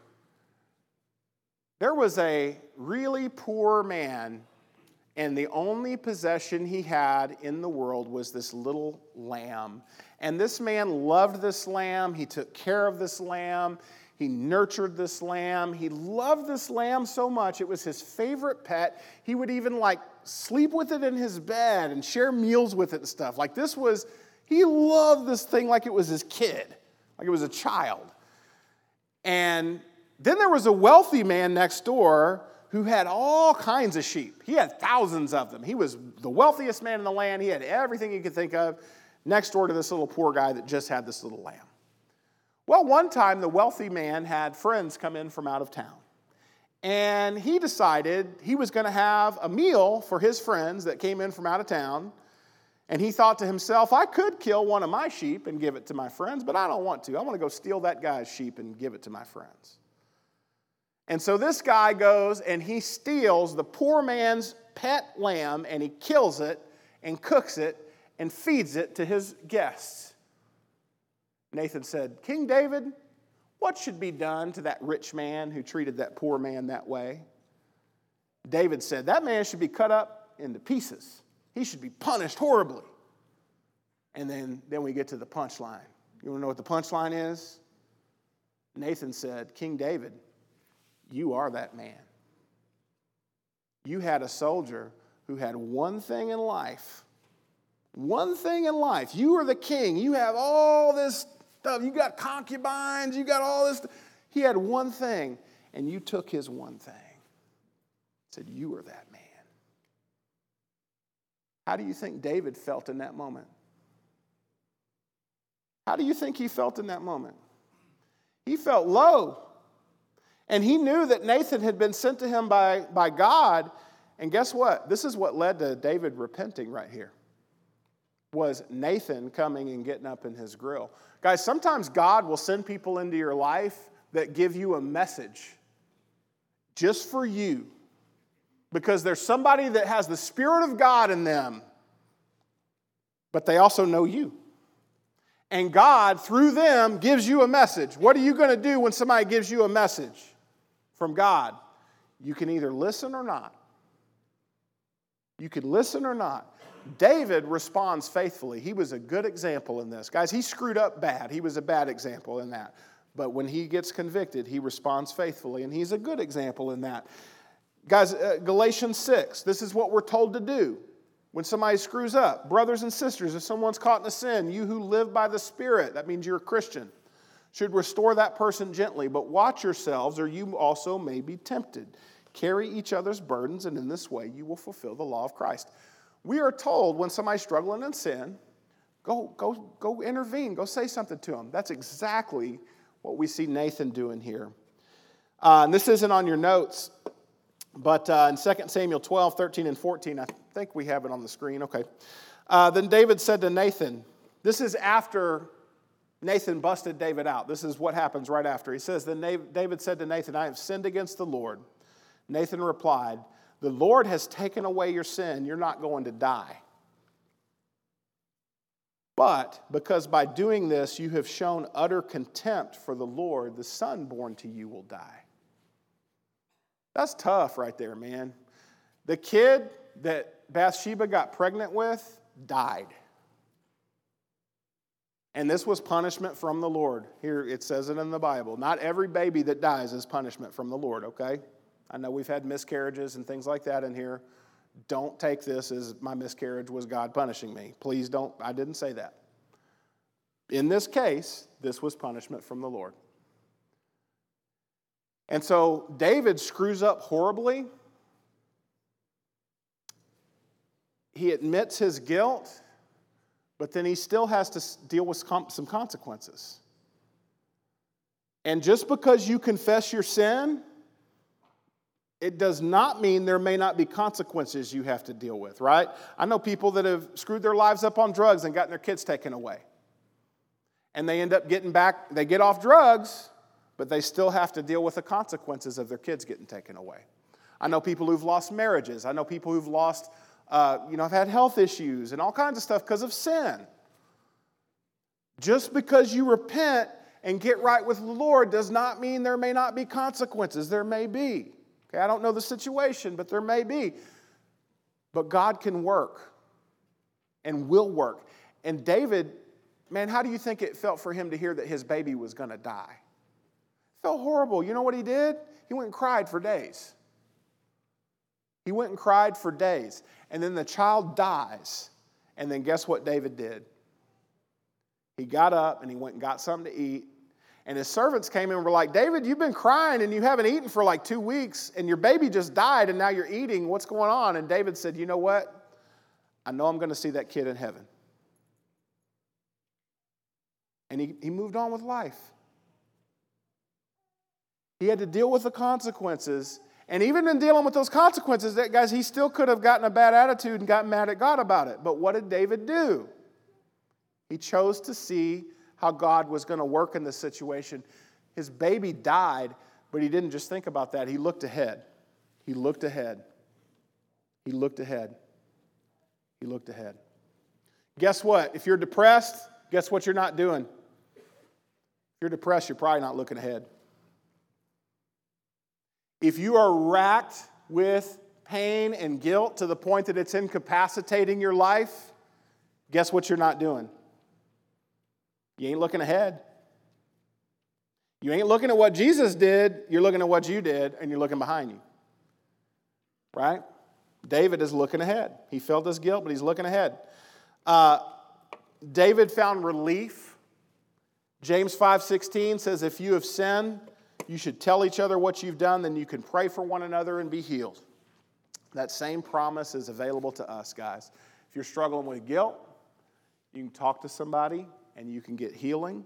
There 1.79 1.95
was 1.95 2.19
a 2.19 2.57
really 2.77 3.29
poor 3.29 3.83
man 3.83 4.43
and 5.21 5.37
the 5.37 5.49
only 5.49 5.99
possession 5.99 6.65
he 6.65 6.81
had 6.81 7.37
in 7.43 7.61
the 7.61 7.69
world 7.69 8.09
was 8.09 8.33
this 8.33 8.55
little 8.55 8.99
lamb. 9.15 9.83
And 10.21 10.41
this 10.41 10.61
man 10.61 10.89
loved 10.89 11.43
this 11.43 11.67
lamb. 11.67 12.15
He 12.15 12.25
took 12.25 12.55
care 12.55 12.87
of 12.87 12.99
this 12.99 13.21
lamb. 13.21 13.79
He 14.19 14.29
nurtured 14.29 14.97
this 14.97 15.21
lamb. 15.21 15.75
He 15.75 15.91
loved 15.91 16.49
this 16.49 16.71
lamb 16.71 17.05
so 17.05 17.29
much. 17.29 17.61
It 17.61 17.69
was 17.69 17.85
his 17.85 18.01
favorite 18.01 18.65
pet. 18.65 19.05
He 19.23 19.35
would 19.35 19.51
even 19.51 19.79
like 19.79 19.99
sleep 20.25 20.71
with 20.73 20.91
it 20.91 21.05
in 21.05 21.17
his 21.17 21.39
bed 21.39 21.91
and 21.91 22.03
share 22.03 22.33
meals 22.33 22.75
with 22.75 22.95
it 22.95 23.01
and 23.01 23.09
stuff. 23.09 23.37
Like 23.37 23.55
this 23.55 23.77
was, 23.77 24.07
he 24.47 24.65
loved 24.65 25.29
this 25.29 25.43
thing 25.43 25.69
like 25.69 25.85
it 25.85 25.93
was 25.93 26.09
his 26.09 26.23
kid, 26.23 26.75
like 27.19 27.29
it 27.29 27.31
was 27.31 27.43
a 27.43 27.49
child. 27.49 28.11
And 29.23 29.83
then 30.19 30.39
there 30.39 30.49
was 30.49 30.65
a 30.65 30.73
wealthy 30.73 31.25
man 31.25 31.53
next 31.53 31.85
door 31.85 32.47
who 32.71 32.85
had 32.85 33.07
all 33.07 33.53
kinds 33.53 33.97
of 33.97 34.05
sheep. 34.05 34.43
He 34.47 34.53
had 34.53 34.79
thousands 34.81 35.35
of 35.35 35.51
them. 35.51 35.63
He 35.63 35.75
was 35.75 35.97
the 36.21 36.31
wealthiest 36.31 36.83
man 36.83 37.01
in 37.01 37.05
the 37.05 37.11
land. 37.11 37.43
He 37.43 37.49
had 37.49 37.63
everything 37.63 38.13
you 38.13 38.21
could 38.21 38.35
think 38.35 38.55
of 38.55 38.79
next 39.25 39.51
door 39.51 39.67
to 39.67 39.75
this 39.75 39.91
little 39.91 40.07
poor 40.07 40.33
guy 40.33 40.53
that 40.53 40.67
just 40.67 40.89
had 40.89 41.05
this 41.05 41.23
little 41.25 41.43
lamb. 41.43 41.67
Well, 42.67 42.85
one 42.85 43.11
time 43.11 43.41
the 43.41 43.49
wealthy 43.49 43.89
man 43.89 44.25
had 44.25 44.57
friends 44.57 44.97
come 44.97 45.17
in 45.17 45.31
from 45.31 45.49
out 45.49 45.63
of 45.63 45.73
town. 45.73 45.95
And 46.85 47.39
he 47.39 47.59
decided 47.59 48.37
he 48.41 48.55
was 48.55 48.71
going 48.71 48.87
to 48.87 48.93
have 48.93 49.39
a 49.43 49.49
meal 49.49 50.01
for 50.01 50.21
his 50.21 50.39
friends 50.39 50.85
that 50.85 51.01
came 51.01 51.21
in 51.21 51.33
from 51.33 51.47
out 51.47 51.59
of 51.59 51.67
town. 51.67 52.13
And 52.89 53.01
he 53.01 53.11
thought 53.11 53.39
to 53.41 53.47
himself, 53.47 53.93
I 53.93 54.07
could 54.07 54.39
kill 54.39 54.65
one 54.65 54.85
of 54.85 54.91
my 54.91 55.09
sheep 55.09 55.49
and 55.49 55.61
give 55.61 55.75
it 55.75 55.87
to 55.87 55.95
my 55.95 56.09
friends, 56.09 56.45
but 56.45 56.55
I 56.55 56.69
don't 56.69 56.85
want 56.85 57.03
to. 57.05 57.19
I 57.19 57.23
want 57.23 57.35
to 57.35 57.39
go 57.39 57.49
steal 57.49 57.81
that 57.81 58.01
guy's 58.01 58.31
sheep 58.33 58.61
and 58.61 58.79
give 58.79 58.95
it 58.95 59.03
to 59.03 59.11
my 59.11 59.25
friends. 59.25 59.80
And 61.11 61.21
so 61.21 61.37
this 61.37 61.61
guy 61.61 61.93
goes 61.93 62.41
and 62.41 62.63
he 62.63 62.79
steals 62.79 63.57
the 63.57 63.65
poor 63.65 64.01
man's 64.01 64.55
pet 64.77 65.13
lamb 65.17 65.67
and 65.69 65.83
he 65.83 65.89
kills 65.89 66.41
it 66.41 66.63
and 67.03 67.21
cooks 67.21 67.59
it 67.59 67.77
and 68.21 68.33
feeds 68.33 68.77
it 68.77 68.95
to 68.95 69.05
his 69.05 69.35
guests. 69.49 70.15
Nathan 71.53 71.83
said, 71.83 72.23
King 72.23 72.47
David, 72.47 72.93
What 73.59 73.77
should 73.77 73.99
be 73.99 74.13
done 74.13 74.53
to 74.53 74.63
that 74.63 74.79
rich 74.81 75.13
man 75.13 75.51
who 75.51 75.65
treated 75.65 75.97
that 75.97 76.15
poor 76.15 76.39
man 76.39 76.69
that 76.69 76.87
way? 76.87 77.23
David 78.49 78.81
said, 78.81 79.05
That 79.07 79.25
man 79.25 79.43
should 79.43 79.59
be 79.61 79.69
cut 79.69 79.91
up 79.91 80.31
into 80.39 80.61
pieces. 80.61 81.23
He 81.57 81.65
should 81.65 81.81
be 81.81 81.91
punished 81.91 82.39
horribly. 82.39 82.85
And 84.15 84.31
then, 84.31 84.63
then 84.69 84.83
we 84.83 84.93
get 84.93 85.09
to 85.09 85.17
the 85.17 85.27
punchline. 85.27 85.81
You 86.23 86.31
want 86.31 86.39
to 86.39 86.43
know 86.43 86.47
what 86.47 86.57
the 86.57 86.63
punchline 86.63 87.33
is? 87.33 87.59
Nathan 88.77 89.13
said, 89.13 89.57
King 89.57 89.77
David, 89.77 90.13
you 91.11 91.35
are 91.35 91.51
that 91.51 91.77
man. 91.77 91.99
You 93.85 94.01
had 94.01 94.23
a 94.23 94.29
soldier 94.29 94.93
who 95.27 95.37
had 95.37 95.57
one 95.57 96.01
thing 96.01 96.31
in 96.31 96.39
life. 96.39 97.05
One 97.93 98.37
thing 98.37 98.67
in 98.67 98.75
life. 98.75 99.15
You 99.15 99.35
are 99.37 99.45
the 99.45 99.55
king. 99.55 99.97
You 99.97 100.13
have 100.13 100.35
all 100.37 100.95
this 100.95 101.27
stuff. 101.61 101.83
You 101.83 101.91
got 101.91 102.17
concubines. 102.17 103.17
You 103.17 103.25
got 103.25 103.43
all 103.43 103.67
this. 103.67 103.81
He 104.29 104.41
had 104.41 104.57
one 104.57 104.93
thing, 104.93 105.39
and 105.75 105.91
you 105.91 105.99
took 105.99 106.31
his 106.31 106.49
one 106.49 106.79
thing. 106.79 106.95
Said, 108.33 108.49
You 108.49 108.77
are 108.77 108.83
that 108.83 109.07
man. 109.11 109.21
How 111.67 111.77
do 111.77 111.85
you 111.85 111.95
think 111.95 112.23
David 112.23 112.57
felt 112.57 112.89
in 112.89 112.99
that 112.99 113.15
moment? 113.15 113.47
How 115.87 115.97
do 115.97 116.05
you 116.05 116.15
think 116.15 116.37
he 116.37 116.49
felt 116.49 116.79
in 116.79 116.87
that 116.89 117.03
moment? 117.03 117.37
He 118.47 118.57
felt 118.57 118.87
low. 118.87 119.39
And 120.51 120.65
he 120.65 120.79
knew 120.79 121.07
that 121.07 121.25
Nathan 121.25 121.63
had 121.63 121.79
been 121.79 121.93
sent 121.93 122.19
to 122.19 122.29
him 122.29 122.49
by, 122.49 122.81
by 122.93 123.09
God. 123.09 123.71
And 124.19 124.33
guess 124.33 124.53
what? 124.53 124.89
This 124.91 125.05
is 125.05 125.17
what 125.17 125.37
led 125.37 125.61
to 125.61 125.77
David 125.77 126.17
repenting 126.17 126.73
right 126.73 126.91
here. 126.91 127.13
Was 128.33 128.65
Nathan 128.69 129.31
coming 129.31 129.71
and 129.71 129.85
getting 129.85 130.07
up 130.07 130.27
in 130.27 130.35
his 130.35 130.57
grill. 130.57 130.91
Guys, 131.21 131.45
sometimes 131.45 131.89
God 131.89 132.27
will 132.27 132.37
send 132.37 132.67
people 132.67 132.99
into 132.99 133.17
your 133.17 133.33
life 133.33 133.79
that 134.13 134.33
give 134.33 134.57
you 134.57 134.75
a 134.75 134.81
message 134.81 135.53
just 136.75 137.09
for 137.09 137.25
you 137.25 137.69
because 138.73 139.05
there's 139.05 139.21
somebody 139.21 139.69
that 139.69 139.87
has 139.87 140.09
the 140.09 140.17
Spirit 140.17 140.69
of 140.69 140.77
God 140.77 141.13
in 141.13 141.23
them, 141.23 141.63
but 143.31 143.47
they 143.47 143.59
also 143.59 143.85
know 143.85 144.05
you. 144.05 144.33
And 145.53 145.73
God, 145.73 146.21
through 146.21 146.53
them, 146.53 146.99
gives 146.99 147.29
you 147.29 147.43
a 147.43 147.49
message. 147.49 147.97
What 147.97 148.17
are 148.17 148.21
you 148.21 148.35
going 148.35 148.51
to 148.51 148.57
do 148.57 148.81
when 148.81 148.91
somebody 148.91 149.25
gives 149.27 149.49
you 149.49 149.63
a 149.63 149.69
message 149.69 150.35
from 151.01 151.15
God? 151.15 151.57
You 152.23 152.35
can 152.35 152.51
either 152.51 152.71
listen 152.71 153.15
or 153.15 153.25
not. 153.25 153.55
You 155.39 155.49
can 155.49 155.69
listen 155.69 156.05
or 156.05 156.15
not. 156.15 156.59
David 156.99 157.47
responds 157.47 158.07
faithfully. 158.07 158.61
He 158.61 158.75
was 158.75 158.93
a 158.93 158.99
good 158.99 159.25
example 159.25 159.81
in 159.81 159.89
this. 159.89 160.11
Guys, 160.11 160.31
he 160.31 160.43
screwed 160.43 160.77
up 160.77 161.01
bad. 161.01 161.31
He 161.31 161.41
was 161.41 161.57
a 161.57 161.63
bad 161.63 161.89
example 161.89 162.41
in 162.41 162.51
that. 162.51 162.75
But 163.17 163.31
when 163.31 163.49
he 163.49 163.67
gets 163.67 163.91
convicted, 163.91 164.47
he 164.47 164.59
responds 164.59 165.11
faithfully, 165.11 165.63
and 165.63 165.73
he's 165.73 165.93
a 165.93 165.99
good 165.99 166.21
example 166.21 166.73
in 166.73 166.83
that. 166.83 167.07
Guys, 167.89 168.13
uh, 168.13 168.37
Galatians 168.45 168.99
6, 168.99 169.43
this 169.43 169.63
is 169.63 169.73
what 169.73 169.91
we're 169.91 170.03
told 170.03 170.35
to 170.35 170.41
do 170.41 170.79
when 171.33 171.47
somebody 171.47 171.79
screws 171.79 172.15
up. 172.15 172.47
Brothers 172.51 172.83
and 172.83 172.93
sisters, 172.93 173.35
if 173.35 173.43
someone's 173.43 173.79
caught 173.79 174.03
in 174.03 174.07
a 174.07 174.11
sin, 174.11 174.53
you 174.53 174.67
who 174.67 174.81
live 174.81 175.15
by 175.15 175.29
the 175.29 175.39
Spirit, 175.39 175.95
that 175.95 176.07
means 176.07 176.27
you're 176.27 176.37
a 176.37 176.41
Christian, 176.41 176.93
should 177.53 177.75
restore 177.75 178.15
that 178.15 178.37
person 178.37 178.73
gently, 178.73 179.09
but 179.09 179.29
watch 179.29 179.65
yourselves, 179.65 180.19
or 180.19 180.29
you 180.29 180.57
also 180.57 180.99
may 180.99 181.21
be 181.21 181.37
tempted. 181.37 181.97
Carry 182.33 182.69
each 182.69 182.93
other's 182.93 183.21
burdens, 183.21 183.67
and 183.67 183.77
in 183.77 183.89
this 183.89 184.11
way 184.11 184.31
you 184.35 184.45
will 184.45 184.57
fulfill 184.57 184.95
the 184.95 185.05
law 185.05 185.25
of 185.25 185.35
Christ. 185.35 185.71
We 186.23 186.39
are 186.39 186.53
told 186.53 186.97
when 186.97 187.11
somebody's 187.11 187.43
struggling 187.43 187.83
in 187.83 187.93
sin, 187.93 188.39
go, 189.03 189.33
go, 189.37 189.55
go 189.81 190.03
intervene, 190.03 190.55
go 190.55 190.65
say 190.65 190.87
something 190.87 191.19
to 191.21 191.33
them. 191.33 191.51
That's 191.51 191.71
exactly 191.71 192.61
what 193.03 193.17
we 193.17 193.27
see 193.27 193.47
Nathan 193.47 193.91
doing 193.91 194.21
here. 194.21 194.53
Uh, 195.43 195.63
and 195.65 195.75
this 195.75 195.89
isn't 195.89 196.13
on 196.13 196.27
your 196.27 196.37
notes, 196.37 196.91
but 197.75 198.09
uh, 198.11 198.31
in 198.31 198.37
2 198.37 198.69
Samuel 198.69 199.01
12, 199.01 199.37
13, 199.37 199.67
and 199.67 199.79
14, 199.79 200.19
I 200.19 200.27
think 200.53 200.75
we 200.75 200.85
have 200.85 201.05
it 201.05 201.11
on 201.11 201.23
the 201.23 201.29
screen. 201.29 201.63
Okay. 201.63 201.85
Uh, 202.49 202.71
then 202.71 202.89
David 202.89 203.21
said 203.21 203.41
to 203.41 203.51
Nathan, 203.51 204.05
This 204.43 204.61
is 204.61 204.75
after 204.75 205.49
Nathan 206.23 206.61
busted 206.61 206.99
David 206.99 207.27
out. 207.27 207.49
This 207.49 207.65
is 207.65 207.79
what 207.79 207.95
happens 207.95 208.29
right 208.29 208.45
after. 208.45 208.73
He 208.73 208.79
says, 208.79 209.05
Then 209.05 209.21
David 209.53 209.81
said 209.81 209.99
to 210.01 210.07
Nathan, 210.07 210.37
I 210.37 210.45
have 210.45 210.59
sinned 210.59 210.85
against 210.85 211.17
the 211.17 211.27
Lord. 211.27 211.61
Nathan 212.29 212.63
replied, 212.63 213.21
The 213.61 213.71
Lord 213.71 214.07
has 214.07 214.27
taken 214.27 214.65
away 214.65 214.91
your 214.91 215.05
sin. 215.05 215.47
You're 215.47 215.57
not 215.57 215.81
going 215.81 216.05
to 216.05 216.13
die. 216.13 216.61
But 219.17 219.63
because 219.71 220.07
by 220.07 220.25
doing 220.25 220.69
this 220.69 220.99
you 220.99 221.11
have 221.11 221.29
shown 221.29 221.67
utter 221.75 222.01
contempt 222.01 222.77
for 222.77 222.95
the 222.95 223.07
Lord, 223.07 223.57
the 223.57 223.65
son 223.65 224.07
born 224.07 224.35
to 224.37 224.49
you 224.49 224.69
will 224.69 224.85
die. 224.85 225.25
That's 226.95 227.15
tough 227.15 227.59
right 227.59 227.77
there, 227.77 227.95
man. 227.95 228.33
The 229.07 229.17
kid 229.17 229.69
that 230.03 230.35
Bathsheba 230.51 231.07
got 231.07 231.33
pregnant 231.33 231.73
with 231.73 232.19
died. 232.47 232.87
And 235.35 235.49
this 235.49 235.67
was 235.67 235.81
punishment 235.81 236.37
from 236.37 236.61
the 236.61 236.69
Lord. 236.69 237.07
Here 237.23 237.45
it 237.45 237.63
says 237.63 237.89
it 237.89 237.99
in 237.99 238.11
the 238.11 238.19
Bible. 238.19 238.57
Not 238.57 238.79
every 238.81 239.07
baby 239.07 239.43
that 239.43 239.61
dies 239.61 239.93
is 239.93 240.05
punishment 240.05 240.53
from 240.53 240.69
the 240.69 240.77
Lord, 240.77 241.05
okay? 241.05 241.39
I 241.91 241.99
know 241.99 242.11
we've 242.11 242.27
had 242.27 242.45
miscarriages 242.45 243.17
and 243.17 243.27
things 243.27 243.47
like 243.47 243.65
that 243.65 243.85
in 243.85 243.95
here. 243.95 244.23
Don't 244.89 245.19
take 245.19 245.45
this 245.45 245.71
as 245.71 245.95
my 246.01 246.15
miscarriage 246.15 246.71
was 246.71 246.87
God 246.87 247.15
punishing 247.15 247.55
me. 247.55 247.75
Please 247.81 248.09
don't. 248.09 248.33
I 248.41 248.53
didn't 248.53 248.75
say 248.75 248.93
that. 248.93 249.15
In 250.51 250.69
this 250.69 250.87
case, 250.87 251.47
this 251.61 251.81
was 251.81 251.95
punishment 251.95 252.43
from 252.43 252.61
the 252.61 252.69
Lord. 252.69 252.95
And 255.29 255.43
so 255.43 255.95
David 255.97 256.41
screws 256.41 256.83
up 256.83 257.01
horribly. 257.01 257.67
He 261.15 261.31
admits 261.31 261.79
his 261.79 262.01
guilt, 262.01 262.63
but 263.61 263.73
then 263.73 263.85
he 263.85 263.95
still 263.95 264.27
has 264.27 264.49
to 264.49 264.87
deal 264.89 265.05
with 265.05 265.19
some 265.19 265.67
consequences. 265.67 266.61
And 268.47 268.63
just 268.63 268.89
because 268.89 269.29
you 269.29 269.39
confess 269.39 269.93
your 269.93 270.03
sin, 270.03 270.63
it 272.23 272.39
does 272.39 272.63
not 272.63 273.03
mean 273.03 273.27
there 273.27 273.39
may 273.39 273.59
not 273.59 273.77
be 273.77 273.85
consequences 273.85 274.73
you 274.73 274.83
have 274.85 275.05
to 275.05 275.13
deal 275.13 275.39
with, 275.39 275.61
right? 275.61 275.89
I 276.17 276.25
know 276.25 276.39
people 276.39 276.71
that 276.71 276.87
have 276.87 277.07
screwed 277.17 277.43
their 277.43 277.55
lives 277.55 277.85
up 277.85 277.99
on 277.99 278.13
drugs 278.13 278.45
and 278.45 278.55
gotten 278.55 278.71
their 278.71 278.79
kids 278.79 279.05
taken 279.05 279.35
away. 279.35 279.59
And 280.95 281.07
they 281.07 281.21
end 281.21 281.35
up 281.35 281.47
getting 281.47 281.71
back, 281.71 282.09
they 282.09 282.25
get 282.25 282.41
off 282.41 282.63
drugs, 282.63 283.29
but 283.77 283.91
they 283.91 284.01
still 284.01 284.31
have 284.31 284.55
to 284.55 284.63
deal 284.63 284.83
with 284.83 284.95
the 284.95 285.03
consequences 285.03 285.77
of 285.77 285.91
their 285.91 285.99
kids 285.99 286.25
getting 286.25 286.47
taken 286.47 286.79
away. 286.79 287.01
I 287.61 287.69
know 287.69 287.83
people 287.83 288.07
who've 288.07 288.23
lost 288.23 288.53
marriages. 288.53 289.05
I 289.05 289.13
know 289.13 289.23
people 289.23 289.53
who've 289.53 289.69
lost, 289.69 290.11
uh, 290.51 290.79
you 290.91 290.97
know, 290.97 291.05
I've 291.05 291.13
had 291.13 291.29
health 291.29 291.59
issues 291.59 292.13
and 292.13 292.21
all 292.21 292.33
kinds 292.33 292.57
of 292.57 292.63
stuff 292.63 292.85
because 292.85 293.03
of 293.03 293.13
sin. 293.13 293.67
Just 295.41 295.73
because 295.73 296.13
you 296.13 296.29
repent 296.29 296.91
and 297.23 297.41
get 297.41 297.61
right 297.61 297.85
with 297.85 297.99
the 297.99 298.13
Lord 298.13 298.51
does 298.51 298.71
not 298.71 299.01
mean 299.01 299.23
there 299.23 299.37
may 299.37 299.53
not 299.53 299.75
be 299.75 299.85
consequences. 299.85 300.69
There 300.69 300.85
may 300.85 301.07
be. 301.07 301.53
Okay, 301.89 301.99
I 301.99 302.07
don't 302.07 302.23
know 302.23 302.33
the 302.33 302.41
situation, 302.41 303.17
but 303.17 303.29
there 303.29 303.41
may 303.41 303.63
be. 303.63 303.95
But 305.13 305.29
God 305.29 305.61
can 305.61 305.83
work 305.83 306.33
and 307.45 307.69
will 307.69 307.89
work. 307.89 308.27
And 308.65 308.85
David, 308.85 309.33
man, 309.89 310.09
how 310.09 310.23
do 310.23 310.31
you 310.31 310.39
think 310.39 310.63
it 310.63 310.77
felt 310.77 311.01
for 311.01 311.13
him 311.13 311.31
to 311.31 311.37
hear 311.37 311.55
that 311.55 311.67
his 311.67 311.83
baby 311.85 312.15
was 312.15 312.35
going 312.35 312.51
to 312.51 312.59
die? 312.59 312.91
It 312.91 314.03
Felt 314.03 314.21
horrible. 314.21 314.63
You 314.63 314.75
know 314.75 314.83
what 314.83 314.95
he 314.95 315.03
did? 315.03 315.37
He 315.69 315.75
went 315.75 315.87
and 315.87 315.95
cried 315.95 316.29
for 316.29 316.41
days. 316.41 316.95
He 318.71 318.73
went 318.73 318.91
and 318.91 318.97
cried 318.97 319.37
for 319.37 319.51
days. 319.51 320.05
And 320.31 320.41
then 320.41 320.55
the 320.55 320.63
child 320.63 321.17
dies. 321.17 321.91
And 322.37 322.49
then 322.49 322.63
guess 322.63 322.87
what 322.87 323.05
David 323.05 323.35
did? 323.35 323.65
He 325.17 325.25
got 325.25 325.53
up 325.53 325.83
and 325.83 325.91
he 325.91 325.97
went 325.97 326.15
and 326.15 326.23
got 326.23 326.41
something 326.41 326.73
to 326.73 326.79
eat. 326.79 327.07
And 327.67 327.77
his 327.77 327.89
servants 327.89 328.29
came 328.29 328.53
in 328.53 328.55
and 328.55 328.65
were 328.65 328.71
like, 328.71 328.93
David, 328.93 329.27
you've 329.27 329.41
been 329.41 329.53
crying 329.53 330.03
and 330.03 330.15
you 330.15 330.23
haven't 330.23 330.47
eaten 330.47 330.69
for 330.69 330.85
like 330.85 331.03
two 331.03 331.19
weeks, 331.19 331.73
and 331.77 331.89
your 331.89 331.97
baby 331.97 332.31
just 332.31 332.55
died, 332.55 332.89
and 332.89 332.97
now 332.97 333.09
you're 333.09 333.27
eating. 333.27 333.67
What's 333.67 333.87
going 333.87 334.09
on? 334.09 334.37
And 334.37 334.49
David 334.49 334.79
said, 334.79 334.97
You 334.97 335.05
know 335.05 335.17
what? 335.17 335.69
I 336.47 336.53
know 336.53 336.67
I'm 336.67 336.79
going 336.79 336.91
to 336.91 336.95
see 336.95 337.11
that 337.11 337.29
kid 337.29 337.49
in 337.49 337.57
heaven. 337.57 337.85
And 340.91 341.01
he, 341.01 341.17
he 341.21 341.31
moved 341.31 341.57
on 341.57 341.73
with 341.73 341.83
life. 341.83 342.21
He 344.79 344.87
had 344.87 345.01
to 345.01 345.07
deal 345.07 345.29
with 345.29 345.43
the 345.43 345.51
consequences. 345.51 346.61
And 346.91 347.05
even 347.05 347.29
in 347.29 347.39
dealing 347.39 347.65
with 347.65 347.73
those 347.73 347.89
consequences, 347.89 348.57
that, 348.57 348.73
guys, 348.73 348.91
he 348.91 349.03
still 349.03 349.31
could 349.31 349.49
have 349.49 349.63
gotten 349.63 349.87
a 349.87 349.91
bad 349.91 350.13
attitude 350.13 350.61
and 350.61 350.67
gotten 350.67 350.91
mad 350.91 351.09
at 351.09 351.21
God 351.21 351.39
about 351.39 351.69
it. 351.69 351.79
But 351.85 351.99
what 351.99 352.17
did 352.17 352.29
David 352.29 352.67
do? 352.67 353.09
He 354.29 354.37
chose 354.37 354.81
to 354.83 354.93
see 354.93 355.45
how 355.77 355.93
God 355.93 356.29
was 356.29 356.45
going 356.45 356.59
to 356.59 356.65
work 356.65 356.97
in 356.97 357.05
this 357.05 357.17
situation. 357.17 357.85
His 358.35 358.51
baby 358.51 358.93
died, 358.93 359.55
but 359.93 360.03
he 360.03 360.09
didn't 360.09 360.33
just 360.33 360.49
think 360.49 360.67
about 360.67 360.91
that. 360.93 361.07
He 361.07 361.17
looked 361.17 361.45
ahead. 361.45 361.83
He 362.45 362.55
looked 362.55 362.83
ahead. 362.83 363.23
He 364.45 364.51
looked 364.51 364.81
ahead. 364.81 365.15
He 366.41 366.49
looked 366.49 366.69
ahead. 366.71 366.97
Guess 368.01 368.25
what? 368.25 368.57
If 368.57 368.67
you're 368.67 368.77
depressed, 368.77 369.49
guess 369.71 369.93
what 369.93 370.07
you're 370.07 370.15
not 370.15 370.35
doing? 370.35 370.67
If 371.15 371.23
you're 372.21 372.31
depressed, 372.31 372.69
you're 372.69 372.77
probably 372.77 373.01
not 373.01 373.17
looking 373.17 373.39
ahead. 373.39 373.65
If 376.21 376.39
you 376.39 376.57
are 376.57 376.73
racked 376.73 377.37
with 377.69 378.19
pain 378.45 378.95
and 378.95 379.21
guilt 379.21 379.59
to 379.59 379.67
the 379.67 379.77
point 379.77 380.07
that 380.07 380.19
it's 380.19 380.35
incapacitating 380.35 381.41
your 381.41 381.55
life, 381.55 382.13
guess 382.91 383.13
what 383.13 383.29
you're 383.29 383.39
not 383.39 383.61
doing? 383.61 383.89
You 385.57 385.69
ain't 385.69 385.79
looking 385.79 386.01
ahead. 386.01 386.41
You 388.23 388.33
ain't 388.33 388.47
looking 388.47 388.69
at 388.69 388.77
what 388.77 388.93
Jesus 388.93 389.35
did, 389.35 389.83
you're 389.89 390.03
looking 390.03 390.21
at 390.21 390.29
what 390.29 390.49
you 390.49 390.61
did, 390.61 390.95
and 391.01 391.11
you're 391.11 391.19
looking 391.19 391.39
behind 391.39 391.71
you. 391.71 391.81
Right? 393.35 393.63
David 394.27 394.61
is 394.61 394.73
looking 394.73 395.01
ahead. 395.01 395.33
He 395.51 395.59
felt 395.59 395.87
his 395.87 395.99
guilt, 395.99 396.25
but 396.25 396.31
he's 396.31 396.43
looking 396.43 396.67
ahead. 396.67 396.99
Uh, 397.65 398.01
David 398.93 399.31
found 399.31 399.65
relief. 399.65 400.37
James 401.41 401.75
5:16 401.75 402.59
says, 402.59 402.83
"If 402.83 403.01
you 403.01 403.15
have 403.15 403.25
sinned, 403.25 403.81
you 404.31 404.39
should 404.39 404.61
tell 404.61 404.85
each 404.85 405.01
other 405.01 405.19
what 405.19 405.43
you've 405.43 405.59
done, 405.59 405.83
then 405.83 405.97
you 405.97 406.07
can 406.07 406.23
pray 406.23 406.49
for 406.49 406.63
one 406.63 406.83
another 406.83 407.21
and 407.21 407.31
be 407.31 407.41
healed." 407.41 407.83
That 408.73 408.91
same 408.91 409.23
promise 409.23 409.75
is 409.75 409.89
available 409.89 410.31
to 410.33 410.49
us, 410.49 410.73
guys. 410.73 411.11
If 411.49 411.57
you're 411.57 411.65
struggling 411.65 412.07
with 412.07 412.25
guilt, 412.25 412.69
you 413.53 413.65
can 413.65 413.73
talk 413.73 414.01
to 414.03 414.09
somebody 414.09 414.67
and 414.97 415.13
you 415.13 415.21
can 415.21 415.35
get 415.37 415.55
healing. 415.55 416.05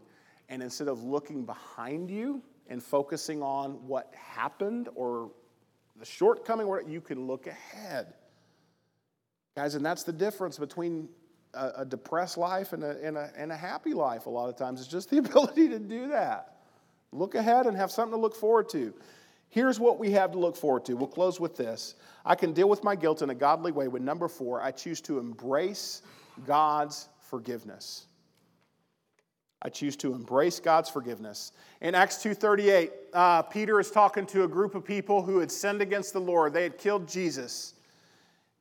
And 0.48 0.62
instead 0.62 0.88
of 0.88 1.02
looking 1.02 1.44
behind 1.44 2.10
you 2.10 2.42
and 2.68 2.82
focusing 2.82 3.42
on 3.42 3.86
what 3.86 4.12
happened 4.14 4.88
or 4.94 5.30
the 5.96 6.04
shortcoming, 6.04 6.68
you 6.88 7.00
can 7.00 7.26
look 7.26 7.46
ahead. 7.46 8.14
Guys, 9.56 9.74
and 9.74 9.84
that's 9.84 10.02
the 10.02 10.12
difference 10.12 10.58
between 10.58 11.08
a, 11.52 11.72
a 11.78 11.84
depressed 11.84 12.38
life 12.38 12.72
and 12.72 12.82
a, 12.82 12.98
and, 13.02 13.16
a, 13.16 13.30
and 13.36 13.52
a 13.52 13.56
happy 13.56 13.92
life 13.92 14.26
a 14.26 14.30
lot 14.30 14.48
of 14.48 14.56
times. 14.56 14.80
It's 14.80 14.88
just 14.88 15.10
the 15.10 15.18
ability 15.18 15.68
to 15.68 15.78
do 15.78 16.08
that. 16.08 16.53
Look 17.14 17.36
ahead 17.36 17.66
and 17.66 17.76
have 17.76 17.90
something 17.90 18.18
to 18.18 18.20
look 18.20 18.34
forward 18.34 18.68
to. 18.70 18.92
Here's 19.48 19.78
what 19.78 20.00
we 20.00 20.10
have 20.10 20.32
to 20.32 20.38
look 20.38 20.56
forward 20.56 20.84
to. 20.86 20.94
We'll 20.94 21.06
close 21.06 21.38
with 21.38 21.56
this. 21.56 21.94
I 22.24 22.34
can 22.34 22.52
deal 22.52 22.68
with 22.68 22.82
my 22.82 22.96
guilt 22.96 23.22
in 23.22 23.30
a 23.30 23.34
godly 23.34 23.70
way. 23.70 23.86
With 23.86 24.02
number 24.02 24.26
four, 24.26 24.60
I 24.60 24.72
choose 24.72 25.00
to 25.02 25.20
embrace 25.20 26.02
God's 26.44 27.08
forgiveness. 27.20 28.06
I 29.62 29.68
choose 29.68 29.96
to 29.98 30.12
embrace 30.12 30.58
God's 30.58 30.90
forgiveness. 30.90 31.52
In 31.80 31.94
Acts 31.94 32.20
2:38, 32.20 32.92
uh, 33.12 33.42
Peter 33.42 33.78
is 33.78 33.90
talking 33.90 34.26
to 34.26 34.42
a 34.42 34.48
group 34.48 34.74
of 34.74 34.84
people 34.84 35.22
who 35.22 35.38
had 35.38 35.52
sinned 35.52 35.80
against 35.80 36.12
the 36.12 36.20
Lord. 36.20 36.52
They 36.52 36.64
had 36.64 36.76
killed 36.76 37.06
Jesus. 37.06 37.74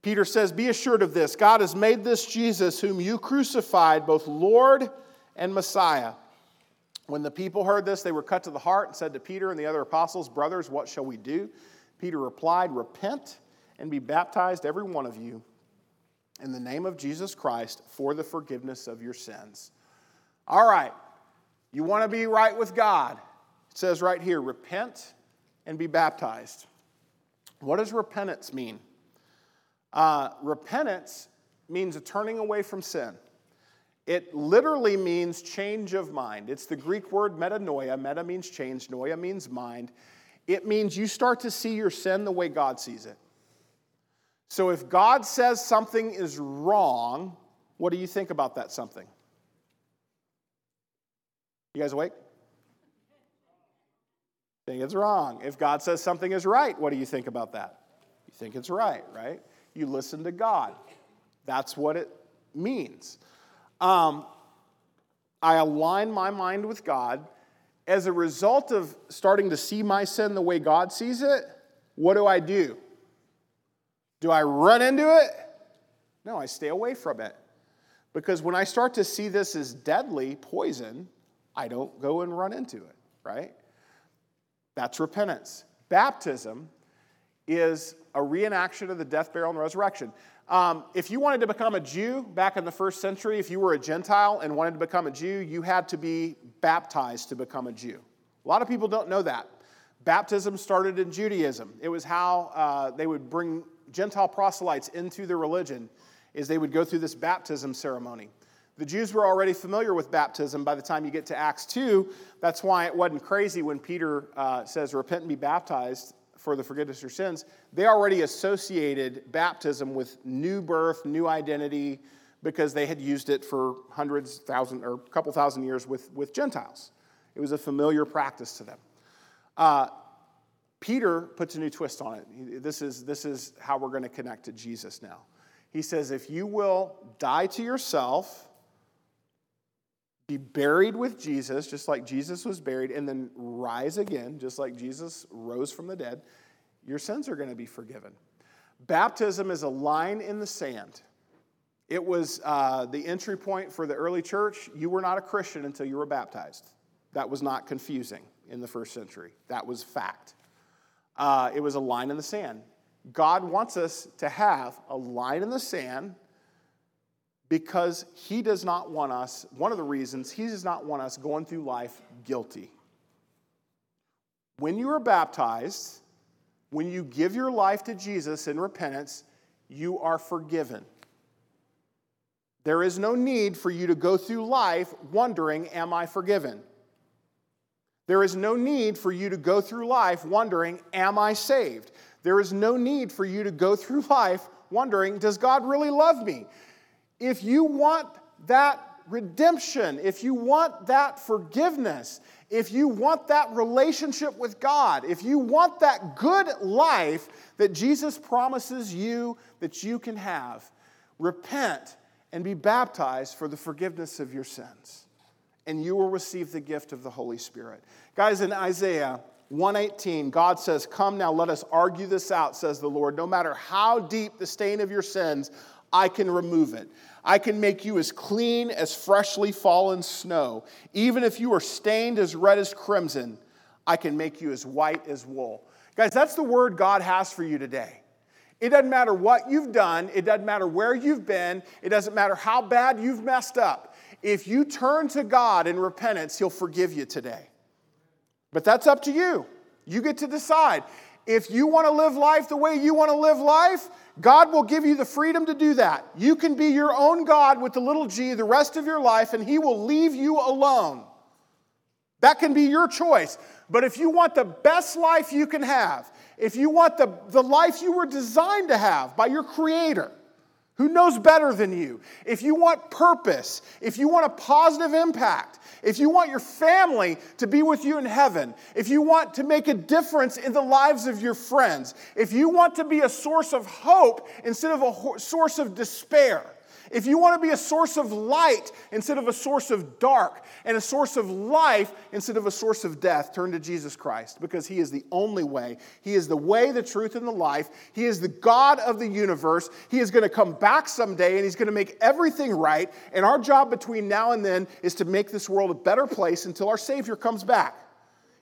Peter 0.04 0.24
says, 0.24 0.52
"Be 0.52 0.70
assured 0.70 1.02
of 1.02 1.14
this: 1.14 1.36
God 1.36 1.60
has 1.60 1.76
made 1.76 2.04
this 2.04 2.26
Jesus, 2.26 2.80
whom 2.80 3.02
you 3.02 3.18
crucified, 3.18 4.06
both 4.06 4.28
Lord 4.28 4.92
and 5.36 5.54
Messiah." 5.54 6.14
When 7.08 7.22
the 7.22 7.32
people 7.32 7.64
heard 7.64 7.86
this, 7.86 8.02
they 8.02 8.12
were 8.12 8.24
cut 8.24 8.44
to 8.46 8.52
the 8.52 8.60
heart 8.60 8.88
and 8.88 8.96
said 8.96 9.14
to 9.14 9.20
Peter 9.20 9.52
and 9.52 9.60
the 9.60 9.66
other 9.66 9.82
apostles, 9.82 10.30
"Brothers, 10.30 10.70
what 10.70 10.88
shall 10.88 11.06
we 11.06 11.18
do?" 11.18 11.50
Peter 11.98 12.18
replied, 12.18 12.72
"Repent 12.72 13.40
and 13.78 13.92
be 13.92 14.00
baptized, 14.00 14.66
every 14.66 14.84
one 14.84 15.06
of 15.06 15.18
you, 15.18 15.44
in 16.42 16.52
the 16.52 16.60
name 16.60 16.86
of 16.86 16.96
Jesus 16.98 17.36
Christ 17.36 17.82
for 17.88 18.14
the 18.14 18.24
forgiveness 18.24 18.88
of 18.88 19.02
your 19.02 19.14
sins." 19.14 19.72
All 20.48 20.66
right, 20.66 20.94
you 21.72 21.84
want 21.84 22.04
to 22.04 22.08
be 22.08 22.26
right 22.28 22.58
with 22.58 22.74
God. 22.76 23.18
It 23.72 23.78
says 23.78 24.02
right 24.02 24.22
here 24.22 24.42
repent 24.42 25.14
and 25.66 25.78
be 25.78 25.88
baptized. 25.88 26.68
What 27.60 27.78
does 27.78 27.94
repentance 27.94 28.54
mean? 28.54 28.80
Uh, 29.92 30.30
repentance 30.42 31.28
means 31.70 31.96
a 31.96 32.02
turning 32.02 32.40
away 32.40 32.62
from 32.62 32.82
sin. 32.82 33.18
It 34.06 34.34
literally 34.34 34.98
means 34.98 35.42
change 35.42 35.94
of 35.94 36.12
mind. 36.12 36.50
It's 36.50 36.66
the 36.66 36.76
Greek 36.76 37.12
word 37.12 37.38
metanoia. 37.38 37.98
Meta 37.98 38.24
means 38.24 38.50
change, 38.50 38.90
noia 38.90 39.18
means 39.18 39.50
mind. 39.50 39.92
It 40.46 40.68
means 40.68 40.98
you 40.98 41.08
start 41.08 41.40
to 41.42 41.52
see 41.52 41.74
your 41.74 41.90
sin 41.90 42.26
the 42.26 42.32
way 42.32 42.50
God 42.50 42.80
sees 42.80 43.06
it. 43.06 43.18
So 44.50 44.70
if 44.70 44.90
God 44.90 45.26
says 45.26 45.64
something 45.64 46.14
is 46.14 46.38
wrong, 46.38 47.38
what 47.78 47.92
do 47.92 47.98
you 47.98 48.08
think 48.08 48.30
about 48.30 48.56
that 48.56 48.72
something? 48.72 49.08
You 51.74 51.82
guys 51.82 51.94
awake? 51.94 52.12
Think 54.66 54.84
it's 54.84 54.94
wrong. 54.94 55.42
If 55.44 55.58
God 55.58 55.82
says 55.82 56.02
something 56.02 56.32
is 56.32 56.46
right, 56.46 56.80
what 56.80 56.92
do 56.92 56.98
you 56.98 57.06
think 57.06 57.28
about 57.28 57.54
that? 57.54 57.80
You 58.28 58.34
think 58.36 58.56
it's 58.56 58.70
right, 58.70 59.04
right? 59.14 59.42
You 59.74 59.88
listen 59.88 60.24
to 60.24 60.32
God. 60.32 60.76
That's 61.46 61.76
what 61.76 61.98
it 61.98 62.10
means. 62.54 63.18
Um, 63.84 64.26
I 65.42 65.56
align 65.56 66.10
my 66.10 66.32
mind 66.32 66.66
with 66.66 66.86
God. 66.86 67.28
As 67.86 68.06
a 68.06 68.14
result 68.14 68.72
of 68.72 68.96
starting 69.10 69.50
to 69.50 69.58
see 69.58 69.84
my 69.84 70.06
sin 70.06 70.36
the 70.36 70.42
way 70.42 70.58
God 70.58 70.94
sees 70.94 71.22
it, 71.22 71.44
what 71.96 72.14
do 72.14 72.26
I 72.26 72.40
do? 72.40 72.78
Do 74.22 74.32
I 74.32 74.42
run 74.42 74.82
into 74.82 75.04
it? 75.04 75.32
No, 76.24 76.38
I 76.38 76.46
stay 76.46 76.70
away 76.70 76.94
from 76.94 77.20
it. 77.20 77.36
Because 78.14 78.42
when 78.42 78.56
I 78.56 78.64
start 78.64 78.94
to 78.94 79.04
see 79.04 79.28
this 79.28 79.54
as 79.54 79.74
deadly 79.74 80.38
poison, 80.38 81.10
I 81.54 81.68
don't 81.68 82.00
go 82.02 82.22
and 82.22 82.36
run 82.36 82.54
into 82.54 82.78
it, 82.78 82.96
right? 83.26 83.52
That's 84.76 85.02
repentance. 85.02 85.66
Baptism 85.90 86.70
is 87.48 87.96
a 88.16 88.20
reenaction 88.20 88.90
of 88.90 88.98
the 88.98 89.06
death, 89.06 89.34
burial, 89.34 89.50
and 89.50 89.60
resurrection. 89.60 90.12
Um, 90.50 90.84
if 90.94 91.10
you 91.10 91.20
wanted 91.20 91.42
to 91.42 91.48
become 91.48 91.76
a 91.76 91.80
Jew 91.80 92.24
back 92.34 92.58
in 92.58 92.66
the 92.66 92.72
first 92.72 93.02
century, 93.02 93.40
if 93.40 93.50
you 93.50 93.60
were 93.60 93.74
a 93.74 93.80
Gentile 93.80 94.42
and 94.42 94.56
wanted 94.56 94.72
to 94.72 94.80
become 94.80 95.08
a 95.08 95.12
Jew, 95.12 95.40
you 95.40 95.62
had 95.62 95.88
to 95.90 95.98
be 95.98 96.36
baptized 96.62 97.30
to 97.30 97.36
become 97.36 97.68
a 97.68 97.72
Jew. 97.72 98.00
A 98.44 98.48
lot 98.48 98.62
of 98.62 98.68
people 98.68 98.88
don't 98.88 99.08
know 99.08 99.22
that. 99.22 99.48
Baptism 100.04 100.58
started 100.58 101.00
in 101.00 101.12
Judaism. 101.12 101.74
It 101.80 101.88
was 101.88 102.04
how 102.04 102.52
uh, 102.54 102.92
they 102.92 103.08
would 103.08 103.30
bring 103.30 103.64
Gentile 103.92 104.28
proselytes 104.28 104.90
into 104.90 105.26
the 105.26 105.36
religion, 105.36 105.90
is 106.34 106.48
they 106.48 106.58
would 106.58 106.74
go 106.74 106.84
through 106.84 107.00
this 107.00 107.16
baptism 107.16 107.74
ceremony. 107.74 108.30
The 108.78 108.86
Jews 108.86 109.14
were 109.14 109.26
already 109.26 109.54
familiar 109.54 109.94
with 109.94 110.12
baptism 110.12 110.64
by 110.64 110.76
the 110.76 110.82
time 110.82 111.06
you 111.06 111.12
get 111.12 111.28
to 111.28 111.38
Acts 111.38 111.66
2. 111.68 112.12
That's 112.42 112.64
why 112.64 112.86
it 112.86 112.96
wasn't 112.96 113.24
crazy 113.24 113.62
when 113.62 113.80
Peter 113.80 114.30
uh, 114.36 114.66
says, 114.66 114.94
Repent 114.94 115.22
and 115.22 115.30
be 115.30 115.36
baptized 115.36 116.16
for 116.44 116.58
the 116.58 116.64
forgiveness 116.64 116.98
of 116.98 117.04
your 117.04 117.10
sins. 117.10 117.46
They 117.72 117.88
already 117.88 118.22
associated 118.22 119.32
baptism 119.32 119.96
with 119.96 120.18
new 120.26 120.62
birth, 120.62 121.06
new 121.06 121.26
identity, 121.26 122.00
because 122.44 122.74
they 122.74 122.86
had 122.86 123.00
used 123.00 123.30
it 123.30 123.46
for 123.46 123.76
hundreds, 123.90 124.40
thousand, 124.40 124.84
or 124.84 124.96
a 124.96 124.98
couple 124.98 125.32
thousand 125.32 125.64
years 125.64 125.88
with, 125.88 126.12
with 126.12 126.34
Gentiles. 126.34 126.92
It 127.36 127.40
was 127.40 127.54
a 127.54 127.58
familiar 127.58 128.04
practice 128.04 128.58
to 128.58 128.66
them. 128.66 128.78
Uh, 129.56 129.88
Peter 130.82 131.22
puts 131.22 131.56
a 131.56 131.60
new 131.62 131.70
twist 131.70 132.02
on 132.02 132.18
it. 132.18 132.62
This 132.62 132.82
is, 132.82 133.06
this 133.06 133.24
is 133.24 133.54
how 133.58 133.78
we're 133.78 133.88
going 133.88 134.04
to 134.04 134.10
connect 134.10 134.44
to 134.44 134.52
Jesus 134.52 135.02
now. 135.02 135.20
He 135.72 135.82
says, 135.82 136.12
If 136.12 136.30
you 136.30 136.46
will 136.46 136.98
die 137.20 137.48
to 137.48 137.64
yourself, 137.64 138.50
be 140.28 140.38
buried 140.38 140.96
with 140.96 141.20
Jesus, 141.20 141.68
just 141.68 141.88
like 141.88 142.06
Jesus 142.06 142.46
was 142.46 142.62
buried, 142.62 142.92
and 142.92 143.08
then 143.08 143.30
rise 143.36 143.98
again, 143.98 144.40
just 144.40 144.58
like 144.58 144.76
Jesus 144.76 145.26
rose 145.32 145.72
from 145.72 145.88
the 145.88 145.96
dead, 145.96 146.22
your 146.86 147.00
sins 147.00 147.28
are 147.28 147.36
going 147.36 147.50
to 147.50 147.56
be 147.56 147.66
forgiven. 147.66 148.14
Baptism 148.88 149.52
is 149.52 149.64
a 149.64 149.70
line 149.70 150.22
in 150.22 150.40
the 150.40 150.48
sand. 150.48 151.02
It 151.90 152.04
was 152.04 152.42
uh, 152.44 152.86
the 152.86 153.06
entry 153.06 153.38
point 153.38 153.72
for 153.72 153.86
the 153.86 153.94
early 153.94 154.22
church. 154.22 154.70
You 154.76 154.90
were 154.90 155.02
not 155.02 155.18
a 155.18 155.22
Christian 155.22 155.66
until 155.66 155.86
you 155.86 155.98
were 155.98 156.06
baptized. 156.06 156.72
That 157.12 157.30
was 157.30 157.42
not 157.42 157.68
confusing 157.68 158.24
in 158.50 158.62
the 158.62 158.68
first 158.68 158.94
century, 158.94 159.32
that 159.48 159.66
was 159.66 159.84
fact. 159.84 160.36
Uh, 161.16 161.52
it 161.54 161.60
was 161.60 161.76
a 161.76 161.80
line 161.80 162.10
in 162.12 162.18
the 162.18 162.24
sand. 162.24 162.62
God 163.12 163.44
wants 163.44 163.78
us 163.78 164.08
to 164.18 164.30
have 164.30 164.80
a 164.90 164.96
line 164.96 165.44
in 165.44 165.50
the 165.50 165.60
sand 165.60 166.16
because 167.54 168.08
he 168.16 168.42
does 168.42 168.66
not 168.66 168.90
want 168.90 169.12
us, 169.12 169.46
one 169.56 169.72
of 169.72 169.78
the 169.78 169.84
reasons, 169.84 170.32
he 170.32 170.48
does 170.48 170.66
not 170.66 170.88
want 170.88 171.04
us 171.04 171.18
going 171.18 171.46
through 171.46 171.64
life 171.64 172.02
guilty. 172.26 172.72
When 174.58 174.76
you 174.76 174.90
are 174.90 175.00
baptized, 175.00 176.00
when 176.72 176.92
you 176.92 177.04
give 177.04 177.36
your 177.36 177.52
life 177.52 177.84
to 177.84 177.94
Jesus 177.94 178.48
in 178.48 178.60
repentance, 178.60 179.26
you 179.68 180.00
are 180.00 180.18
forgiven. 180.18 180.84
There 182.64 182.82
is 182.82 182.98
no 182.98 183.14
need 183.14 183.56
for 183.56 183.70
you 183.70 183.86
to 183.86 183.94
go 183.94 184.18
through 184.18 184.48
life 184.48 184.92
wondering, 185.12 185.68
Am 185.68 185.94
I 185.94 186.08
forgiven? 186.08 186.60
There 188.08 188.24
is 188.24 188.36
no 188.36 188.56
need 188.56 188.98
for 188.98 189.12
you 189.12 189.30
to 189.30 189.38
go 189.38 189.62
through 189.62 189.86
life 189.86 190.26
wondering, 190.26 190.82
Am 190.92 191.20
I 191.20 191.34
saved? 191.34 191.92
There 192.24 192.40
is 192.40 192.52
no 192.52 192.78
need 192.78 193.12
for 193.12 193.26
you 193.26 193.44
to 193.44 193.52
go 193.52 193.76
through 193.76 194.02
life 194.10 194.50
wondering, 194.72 195.20
Does 195.20 195.38
God 195.38 195.64
really 195.64 195.92
love 195.92 196.26
me? 196.26 196.48
If 197.24 197.44
you 197.44 197.64
want 197.64 198.10
that 198.48 198.80
redemption, 199.10 200.00
if 200.04 200.24
you 200.24 200.34
want 200.34 200.88
that 200.88 201.20
forgiveness, 201.20 202.20
if 202.50 202.72
you 202.72 202.88
want 202.88 203.28
that 203.30 203.50
relationship 203.52 204.38
with 204.38 204.60
God, 204.60 205.06
if 205.06 205.24
you 205.24 205.40
want 205.40 205.80
that 205.80 206.16
good 206.16 206.48
life 206.62 207.28
that 207.58 207.74
Jesus 207.74 208.18
promises 208.18 208.94
you 208.94 209.38
that 209.60 209.84
you 209.84 210.00
can 210.00 210.18
have, 210.18 210.70
repent 211.18 211.96
and 212.32 212.44
be 212.44 212.54
baptized 212.54 213.36
for 213.36 213.48
the 213.48 213.58
forgiveness 213.58 214.20
of 214.20 214.34
your 214.34 214.44
sins. 214.44 215.08
and 215.66 215.84
you 215.84 215.96
will 215.96 216.10
receive 216.10 216.52
the 216.52 216.60
gift 216.60 216.92
of 216.92 217.04
the 217.04 217.10
Holy 217.10 217.38
Spirit. 217.38 217.82
Guys, 218.16 218.42
in 218.42 218.52
Isaiah 218.52 219.22
118, 219.50 220.30
God 220.30 220.60
says, 220.60 220.86
Come 220.86 221.18
now, 221.18 221.32
let 221.32 221.50
us 221.50 221.64
argue 221.72 222.08
this 222.08 222.32
out, 222.32 222.56
says 222.56 222.80
the 222.80 222.90
Lord. 222.90 223.16
No 223.16 223.28
matter 223.28 223.54
how 223.54 224.00
deep 224.00 224.38
the 224.40 224.48
stain 224.48 224.82
of 224.82 224.92
your 224.92 225.02
sins, 225.02 225.52
I 225.94 226.10
can 226.10 226.30
remove 226.30 226.74
it. 226.74 226.90
I 227.24 227.38
can 227.38 227.62
make 227.62 227.86
you 227.86 228.00
as 228.00 228.12
clean 228.12 228.72
as 228.72 228.94
freshly 228.94 229.52
fallen 229.52 230.04
snow. 230.04 230.66
Even 230.94 231.24
if 231.24 231.40
you 231.40 231.54
are 231.54 231.62
stained 231.62 232.20
as 232.20 232.36
red 232.36 232.58
as 232.58 232.74
crimson, 232.74 233.38
I 233.88 233.96
can 233.96 234.18
make 234.18 234.42
you 234.42 234.52
as 234.52 234.66
white 234.66 235.08
as 235.08 235.26
wool. 235.26 235.64
Guys, 235.96 236.12
that's 236.12 236.36
the 236.36 236.44
word 236.44 236.76
God 236.76 237.02
has 237.02 237.32
for 237.32 237.44
you 237.44 237.58
today. 237.58 238.02
It 238.60 238.70
doesn't 238.70 238.90
matter 238.90 239.14
what 239.14 239.50
you've 239.50 239.72
done, 239.72 240.10
it 240.14 240.26
doesn't 240.26 240.46
matter 240.46 240.68
where 240.68 240.96
you've 240.96 241.26
been, 241.26 241.62
it 241.82 241.90
doesn't 241.90 242.14
matter 242.14 242.36
how 242.36 242.62
bad 242.62 243.00
you've 243.00 243.24
messed 243.24 243.58
up. 243.58 243.96
If 244.22 244.48
you 244.48 244.64
turn 244.64 245.10
to 245.10 245.24
God 245.24 245.68
in 245.68 245.78
repentance, 245.78 246.40
He'll 246.40 246.50
forgive 246.50 246.94
you 246.94 247.06
today. 247.06 247.50
But 248.54 248.64
that's 248.64 248.88
up 248.88 249.02
to 249.04 249.12
you. 249.12 249.46
You 249.86 250.02
get 250.02 250.18
to 250.20 250.28
decide. 250.28 250.84
If 251.26 251.50
you 251.50 251.68
want 251.68 251.88
to 251.88 251.92
live 251.92 252.14
life 252.16 252.50
the 252.50 252.58
way 252.58 252.76
you 252.76 252.94
want 252.94 253.10
to 253.12 253.18
live 253.18 253.38
life, 253.38 253.90
God 254.22 254.52
will 254.52 254.64
give 254.64 254.86
you 254.86 254.96
the 254.96 255.06
freedom 255.06 255.46
to 255.48 255.54
do 255.54 255.74
that. 255.76 256.06
You 256.16 256.36
can 256.36 256.56
be 256.56 256.68
your 256.68 256.94
own 256.96 257.26
God 257.26 257.62
with 257.62 257.74
the 257.74 257.80
little 257.80 258.06
g 258.06 258.34
the 258.34 258.44
rest 258.44 258.78
of 258.78 258.86
your 258.86 259.00
life, 259.00 259.34
and 259.34 259.44
He 259.44 259.58
will 259.58 259.86
leave 259.86 260.14
you 260.14 260.40
alone. 260.40 261.04
That 262.22 262.40
can 262.40 262.54
be 262.54 262.64
your 262.64 262.88
choice. 262.88 263.38
But 263.70 263.84
if 263.84 263.98
you 263.98 264.10
want 264.10 264.36
the 264.36 264.46
best 264.46 264.96
life 264.96 265.34
you 265.34 265.48
can 265.48 265.64
have, 265.64 266.12
if 266.38 266.56
you 266.56 266.70
want 266.70 266.98
the, 266.98 267.18
the 267.30 267.42
life 267.42 267.82
you 267.82 267.92
were 267.92 268.06
designed 268.06 268.70
to 268.70 268.78
have 268.78 269.18
by 269.18 269.26
your 269.26 269.44
Creator, 269.44 270.12
who 270.76 270.90
knows 270.90 271.20
better 271.20 271.54
than 271.54 271.78
you, 271.78 272.02
if 272.26 272.42
you 272.42 272.56
want 272.56 272.90
purpose, 272.90 273.62
if 273.80 273.98
you 273.98 274.08
want 274.08 274.26
a 274.26 274.30
positive 274.30 274.94
impact, 274.94 275.60
if 275.84 276.00
you 276.00 276.10
want 276.10 276.32
your 276.32 276.40
family 276.40 277.18
to 277.38 277.46
be 277.46 277.62
with 277.62 277.86
you 277.86 278.00
in 278.00 278.06
heaven, 278.06 278.56
if 278.76 278.90
you 278.90 279.02
want 279.02 279.36
to 279.36 279.44
make 279.44 279.68
a 279.68 279.74
difference 279.74 280.38
in 280.38 280.52
the 280.52 280.62
lives 280.62 281.06
of 281.06 281.22
your 281.22 281.36
friends, 281.36 281.94
if 282.16 282.34
you 282.34 282.50
want 282.50 282.76
to 282.76 282.84
be 282.84 283.02
a 283.02 283.10
source 283.10 283.54
of 283.54 283.68
hope 283.68 284.28
instead 284.44 284.72
of 284.72 284.82
a 284.82 285.20
source 285.20 285.60
of 285.60 285.76
despair, 285.76 286.44
if 286.94 287.06
you 287.06 287.18
want 287.18 287.42
to 287.42 287.46
be 287.46 287.54
a 287.54 287.58
source 287.58 287.98
of 287.98 288.12
light 288.12 288.72
instead 288.92 289.18
of 289.18 289.28
a 289.28 289.34
source 289.34 289.72
of 289.72 290.00
dark, 290.00 290.44
and 290.66 290.78
a 290.78 290.82
source 290.82 291.18
of 291.18 291.30
life 291.30 291.92
instead 292.12 292.38
of 292.38 292.46
a 292.46 292.52
source 292.52 292.84
of 292.84 293.00
death, 293.00 293.34
turn 293.34 293.52
to 293.52 293.60
Jesus 293.60 293.96
Christ 293.96 294.40
because 294.40 294.68
He 294.68 294.80
is 294.80 294.92
the 294.92 295.04
only 295.12 295.44
way. 295.44 295.78
He 296.02 296.14
is 296.14 296.28
the 296.28 296.38
way, 296.38 296.72
the 296.72 296.84
truth, 296.84 297.16
and 297.16 297.28
the 297.28 297.32
life. 297.32 297.70
He 297.94 298.06
is 298.06 298.20
the 298.20 298.28
God 298.28 298.80
of 298.80 299.00
the 299.00 299.08
universe. 299.08 299.70
He 299.90 300.00
is 300.00 300.12
going 300.12 300.24
to 300.24 300.30
come 300.30 300.54
back 300.54 300.88
someday 300.88 301.36
and 301.36 301.44
He's 301.44 301.56
going 301.56 301.68
to 301.68 301.74
make 301.74 301.98
everything 302.02 302.52
right. 302.52 302.92
And 303.12 303.26
our 303.26 303.40
job 303.40 303.70
between 303.70 304.08
now 304.08 304.32
and 304.32 304.44
then 304.44 304.68
is 304.82 304.96
to 304.96 305.06
make 305.06 305.32
this 305.32 305.50
world 305.50 305.72
a 305.72 305.76
better 305.76 306.08
place 306.08 306.46
until 306.46 306.70
our 306.70 306.78
Savior 306.78 307.16
comes 307.16 307.44
back. 307.44 307.76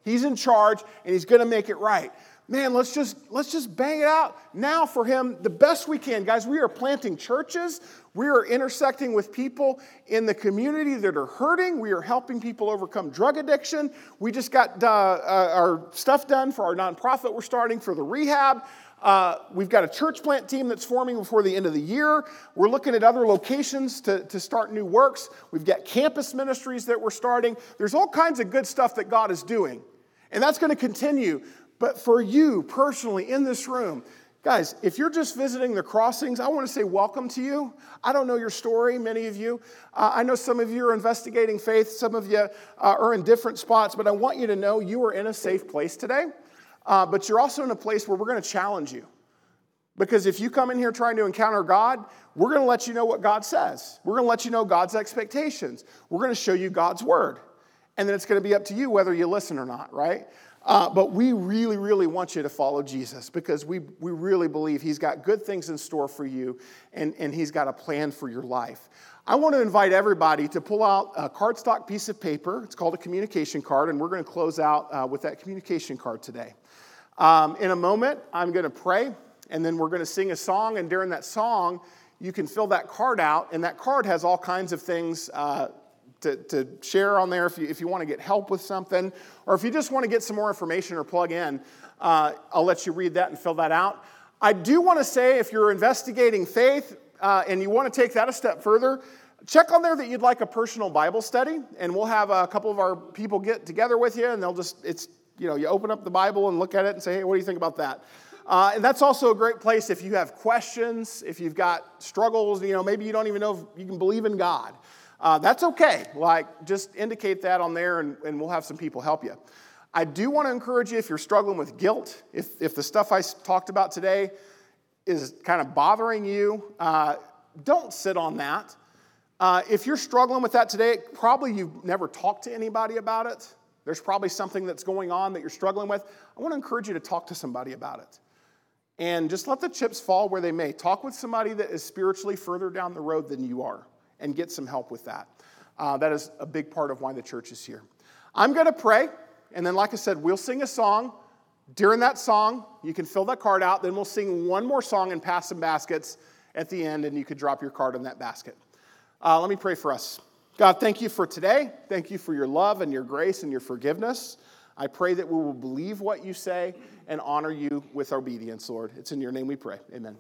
He's 0.04 0.24
in 0.24 0.36
charge 0.36 0.82
and 1.06 1.14
He's 1.14 1.26
going 1.26 1.40
to 1.40 1.46
make 1.46 1.70
it 1.70 1.76
right 1.76 2.12
man 2.52 2.74
let's 2.74 2.94
just 2.94 3.18
let's 3.30 3.52
just 3.52 3.74
bang 3.76 4.02
it 4.02 4.08
out 4.08 4.38
now 4.54 4.86
for 4.86 5.06
him 5.06 5.38
the 5.42 5.50
best 5.50 5.88
we 5.88 5.98
can 5.98 6.26
guys 6.26 6.46
we 6.46 6.60
are 6.60 6.68
planting 6.68 7.16
churches 7.16 7.80
we 8.14 8.28
are 8.28 8.46
intersecting 8.46 9.14
with 9.14 9.32
people 9.32 9.80
in 10.08 10.26
the 10.26 10.34
community 10.34 10.96
that 10.96 11.16
are 11.16 11.26
hurting 11.26 11.80
we 11.80 11.92
are 11.92 12.02
helping 12.02 12.40
people 12.40 12.70
overcome 12.70 13.10
drug 13.10 13.38
addiction 13.38 13.92
we 14.20 14.32
just 14.32 14.52
got 14.52 14.84
uh, 14.84 14.88
uh, 14.88 15.52
our 15.54 15.88
stuff 15.92 16.28
done 16.28 16.52
for 16.52 16.66
our 16.66 16.76
nonprofit 16.76 17.34
we're 17.34 17.42
starting 17.42 17.80
for 17.80 17.96
the 17.96 18.04
rehab 18.04 18.64
uh, 19.02 19.40
we've 19.52 19.70
got 19.70 19.84
a 19.84 19.88
church 19.88 20.22
plant 20.22 20.48
team 20.48 20.68
that's 20.68 20.86
forming 20.86 21.18
before 21.18 21.42
the 21.42 21.56
end 21.56 21.66
of 21.66 21.74
the 21.74 21.82
year. 21.82 22.24
We're 22.54 22.70
looking 22.70 22.94
at 22.94 23.04
other 23.04 23.26
locations 23.26 24.00
to, 24.02 24.24
to 24.26 24.40
start 24.40 24.72
new 24.72 24.86
works. 24.86 25.30
We've 25.50 25.66
got 25.66 25.86
campus 25.86 26.36
ministries 26.36 26.86
that 26.86 27.02
we're 27.02 27.10
starting. 27.10 27.58
There's 27.80 27.96
all 27.96 28.08
kinds 28.08 28.40
of 28.40 28.52
good 28.52 28.68
stuff 28.68 28.94
that 28.96 29.06
God 29.10 29.32
is 29.32 29.42
doing. 29.42 29.82
And 30.32 30.42
that's 30.42 30.60
going 30.60 30.70
to 30.70 30.76
continue. 30.76 31.44
But 31.80 32.00
for 32.00 32.22
you 32.22 32.62
personally 32.64 33.32
in 33.32 33.44
this 33.44 33.68
room, 33.68 34.04
guys, 34.44 34.76
if 34.82 34.98
you're 34.98 35.10
just 35.10 35.36
visiting 35.36 35.74
the 35.74 35.84
crossings, 35.84 36.40
I 36.40 36.48
want 36.48 36.66
to 36.66 36.74
say 36.74 36.84
welcome 36.84 37.30
to 37.30 37.42
you. 37.42 37.74
I 38.04 38.12
don't 38.14 38.28
know 38.28 38.38
your 38.38 38.50
story, 38.50 38.98
many 38.98 39.28
of 39.28 39.38
you. 39.38 39.62
Uh, 39.94 40.12
I 40.14 40.24
know 40.24 40.36
some 40.36 40.60
of 40.60 40.72
you 40.72 40.88
are 40.88 40.94
investigating 40.94 41.60
faith, 41.60 41.90
some 41.90 42.16
of 42.16 42.30
you 42.30 42.38
uh, 42.38 42.48
are 42.78 43.14
in 43.14 43.24
different 43.24 43.60
spots, 43.60 43.96
but 43.96 44.08
I 44.08 44.12
want 44.12 44.38
you 44.38 44.48
to 44.48 44.56
know 44.56 44.80
you 44.80 45.04
are 45.04 45.14
in 45.14 45.28
a 45.28 45.34
safe 45.34 45.68
place 45.68 45.96
today. 45.96 46.26
Uh, 46.86 47.06
but 47.06 47.30
you're 47.30 47.40
also 47.40 47.64
in 47.64 47.72
a 47.72 47.76
place 47.76 48.08
where 48.08 48.18
we're 48.18 48.26
going 48.26 48.42
to 48.42 48.50
challenge 48.50 48.92
you. 48.92 49.06
Because 49.98 50.26
if 50.26 50.40
you 50.40 50.50
come 50.50 50.72
in 50.72 50.80
here 50.80 50.92
trying 50.92 51.16
to 51.18 51.26
encounter 51.26 51.62
God, 51.62 52.06
we're 52.36 52.50
going 52.50 52.62
to 52.62 52.68
let 52.68 52.88
you 52.88 52.94
know 52.94 53.06
what 53.06 53.22
God 53.22 53.46
says. 53.46 54.00
We're 54.04 54.16
going 54.16 54.24
to 54.24 54.30
let 54.30 54.46
you 54.46 54.52
know 54.52 54.66
God's 54.66 54.96
expectations. 54.96 55.84
We're 56.10 56.20
going 56.20 56.32
to 56.32 56.36
show 56.36 56.54
you 56.54 56.70
God's 56.72 57.04
word. 57.04 57.40
And 57.98 58.08
then 58.08 58.16
it's 58.16 58.26
going 58.26 58.42
to 58.42 58.48
be 58.48 58.56
up 58.56 58.66
to 58.66 58.74
you 58.74 58.90
whether 58.90 59.14
you 59.14 59.28
listen 59.28 59.60
or 59.60 59.66
not, 59.66 59.94
right? 59.94 60.28
Uh, 60.64 60.88
but 60.90 61.12
we 61.12 61.34
really, 61.34 61.78
really 61.78 62.06
want 62.06 62.36
you 62.36 62.44
to 62.44 62.50
follow 62.50 62.84
Jesus 62.84 63.30
because 63.30 63.66
we, 63.66 63.80
we 64.00 64.12
really 64.12 64.48
believe 64.48 64.82
He's 64.82 65.00
got 65.00 65.24
good 65.24 65.42
things 65.42 65.70
in 65.70 65.78
store 65.78 66.08
for 66.08 66.26
you 66.26 66.60
and, 66.94 67.16
and 67.18 67.34
He's 67.34 67.50
got 67.50 67.68
a 67.68 67.74
plan 67.74 68.12
for 68.12 68.30
your 68.30 68.44
life. 68.44 68.90
I 69.26 69.36
want 69.36 69.56
to 69.56 69.62
invite 69.62 69.92
everybody 69.92 70.48
to 70.50 70.62
pull 70.62 70.84
out 70.84 71.14
a 71.16 71.30
cardstock 71.30 71.88
piece 71.88 72.10
of 72.10 72.20
paper. 72.20 72.64
It's 72.64 72.76
called 72.76 72.94
a 72.94 72.98
communication 72.98 73.62
card, 73.62 73.90
and 73.90 74.00
we're 74.00 74.10
going 74.10 74.24
to 74.24 74.30
close 74.30 74.60
out 74.60 74.88
uh, 74.92 75.08
with 75.10 75.22
that 75.22 75.40
communication 75.40 75.96
card 75.98 76.24
today. 76.24 76.54
Um, 77.18 77.56
in 77.58 77.72
a 77.72 77.76
moment, 77.76 78.20
I'm 78.34 78.52
going 78.52 78.64
to 78.64 78.70
pray, 78.70 79.14
and 79.52 79.64
then 79.64 79.78
we're 79.78 79.90
going 79.90 80.00
to 80.00 80.08
sing 80.08 80.32
a 80.32 80.36
song, 80.36 80.80
and 80.80 80.90
during 80.90 81.10
that 81.12 81.24
song, 81.24 81.82
you 82.20 82.32
can 82.32 82.48
fill 82.48 82.68
that 82.68 82.88
card 82.88 83.20
out, 83.20 83.50
and 83.52 83.64
that 83.64 83.78
card 83.78 84.06
has 84.06 84.24
all 84.24 84.38
kinds 84.38 84.74
of 84.74 84.82
things 84.82 85.30
uh, 85.34 85.68
to, 86.22 86.38
to 86.38 86.68
share 86.82 87.20
on 87.20 87.30
there 87.30 87.46
if 87.46 87.58
you, 87.58 87.68
if 87.68 87.82
you 87.82 87.88
want 87.88 88.02
to 88.02 88.06
get 88.06 88.20
help 88.20 88.50
with 88.50 88.62
something, 88.62 89.12
or 89.46 89.56
if 89.56 89.64
you 89.64 89.72
just 89.72 89.92
want 89.92 90.04
to 90.04 90.10
get 90.10 90.24
some 90.24 90.36
more 90.36 90.50
information 90.50 90.98
or 90.98 91.04
plug 91.04 91.32
in, 91.32 91.60
uh, 92.00 92.34
I'll 92.54 92.64
let 92.64 92.86
you 92.86 92.92
read 92.92 93.14
that 93.16 93.30
and 93.30 93.38
fill 93.38 93.54
that 93.56 93.72
out. 93.72 94.06
I 94.42 94.54
do 94.54 94.82
want 94.82 95.00
to 95.00 95.04
say 95.04 95.38
if 95.38 95.52
you're 95.52 95.72
investigating 95.72 96.46
faith 96.46 96.98
uh, 97.20 97.44
and 97.48 97.62
you 97.62 97.70
want 97.70 97.94
to 97.94 98.02
take 98.02 98.14
that 98.14 98.28
a 98.28 98.34
step 98.34 98.64
further, 98.64 99.02
check 99.46 99.72
on 99.72 99.82
there 99.82 99.96
that 99.96 100.08
you'd 100.08 100.22
like 100.22 100.42
a 100.42 100.46
personal 100.46 100.90
Bible 100.90 101.22
study, 101.22 101.60
and 101.80 101.94
we'll 101.94 102.06
have 102.06 102.30
a 102.30 102.48
couple 102.48 102.72
of 102.72 102.80
our 102.80 102.96
people 102.96 103.40
get 103.40 103.66
together 103.66 103.98
with 103.98 104.16
you, 104.16 104.28
and 104.28 104.42
they'll 104.42 104.54
just, 104.54 104.84
it's, 104.84 105.08
you 105.38 105.48
know, 105.48 105.56
you 105.56 105.68
open 105.68 105.92
up 105.92 106.04
the 106.04 106.12
Bible 106.12 106.50
and 106.50 106.60
look 106.60 106.76
at 106.76 106.86
it 106.86 106.94
and 106.94 107.02
say, 107.02 107.16
hey, 107.16 107.24
what 107.24 107.36
do 107.36 107.40
you 107.40 107.46
think 107.46 107.58
about 107.58 107.76
that? 107.78 108.04
Uh, 108.48 108.72
and 108.76 108.84
that's 108.84 109.02
also 109.02 109.32
a 109.32 109.36
great 109.36 109.60
place 109.60 109.90
if 109.90 110.04
you 110.04 110.16
have 110.16 110.34
questions, 110.34 111.24
if 111.26 111.40
you've 111.40 111.56
got 111.56 112.02
struggles, 112.02 112.62
you 112.64 112.74
know, 112.74 112.84
maybe 112.84 113.06
you 113.06 113.12
don't 113.12 113.28
even 113.28 113.40
know 113.40 113.54
if 113.54 113.80
you 113.80 113.86
can 113.86 113.98
believe 113.98 114.26
in 114.26 114.38
God. 114.38 114.74
Uh, 115.22 115.38
that's 115.38 115.62
okay. 115.62 116.06
Like, 116.16 116.66
just 116.66 116.96
indicate 116.96 117.44
that 117.44 117.62
on 117.62 117.76
there 117.76 118.00
and, 118.00 118.18
and 118.26 118.40
we'll 118.40 118.50
have 118.50 118.66
some 118.66 118.76
people 118.76 119.02
help 119.02 119.24
you. 119.24 119.38
I 119.94 120.04
do 120.04 120.32
want 120.32 120.48
to 120.48 120.52
encourage 120.52 120.92
you 120.92 120.98
if 120.98 121.10
you're 121.10 121.18
struggling 121.20 121.58
with 121.58 121.78
guilt, 121.78 122.24
if, 122.34 122.60
if 122.60 122.74
the 122.74 122.82
stuff 122.82 123.12
I 123.12 123.22
talked 123.22 123.70
about 123.70 123.92
today 123.92 124.32
is 125.06 125.36
kind 125.44 125.62
of 125.62 125.76
bothering 125.76 126.26
you, 126.26 126.74
uh, 126.80 127.18
don't 127.64 127.94
sit 127.94 128.18
on 128.18 128.38
that. 128.38 128.76
Uh, 129.40 129.62
if 129.70 129.86
you're 129.86 129.98
struggling 129.98 130.42
with 130.42 130.54
that 130.54 130.70
today, 130.70 130.98
probably 131.14 131.54
you've 131.54 131.84
never 131.84 132.08
talked 132.08 132.44
to 132.46 132.54
anybody 132.54 132.98
about 132.98 133.26
it. 133.28 133.54
There's 133.86 134.02
probably 134.02 134.30
something 134.30 134.66
that's 134.66 134.84
going 134.84 135.12
on 135.12 135.34
that 135.34 135.42
you're 135.42 135.50
struggling 135.50 135.88
with. 135.88 136.04
I 136.38 136.42
want 136.42 136.52
to 136.52 136.56
encourage 136.56 136.88
you 136.88 136.94
to 136.94 137.00
talk 137.00 137.28
to 137.28 137.36
somebody 137.36 137.74
about 137.74 138.00
it. 138.00 138.20
And 138.98 139.30
just 139.30 139.48
let 139.48 139.60
the 139.60 139.70
chips 139.70 140.00
fall 140.00 140.30
where 140.30 140.42
they 140.42 140.52
may. 140.52 140.72
Talk 140.72 141.04
with 141.04 141.14
somebody 141.14 141.54
that 141.54 141.70
is 141.70 141.84
spiritually 141.84 142.36
further 142.36 142.70
down 142.70 142.94
the 142.94 143.02
road 143.02 143.28
than 143.28 143.44
you 143.44 143.62
are 143.64 143.88
and 144.22 144.36
get 144.36 144.52
some 144.52 144.66
help 144.66 144.92
with 144.92 145.04
that. 145.06 145.28
Uh, 145.78 145.98
that 145.98 146.12
is 146.12 146.32
a 146.40 146.46
big 146.46 146.72
part 146.72 146.92
of 146.92 147.02
why 147.02 147.12
the 147.12 147.22
church 147.22 147.52
is 147.52 147.66
here. 147.66 147.84
I'm 148.34 148.54
going 148.54 148.68
to 148.68 148.74
pray, 148.74 149.10
and 149.54 149.66
then, 149.66 149.76
like 149.76 149.94
I 149.94 149.98
said, 149.98 150.18
we'll 150.18 150.38
sing 150.38 150.62
a 150.62 150.68
song. 150.68 151.14
During 151.76 152.00
that 152.02 152.18
song, 152.18 152.66
you 152.84 152.94
can 152.94 153.06
fill 153.06 153.26
that 153.26 153.40
card 153.40 153.64
out. 153.64 153.84
Then 153.84 153.96
we'll 153.96 154.06
sing 154.06 154.48
one 154.48 154.66
more 154.66 154.82
song 154.82 155.12
and 155.12 155.22
pass 155.22 155.50
some 155.50 155.60
baskets 155.60 156.18
at 156.56 156.70
the 156.70 156.86
end, 156.86 157.06
and 157.06 157.18
you 157.18 157.26
could 157.26 157.38
drop 157.38 157.62
your 157.62 157.72
card 157.72 157.96
in 157.96 158.04
that 158.04 158.20
basket. 158.20 158.58
Uh, 159.22 159.40
let 159.40 159.50
me 159.50 159.56
pray 159.56 159.76
for 159.76 159.92
us. 159.92 160.20
God, 160.58 160.80
thank 160.80 161.02
you 161.02 161.10
for 161.10 161.26
today. 161.26 161.72
Thank 161.90 162.12
you 162.12 162.18
for 162.18 162.34
your 162.34 162.48
love 162.48 162.82
and 162.82 162.92
your 162.92 163.04
grace 163.04 163.44
and 163.44 163.52
your 163.52 163.62
forgiveness. 163.62 164.38
I 164.78 164.88
pray 164.88 165.14
that 165.14 165.28
we 165.28 165.36
will 165.36 165.54
believe 165.54 166.02
what 166.02 166.24
you 166.26 166.34
say 166.34 166.74
and 167.08 167.22
honor 167.22 167.52
you 167.52 167.84
with 167.94 168.14
obedience, 168.14 168.70
Lord. 168.70 168.92
It's 168.98 169.12
in 169.12 169.22
your 169.22 169.32
name 169.32 169.48
we 169.48 169.56
pray. 169.56 169.80
Amen. 169.94 170.18